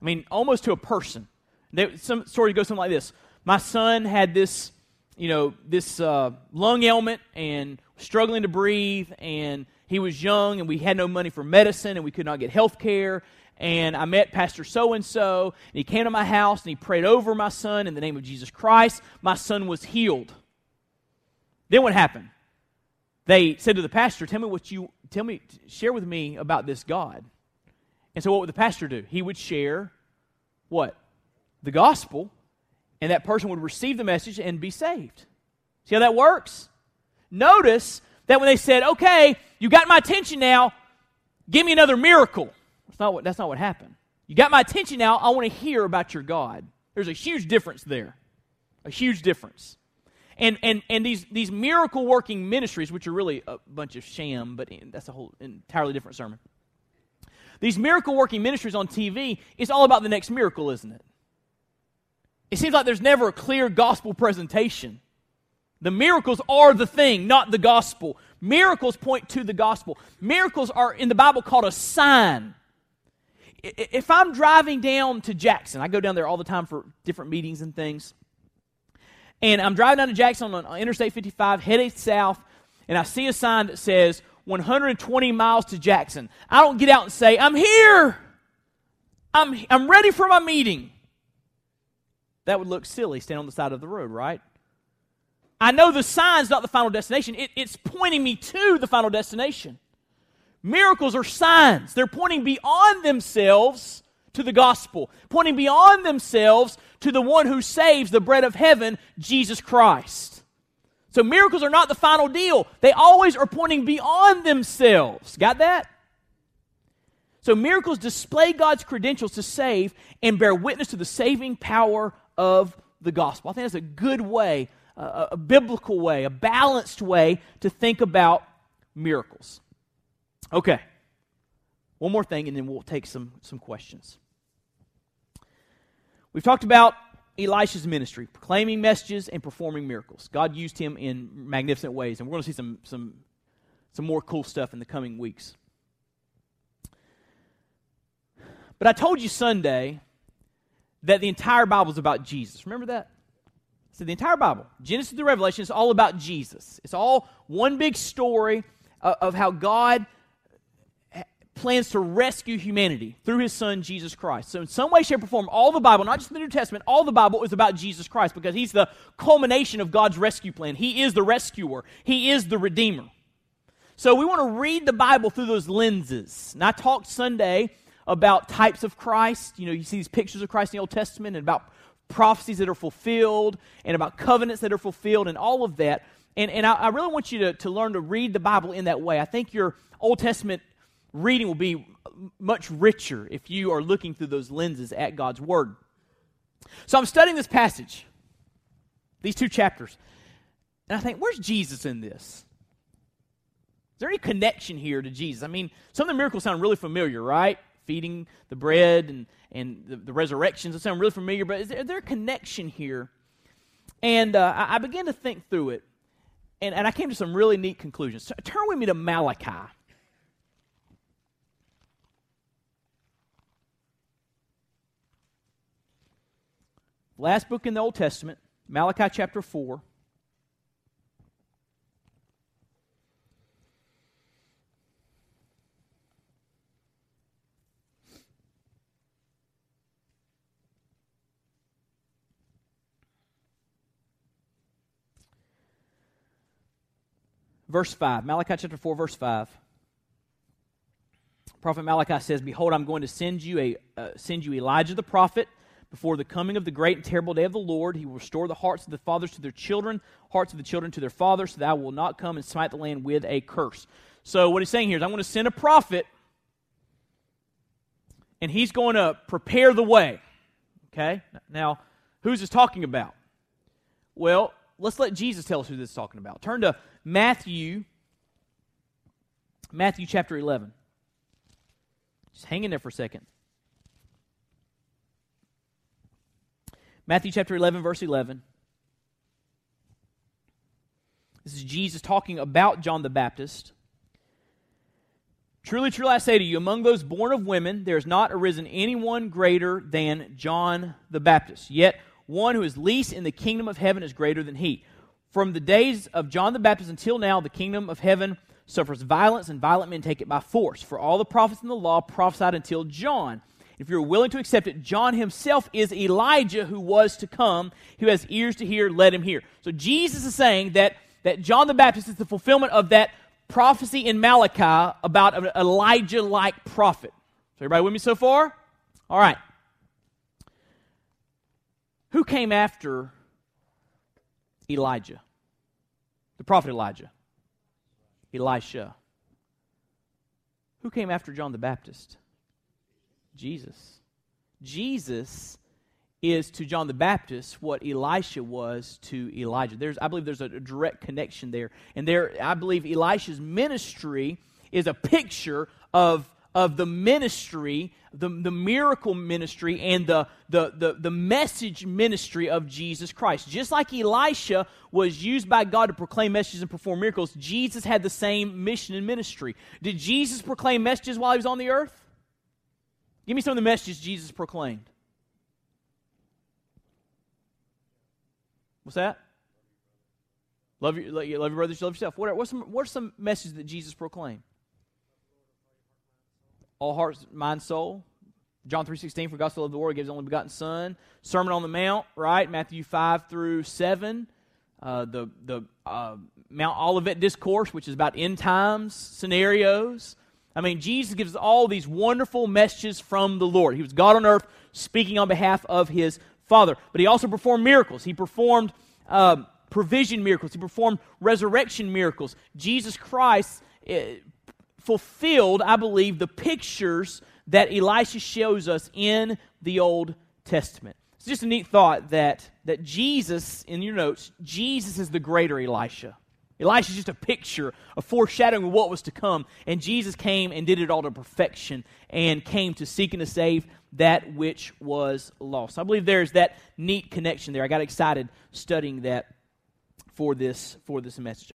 I 0.00 0.04
mean, 0.04 0.24
almost 0.30 0.64
to 0.64 0.72
a 0.72 0.76
person. 0.76 1.28
They, 1.72 1.96
some 1.96 2.26
story 2.26 2.52
goes 2.52 2.68
something 2.68 2.80
like 2.80 2.90
this 2.90 3.12
My 3.44 3.58
son 3.58 4.04
had 4.04 4.34
this 4.34 4.72
you 5.20 5.28
know, 5.28 5.52
this 5.68 6.00
uh, 6.00 6.30
lung 6.50 6.82
ailment 6.82 7.20
and 7.34 7.78
struggling 7.98 8.40
to 8.40 8.48
breathe, 8.48 9.10
and 9.18 9.66
he 9.86 9.98
was 9.98 10.22
young, 10.22 10.60
and 10.60 10.68
we 10.68 10.78
had 10.78 10.96
no 10.96 11.06
money 11.06 11.28
for 11.28 11.44
medicine, 11.44 11.98
and 11.98 12.04
we 12.04 12.10
could 12.10 12.24
not 12.24 12.40
get 12.40 12.48
health 12.48 12.78
care. 12.78 13.22
And 13.60 13.94
I 13.94 14.06
met 14.06 14.32
Pastor 14.32 14.64
so 14.64 14.94
and 14.94 15.04
so, 15.04 15.52
and 15.72 15.78
he 15.78 15.84
came 15.84 16.04
to 16.04 16.10
my 16.10 16.24
house 16.24 16.62
and 16.62 16.70
he 16.70 16.76
prayed 16.76 17.04
over 17.04 17.34
my 17.34 17.50
son 17.50 17.86
in 17.86 17.94
the 17.94 18.00
name 18.00 18.16
of 18.16 18.22
Jesus 18.22 18.50
Christ. 18.50 19.02
My 19.20 19.34
son 19.34 19.66
was 19.66 19.84
healed. 19.84 20.32
Then 21.68 21.82
what 21.82 21.92
happened? 21.92 22.30
They 23.26 23.56
said 23.56 23.76
to 23.76 23.82
the 23.82 23.90
pastor, 23.90 24.24
Tell 24.24 24.40
me 24.40 24.48
what 24.48 24.70
you, 24.70 24.90
tell 25.10 25.24
me, 25.24 25.42
share 25.68 25.92
with 25.92 26.06
me 26.06 26.36
about 26.36 26.64
this 26.64 26.84
God. 26.84 27.22
And 28.14 28.24
so 28.24 28.32
what 28.32 28.40
would 28.40 28.48
the 28.48 28.54
pastor 28.54 28.88
do? 28.88 29.04
He 29.08 29.20
would 29.20 29.36
share 29.36 29.92
what? 30.70 30.96
The 31.62 31.70
gospel 31.70 32.30
and 33.02 33.10
that 33.10 33.24
person 33.24 33.50
would 33.50 33.62
receive 33.62 33.98
the 33.98 34.04
message 34.04 34.40
and 34.40 34.58
be 34.58 34.70
saved. 34.70 35.26
See 35.84 35.94
how 35.94 36.00
that 36.00 36.14
works? 36.14 36.70
Notice 37.30 38.00
that 38.26 38.40
when 38.40 38.46
they 38.46 38.56
said, 38.56 38.82
okay, 38.82 39.36
you 39.58 39.68
got 39.68 39.86
my 39.86 39.98
attention 39.98 40.40
now, 40.40 40.72
give 41.48 41.66
me 41.66 41.72
another 41.72 41.96
miracle. 41.96 42.50
That's 43.00 43.06
not 43.06 43.14
what, 43.14 43.24
that's 43.24 43.38
not 43.38 43.48
what 43.48 43.56
happened. 43.56 43.94
You 44.26 44.34
got 44.34 44.50
my 44.50 44.60
attention 44.60 44.98
now, 44.98 45.16
I 45.16 45.30
want 45.30 45.50
to 45.50 45.58
hear 45.58 45.84
about 45.84 46.12
your 46.12 46.22
God. 46.22 46.66
There's 46.92 47.08
a 47.08 47.14
huge 47.14 47.48
difference 47.48 47.82
there. 47.82 48.14
A 48.84 48.90
huge 48.90 49.22
difference. 49.22 49.78
And, 50.36 50.58
and, 50.62 50.82
and 50.90 51.04
these, 51.04 51.24
these 51.32 51.50
miracle 51.50 52.04
working 52.04 52.50
ministries, 52.50 52.92
which 52.92 53.06
are 53.06 53.12
really 53.12 53.42
a 53.48 53.56
bunch 53.66 53.96
of 53.96 54.04
sham, 54.04 54.54
but 54.54 54.68
that's 54.92 55.08
a 55.08 55.12
whole 55.12 55.32
entirely 55.40 55.94
different 55.94 56.14
sermon. 56.14 56.38
These 57.60 57.78
miracle 57.78 58.14
working 58.14 58.42
ministries 58.42 58.74
on 58.74 58.86
TV, 58.86 59.38
it's 59.56 59.70
all 59.70 59.84
about 59.84 60.02
the 60.02 60.10
next 60.10 60.28
miracle, 60.28 60.68
isn't 60.68 60.92
it? 60.92 61.00
It 62.50 62.58
seems 62.58 62.74
like 62.74 62.84
there's 62.84 63.00
never 63.00 63.28
a 63.28 63.32
clear 63.32 63.70
gospel 63.70 64.12
presentation. 64.12 65.00
The 65.80 65.90
miracles 65.90 66.42
are 66.50 66.74
the 66.74 66.86
thing, 66.86 67.26
not 67.26 67.50
the 67.50 67.56
gospel. 67.56 68.18
Miracles 68.42 68.98
point 68.98 69.30
to 69.30 69.42
the 69.42 69.54
gospel. 69.54 69.96
Miracles 70.20 70.68
are 70.68 70.92
in 70.92 71.08
the 71.08 71.14
Bible 71.14 71.40
called 71.40 71.64
a 71.64 71.72
sign. 71.72 72.56
If 73.62 74.10
I'm 74.10 74.32
driving 74.32 74.80
down 74.80 75.20
to 75.22 75.34
Jackson, 75.34 75.80
I 75.80 75.88
go 75.88 76.00
down 76.00 76.14
there 76.14 76.26
all 76.26 76.36
the 76.36 76.44
time 76.44 76.66
for 76.66 76.86
different 77.04 77.30
meetings 77.30 77.60
and 77.60 77.74
things. 77.74 78.14
And 79.42 79.60
I'm 79.60 79.74
driving 79.74 79.98
down 79.98 80.08
to 80.08 80.14
Jackson 80.14 80.54
on 80.54 80.78
Interstate 80.78 81.12
55, 81.12 81.62
heading 81.62 81.90
south, 81.90 82.40
and 82.88 82.96
I 82.98 83.02
see 83.02 83.26
a 83.26 83.32
sign 83.32 83.68
that 83.68 83.78
says 83.78 84.22
120 84.44 85.32
miles 85.32 85.66
to 85.66 85.78
Jackson. 85.78 86.28
I 86.48 86.60
don't 86.60 86.76
get 86.76 86.88
out 86.88 87.04
and 87.04 87.12
say, 87.12 87.38
I'm 87.38 87.54
here. 87.54 88.18
I'm, 89.32 89.58
I'm 89.70 89.90
ready 89.90 90.10
for 90.10 90.26
my 90.26 90.40
meeting. 90.40 90.90
That 92.46 92.58
would 92.58 92.68
look 92.68 92.84
silly, 92.84 93.20
standing 93.20 93.40
on 93.40 93.46
the 93.46 93.52
side 93.52 93.72
of 93.72 93.80
the 93.80 93.88
road, 93.88 94.10
right? 94.10 94.40
I 95.60 95.72
know 95.72 95.92
the 95.92 96.02
sign's 96.02 96.50
not 96.50 96.62
the 96.62 96.68
final 96.68 96.90
destination. 96.90 97.34
It, 97.34 97.50
it's 97.54 97.76
pointing 97.76 98.22
me 98.24 98.34
to 98.36 98.78
the 98.78 98.86
final 98.86 99.10
destination. 99.10 99.78
Miracles 100.62 101.14
are 101.14 101.24
signs. 101.24 101.94
They're 101.94 102.06
pointing 102.06 102.44
beyond 102.44 103.04
themselves 103.04 104.02
to 104.34 104.42
the 104.42 104.52
gospel, 104.52 105.10
pointing 105.28 105.56
beyond 105.56 106.04
themselves 106.04 106.78
to 107.00 107.10
the 107.10 107.22
one 107.22 107.46
who 107.46 107.62
saves 107.62 108.10
the 108.10 108.20
bread 108.20 108.44
of 108.44 108.54
heaven, 108.54 108.98
Jesus 109.18 109.60
Christ. 109.60 110.42
So 111.12 111.22
miracles 111.22 111.62
are 111.62 111.70
not 111.70 111.88
the 111.88 111.94
final 111.94 112.28
deal. 112.28 112.66
They 112.80 112.92
always 112.92 113.36
are 113.36 113.46
pointing 113.46 113.84
beyond 113.84 114.44
themselves. 114.44 115.36
Got 115.36 115.58
that? 115.58 115.90
So 117.40 117.54
miracles 117.56 117.98
display 117.98 118.52
God's 118.52 118.84
credentials 118.84 119.32
to 119.32 119.42
save 119.42 119.94
and 120.22 120.38
bear 120.38 120.54
witness 120.54 120.88
to 120.88 120.96
the 120.96 121.04
saving 121.04 121.56
power 121.56 122.12
of 122.36 122.76
the 123.00 123.12
gospel. 123.12 123.50
I 123.50 123.54
think 123.54 123.64
that's 123.64 123.74
a 123.74 123.80
good 123.80 124.20
way 124.20 124.68
a, 125.00 125.28
a 125.32 125.36
biblical 125.36 125.98
way, 125.98 126.24
a 126.24 126.30
balanced 126.30 127.02
way 127.02 127.40
to 127.60 127.70
think 127.70 128.00
about 128.00 128.44
miracles. 128.94 129.60
Okay. 130.52 130.80
One 131.98 132.12
more 132.12 132.24
thing, 132.24 132.48
and 132.48 132.56
then 132.56 132.66
we'll 132.66 132.82
take 132.82 133.06
some, 133.06 133.32
some 133.42 133.58
questions. 133.58 134.18
We've 136.32 136.42
talked 136.42 136.64
about 136.64 136.94
Elisha's 137.38 137.86
ministry, 137.86 138.26
proclaiming 138.26 138.80
messages 138.80 139.28
and 139.28 139.42
performing 139.42 139.86
miracles. 139.86 140.28
God 140.32 140.54
used 140.54 140.78
him 140.78 140.96
in 140.96 141.30
magnificent 141.32 141.92
ways, 141.92 142.20
and 142.20 142.28
we're 142.28 142.32
going 142.32 142.42
to 142.42 142.46
see 142.46 142.56
some, 142.56 142.78
some, 142.82 143.14
some 143.92 144.04
more 144.04 144.22
cool 144.22 144.44
stuff 144.44 144.72
in 144.72 144.78
the 144.78 144.84
coming 144.84 145.18
weeks. 145.18 145.56
But 148.78 148.88
I 148.88 148.92
told 148.92 149.20
you 149.20 149.28
Sunday 149.28 150.00
that 151.02 151.20
the 151.20 151.28
entire 151.28 151.66
Bible 151.66 151.92
is 151.92 151.98
about 151.98 152.24
Jesus. 152.24 152.66
Remember 152.66 152.86
that? 152.86 153.10
So 153.92 154.04
the 154.04 154.12
entire 154.12 154.36
Bible, 154.36 154.66
Genesis 154.82 155.16
to 155.16 155.24
Revelation, 155.24 155.62
is 155.62 155.70
all 155.70 155.90
about 155.90 156.16
Jesus. 156.16 156.80
It's 156.82 156.94
all 156.94 157.28
one 157.46 157.76
big 157.76 157.96
story 157.96 158.64
of, 159.02 159.16
of 159.20 159.34
how 159.34 159.50
God 159.50 160.06
plans 161.60 161.90
to 161.90 161.98
rescue 161.98 162.58
humanity 162.58 163.16
through 163.24 163.38
his 163.38 163.52
son 163.52 163.82
Jesus 163.82 164.14
Christ. 164.14 164.48
So 164.48 164.62
in 164.62 164.66
some 164.66 164.90
way, 164.90 165.02
shape, 165.02 165.22
or 165.22 165.26
form, 165.26 165.48
all 165.50 165.72
the 165.72 165.80
Bible, 165.80 166.04
not 166.04 166.18
just 166.18 166.32
the 166.32 166.38
New 166.38 166.48
Testament, 166.48 166.82
all 166.86 167.04
the 167.04 167.12
Bible 167.12 167.42
is 167.44 167.52
about 167.52 167.74
Jesus 167.74 168.08
Christ 168.08 168.34
because 168.34 168.54
he's 168.54 168.72
the 168.72 168.88
culmination 169.18 169.80
of 169.80 169.90
God's 169.90 170.16
rescue 170.16 170.52
plan. 170.52 170.74
He 170.74 171.02
is 171.02 171.12
the 171.12 171.22
rescuer. 171.22 171.84
He 172.02 172.30
is 172.30 172.48
the 172.48 172.56
redeemer. 172.56 173.04
So 173.96 174.14
we 174.14 174.24
want 174.24 174.40
to 174.40 174.58
read 174.58 174.86
the 174.86 174.94
Bible 174.94 175.28
through 175.28 175.46
those 175.46 175.68
lenses. 175.68 176.52
And 176.54 176.64
I 176.64 176.72
talked 176.72 177.06
Sunday 177.06 177.70
about 178.06 178.48
types 178.48 178.82
of 178.82 178.96
Christ. 178.96 179.58
You 179.58 179.66
know, 179.66 179.72
you 179.72 179.84
see 179.84 179.98
these 179.98 180.08
pictures 180.08 180.40
of 180.40 180.48
Christ 180.48 180.72
in 180.72 180.78
the 180.78 180.80
Old 180.80 180.90
Testament 180.90 181.36
and 181.36 181.44
about 181.44 181.70
prophecies 182.08 182.58
that 182.58 182.68
are 182.70 182.74
fulfilled 182.74 183.58
and 183.84 183.94
about 183.94 184.16
covenants 184.16 184.62
that 184.62 184.72
are 184.72 184.78
fulfilled 184.78 185.28
and 185.28 185.36
all 185.36 185.62
of 185.62 185.76
that. 185.76 186.06
And, 186.38 186.50
and 186.50 186.64
I, 186.64 186.72
I 186.72 186.88
really 186.88 187.12
want 187.12 187.32
you 187.32 187.40
to, 187.40 187.52
to 187.52 187.68
learn 187.68 187.92
to 187.92 188.00
read 188.00 188.32
the 188.32 188.40
Bible 188.40 188.72
in 188.72 188.86
that 188.86 189.02
way. 189.02 189.20
I 189.20 189.26
think 189.26 189.52
your 189.52 189.76
Old 190.00 190.18
Testament 190.18 190.62
reading 191.12 191.46
will 191.46 191.54
be 191.54 191.86
much 192.38 192.70
richer 192.70 193.26
if 193.30 193.50
you 193.50 193.72
are 193.72 193.82
looking 193.82 194.14
through 194.14 194.28
those 194.28 194.50
lenses 194.50 194.92
at 194.92 195.16
God's 195.16 195.40
Word. 195.40 195.76
So 196.86 196.98
I'm 196.98 197.06
studying 197.06 197.36
this 197.36 197.46
passage, 197.46 198.06
these 199.22 199.34
two 199.34 199.48
chapters, 199.48 199.96
and 200.88 200.98
I 200.98 201.00
think, 201.00 201.18
where's 201.18 201.38
Jesus 201.38 201.86
in 201.86 202.00
this? 202.00 202.44
Is 204.00 204.00
there 204.00 204.08
any 204.08 204.18
connection 204.18 204.76
here 204.76 205.02
to 205.02 205.10
Jesus? 205.10 205.42
I 205.42 205.46
mean, 205.46 205.70
some 205.92 206.08
of 206.08 206.14
the 206.14 206.18
miracles 206.18 206.44
sound 206.44 206.60
really 206.60 206.76
familiar, 206.76 207.22
right? 207.22 207.58
Feeding 207.84 208.26
the 208.48 208.56
bread 208.56 209.08
and, 209.08 209.26
and 209.52 209.84
the, 209.86 209.96
the 209.96 210.12
resurrections. 210.12 210.74
It 210.74 210.80
sound 210.80 211.00
really 211.00 211.10
familiar, 211.10 211.44
but 211.44 211.60
is 211.60 211.68
there, 211.68 211.78
is 211.78 211.86
there 211.86 211.98
a 211.98 212.02
connection 212.02 212.68
here? 212.68 213.10
And 214.02 214.34
uh, 214.34 214.54
I, 214.56 214.76
I, 214.76 214.78
began 214.78 215.06
to 215.06 215.12
think 215.12 215.48
through 215.50 215.70
it, 215.70 215.84
and, 216.62 216.74
and 216.74 216.86
I 216.86 216.92
came 216.92 217.10
to 217.10 217.14
some 217.14 217.34
really 217.34 217.56
neat 217.56 217.78
conclusions. 217.78 218.32
Turn 218.42 218.62
with 218.66 218.78
me 218.78 218.86
to 218.86 218.94
Malachi. 218.94 219.70
Last 227.20 227.50
book 227.50 227.66
in 227.66 227.74
the 227.74 227.80
Old 227.80 227.96
Testament, 227.96 228.38
Malachi 228.66 229.04
chapter 229.12 229.42
4. 229.42 229.82
verse 247.68 247.92
5. 247.92 248.24
Malachi 248.24 248.56
chapter 248.56 248.76
4, 248.76 248.94
verse 248.96 249.14
5. 249.14 249.48
Prophet 251.60 251.82
Malachi 251.82 252.18
says, 252.18 252.40
Behold, 252.40 252.72
I'm 252.72 252.84
going 252.84 253.02
to 253.02 253.08
send 253.08 253.44
you, 253.44 253.58
a, 253.58 253.76
uh, 253.96 254.08
send 254.16 254.44
you 254.44 254.54
Elijah 254.54 254.94
the 254.94 255.02
prophet 255.02 255.46
before 255.90 256.16
the 256.16 256.24
coming 256.24 256.56
of 256.56 256.64
the 256.64 256.70
great 256.70 256.96
and 256.96 257.04
terrible 257.04 257.34
day 257.34 257.44
of 257.44 257.52
the 257.52 257.58
Lord. 257.58 257.96
He 257.96 258.06
will 258.06 258.14
restore 258.14 258.46
the 258.48 258.54
hearts 258.54 258.84
of 258.84 258.90
the 258.90 258.98
fathers 258.98 259.32
to 259.32 259.40
their 259.40 259.50
children, 259.50 260.00
hearts 260.30 260.52
of 260.52 260.56
the 260.56 260.62
children 260.62 260.92
to 260.92 261.00
their 261.00 261.10
fathers, 261.10 261.52
so 261.52 261.58
that 261.58 261.68
I 261.68 261.72
will 261.72 261.92
not 261.92 262.18
come 262.18 262.36
and 262.36 262.44
smite 262.44 262.70
the 262.70 262.76
land 262.76 263.04
with 263.04 263.24
a 263.24 263.40
curse. 263.40 263.86
So, 264.22 264.50
what 264.50 264.62
he's 264.62 264.68
saying 264.68 264.88
here 264.88 264.98
is, 264.98 265.02
I'm 265.02 265.10
going 265.10 265.18
to 265.18 265.24
send 265.24 265.48
a 265.48 265.52
prophet, 265.52 266.06
and 268.40 268.50
he's 268.50 268.70
going 268.70 268.94
to 268.94 269.18
prepare 269.26 269.72
the 269.74 269.82
way. 269.82 270.20
Okay? 270.92 271.22
Now, 271.48 271.80
who's 272.22 272.40
this 272.40 272.48
talking 272.48 272.84
about? 272.84 273.14
Well, 274.14 274.52
let's 274.78 274.98
let 274.98 275.14
Jesus 275.14 275.44
tell 275.44 275.60
us 275.60 275.68
who 275.68 275.76
this 275.76 275.90
is 275.90 275.94
talking 275.94 276.18
about. 276.18 276.42
Turn 276.42 276.60
to 276.60 276.76
Matthew, 277.04 277.84
Matthew 279.72 280.06
chapter 280.06 280.36
11. 280.36 280.72
Just 282.32 282.46
hang 282.46 282.64
in 282.64 282.70
there 282.70 282.78
for 282.78 282.88
a 282.88 282.92
second. 282.92 283.26
Matthew 287.10 287.32
chapter 287.32 287.56
11, 287.56 287.82
verse 287.82 288.02
11. 288.02 288.40
This 291.42 291.54
is 291.54 291.64
Jesus 291.64 292.00
talking 292.00 292.38
about 292.38 292.82
John 292.82 293.02
the 293.02 293.10
Baptist. 293.10 293.72
Truly, 295.64 295.90
truly, 295.90 296.12
I 296.12 296.18
say 296.18 296.38
to 296.38 296.44
you, 296.44 296.56
among 296.56 296.84
those 296.84 297.02
born 297.02 297.32
of 297.32 297.44
women, 297.44 297.82
there 297.82 297.96
has 297.96 298.06
not 298.06 298.30
arisen 298.30 298.64
anyone 298.68 299.28
greater 299.28 299.82
than 299.84 300.34
John 300.36 300.94
the 301.10 301.18
Baptist. 301.18 301.68
Yet, 301.68 301.98
one 302.26 302.54
who 302.54 302.62
is 302.62 302.78
least 302.78 303.12
in 303.12 303.24
the 303.24 303.32
kingdom 303.32 303.66
of 303.66 303.78
heaven 303.78 304.04
is 304.04 304.12
greater 304.12 304.44
than 304.44 304.54
he. 304.54 304.84
From 305.32 305.52
the 305.52 305.58
days 305.58 306.06
of 306.14 306.28
John 306.28 306.52
the 306.52 306.60
Baptist 306.60 306.90
until 306.90 307.18
now, 307.18 307.40
the 307.40 307.48
kingdom 307.48 307.90
of 307.90 307.98
heaven 307.98 308.38
suffers 308.66 309.02
violence, 309.02 309.48
and 309.48 309.60
violent 309.60 309.90
men 309.90 310.00
take 310.00 310.20
it 310.20 310.28
by 310.28 310.38
force. 310.38 310.80
For 310.80 310.96
all 310.96 311.18
the 311.18 311.24
prophets 311.24 311.62
in 311.62 311.66
the 311.66 311.74
law 311.74 312.00
prophesied 312.00 312.54
until 312.54 312.84
John. 312.84 313.42
If 313.80 313.88
you're 313.88 314.02
willing 314.02 314.28
to 314.32 314.38
accept 314.38 314.66
it, 314.66 314.82
John 314.82 315.14
himself 315.14 315.70
is 315.72 315.90
Elijah 315.90 316.66
who 316.66 316.78
was 316.78 317.16
to 317.16 317.26
come. 317.26 317.72
Who 317.98 318.08
has 318.08 318.26
ears 318.26 318.56
to 318.56 318.66
hear, 318.66 318.90
let 318.90 319.14
him 319.14 319.22
hear. 319.22 319.42
So 319.62 319.72
Jesus 319.72 320.26
is 320.26 320.34
saying 320.34 320.72
that, 320.72 320.96
that 321.22 321.40
John 321.40 321.66
the 321.66 321.72
Baptist 321.72 322.06
is 322.06 322.16
the 322.16 322.26
fulfillment 322.26 322.72
of 322.74 322.90
that 322.90 323.10
prophecy 323.48 324.00
in 324.00 324.20
Malachi 324.20 324.94
about 325.02 325.34
an 325.34 325.50
Elijah 325.56 326.20
like 326.20 326.62
prophet. 326.66 327.14
So, 327.58 327.64
everybody 327.64 327.82
with 327.82 327.94
me 327.94 327.98
so 327.98 328.14
far? 328.14 328.54
All 329.08 329.18
right. 329.18 329.38
Who 332.10 332.22
came 332.22 332.52
after 332.52 333.12
Elijah, 334.68 335.22
the 336.36 336.44
prophet 336.44 336.68
Elijah, 336.68 337.10
Elisha. 338.34 338.94
Who 340.82 340.90
came 340.90 341.10
after 341.10 341.32
John 341.32 341.52
the 341.52 341.58
Baptist? 341.58 342.18
Jesus. 343.40 344.00
Jesus 344.62 345.56
is 346.22 346.50
to 346.50 346.66
John 346.66 346.86
the 346.86 346.94
Baptist 346.94 347.62
what 347.62 347.82
Elisha 347.84 348.42
was 348.42 348.98
to 349.02 349.32
Elijah. 349.34 349.76
There's, 349.76 349.96
I 349.98 350.08
believe 350.08 350.26
there's 350.26 350.42
a 350.42 350.48
direct 350.48 351.00
connection 351.00 351.50
there. 351.50 351.70
And 351.96 352.06
there, 352.06 352.34
I 352.40 352.52
believe 352.52 352.84
Elisha's 352.84 353.40
ministry 353.40 354.38
is 354.70 354.86
a 354.86 354.92
picture 354.92 355.68
of, 355.94 356.30
of 356.54 356.76
the 356.76 356.84
ministry, 356.84 357.94
the, 358.12 358.28
the 358.28 358.50
miracle 358.50 359.14
ministry, 359.14 359.80
and 359.80 360.06
the, 360.06 360.28
the, 360.50 360.74
the, 360.76 360.96
the 360.98 361.10
message 361.10 361.86
ministry 361.86 362.50
of 362.50 362.66
Jesus 362.66 363.12
Christ. 363.12 363.48
Just 363.48 363.72
like 363.72 363.94
Elisha 363.94 364.66
was 364.92 365.24
used 365.24 365.48
by 365.48 365.64
God 365.64 365.86
to 365.86 365.94
proclaim 365.94 366.32
messages 366.32 366.60
and 366.60 366.70
perform 366.70 367.00
miracles, 367.00 367.32
Jesus 367.38 367.84
had 367.84 368.02
the 368.02 368.10
same 368.10 368.62
mission 368.62 368.94
and 368.94 369.06
ministry. 369.06 369.56
Did 369.80 369.96
Jesus 369.96 370.42
proclaim 370.42 370.82
messages 370.82 371.18
while 371.18 371.32
he 371.32 371.38
was 371.38 371.46
on 371.46 371.56
the 371.56 371.70
earth? 371.70 371.99
Give 373.26 373.34
me 373.34 373.42
some 373.42 373.52
of 373.52 373.56
the 373.56 373.62
messages 373.62 374.00
Jesus 374.00 374.30
proclaimed. 374.32 374.88
What's 378.82 378.96
that? 378.96 379.18
Love 380.80 380.96
your, 380.96 381.12
love 381.12 381.26
your 381.28 381.50
brothers, 381.50 381.82
love 381.82 381.94
yourself. 381.94 382.16
What 382.16 382.30
are, 382.30 382.34
what's 382.34 382.50
some, 382.50 382.62
what 382.62 382.82
are 382.82 382.86
some 382.86 383.12
messages 383.18 383.54
that 383.54 383.64
Jesus 383.64 383.92
proclaimed? 383.94 384.42
All 386.78 386.94
hearts, 386.94 387.26
mind, 387.30 387.62
soul. 387.62 388.02
John 388.66 388.86
3.16, 388.86 389.30
for 389.30 389.36
God 389.36 389.48
so 389.48 389.62
loved 389.62 389.74
the 389.74 389.78
world, 389.78 389.94
gives 389.96 390.06
his 390.06 390.10
only 390.10 390.24
begotten 390.24 390.48
Son. 390.48 390.96
Sermon 391.22 391.52
on 391.52 391.62
the 391.62 391.68
Mount, 391.68 392.06
right? 392.16 392.50
Matthew 392.50 392.82
5 392.82 393.28
through 393.28 393.62
7. 393.62 394.26
Uh, 394.82 395.04
the 395.04 395.28
the 395.44 395.62
uh, 395.84 396.16
Mount 396.48 396.78
Olivet 396.78 397.20
Discourse, 397.20 397.74
which 397.74 397.86
is 397.86 397.92
about 397.92 398.14
end 398.16 398.38
times 398.38 398.94
scenarios. 398.94 400.16
I 400.54 400.60
mean, 400.60 400.80
Jesus 400.80 401.14
gives 401.14 401.36
all 401.36 401.68
these 401.68 401.86
wonderful 401.86 402.46
messages 402.46 402.98
from 403.00 403.38
the 403.38 403.46
Lord. 403.46 403.76
He 403.76 403.82
was 403.82 403.92
God 403.92 404.16
on 404.16 404.26
earth 404.26 404.46
speaking 404.72 405.18
on 405.18 405.28
behalf 405.28 405.64
of 405.66 405.88
his 405.88 406.18
Father. 406.46 406.76
But 406.92 407.00
he 407.00 407.06
also 407.06 407.28
performed 407.28 407.62
miracles. 407.62 408.04
He 408.04 408.14
performed 408.14 408.72
um, 409.08 409.46
provision 409.70 410.24
miracles. 410.24 410.52
He 410.52 410.58
performed 410.58 410.98
resurrection 411.20 411.92
miracles. 411.92 412.34
Jesus 412.56 412.96
Christ 412.96 413.62
uh, 413.88 413.94
fulfilled, 414.80 415.62
I 415.62 415.76
believe, 415.76 416.18
the 416.18 416.26
pictures 416.26 417.22
that 417.46 417.72
Elisha 417.72 418.18
shows 418.18 418.68
us 418.68 418.90
in 418.92 419.38
the 419.62 419.80
Old 419.80 420.14
Testament. 420.44 420.96
It's 421.16 421.26
just 421.26 421.42
a 421.42 421.46
neat 421.46 421.66
thought 421.66 422.10
that, 422.10 422.48
that 422.64 422.82
Jesus, 422.82 423.62
in 423.64 423.82
your 423.82 423.94
notes, 423.94 424.32
Jesus 424.42 424.98
is 424.98 425.10
the 425.10 425.20
greater 425.20 425.60
Elisha. 425.60 426.16
Elisha 426.60 426.90
is 426.90 426.96
just 426.96 427.08
a 427.08 427.14
picture, 427.14 427.72
a 427.96 428.02
foreshadowing 428.02 428.64
of 428.64 428.72
what 428.72 428.90
was 428.90 429.02
to 429.02 429.10
come. 429.10 429.46
And 429.66 429.80
Jesus 429.80 430.14
came 430.14 430.52
and 430.52 430.66
did 430.66 430.78
it 430.78 430.90
all 430.90 431.02
to 431.02 431.10
perfection 431.10 431.84
and 432.10 432.44
came 432.44 432.74
to 432.74 432.86
seek 432.86 433.14
and 433.14 433.20
to 433.20 433.26
save 433.26 433.66
that 433.94 434.34
which 434.34 434.72
was 434.80 435.32
lost. 435.40 435.78
I 435.78 435.82
believe 435.82 436.04
there's 436.04 436.32
that 436.32 436.58
neat 436.76 437.10
connection 437.10 437.52
there. 437.52 437.64
I 437.64 437.68
got 437.68 437.80
excited 437.80 438.28
studying 438.52 439.02
that 439.02 439.34
for 440.14 440.34
this 440.34 440.76
for 440.84 441.00
this 441.00 441.18
message. 441.18 441.48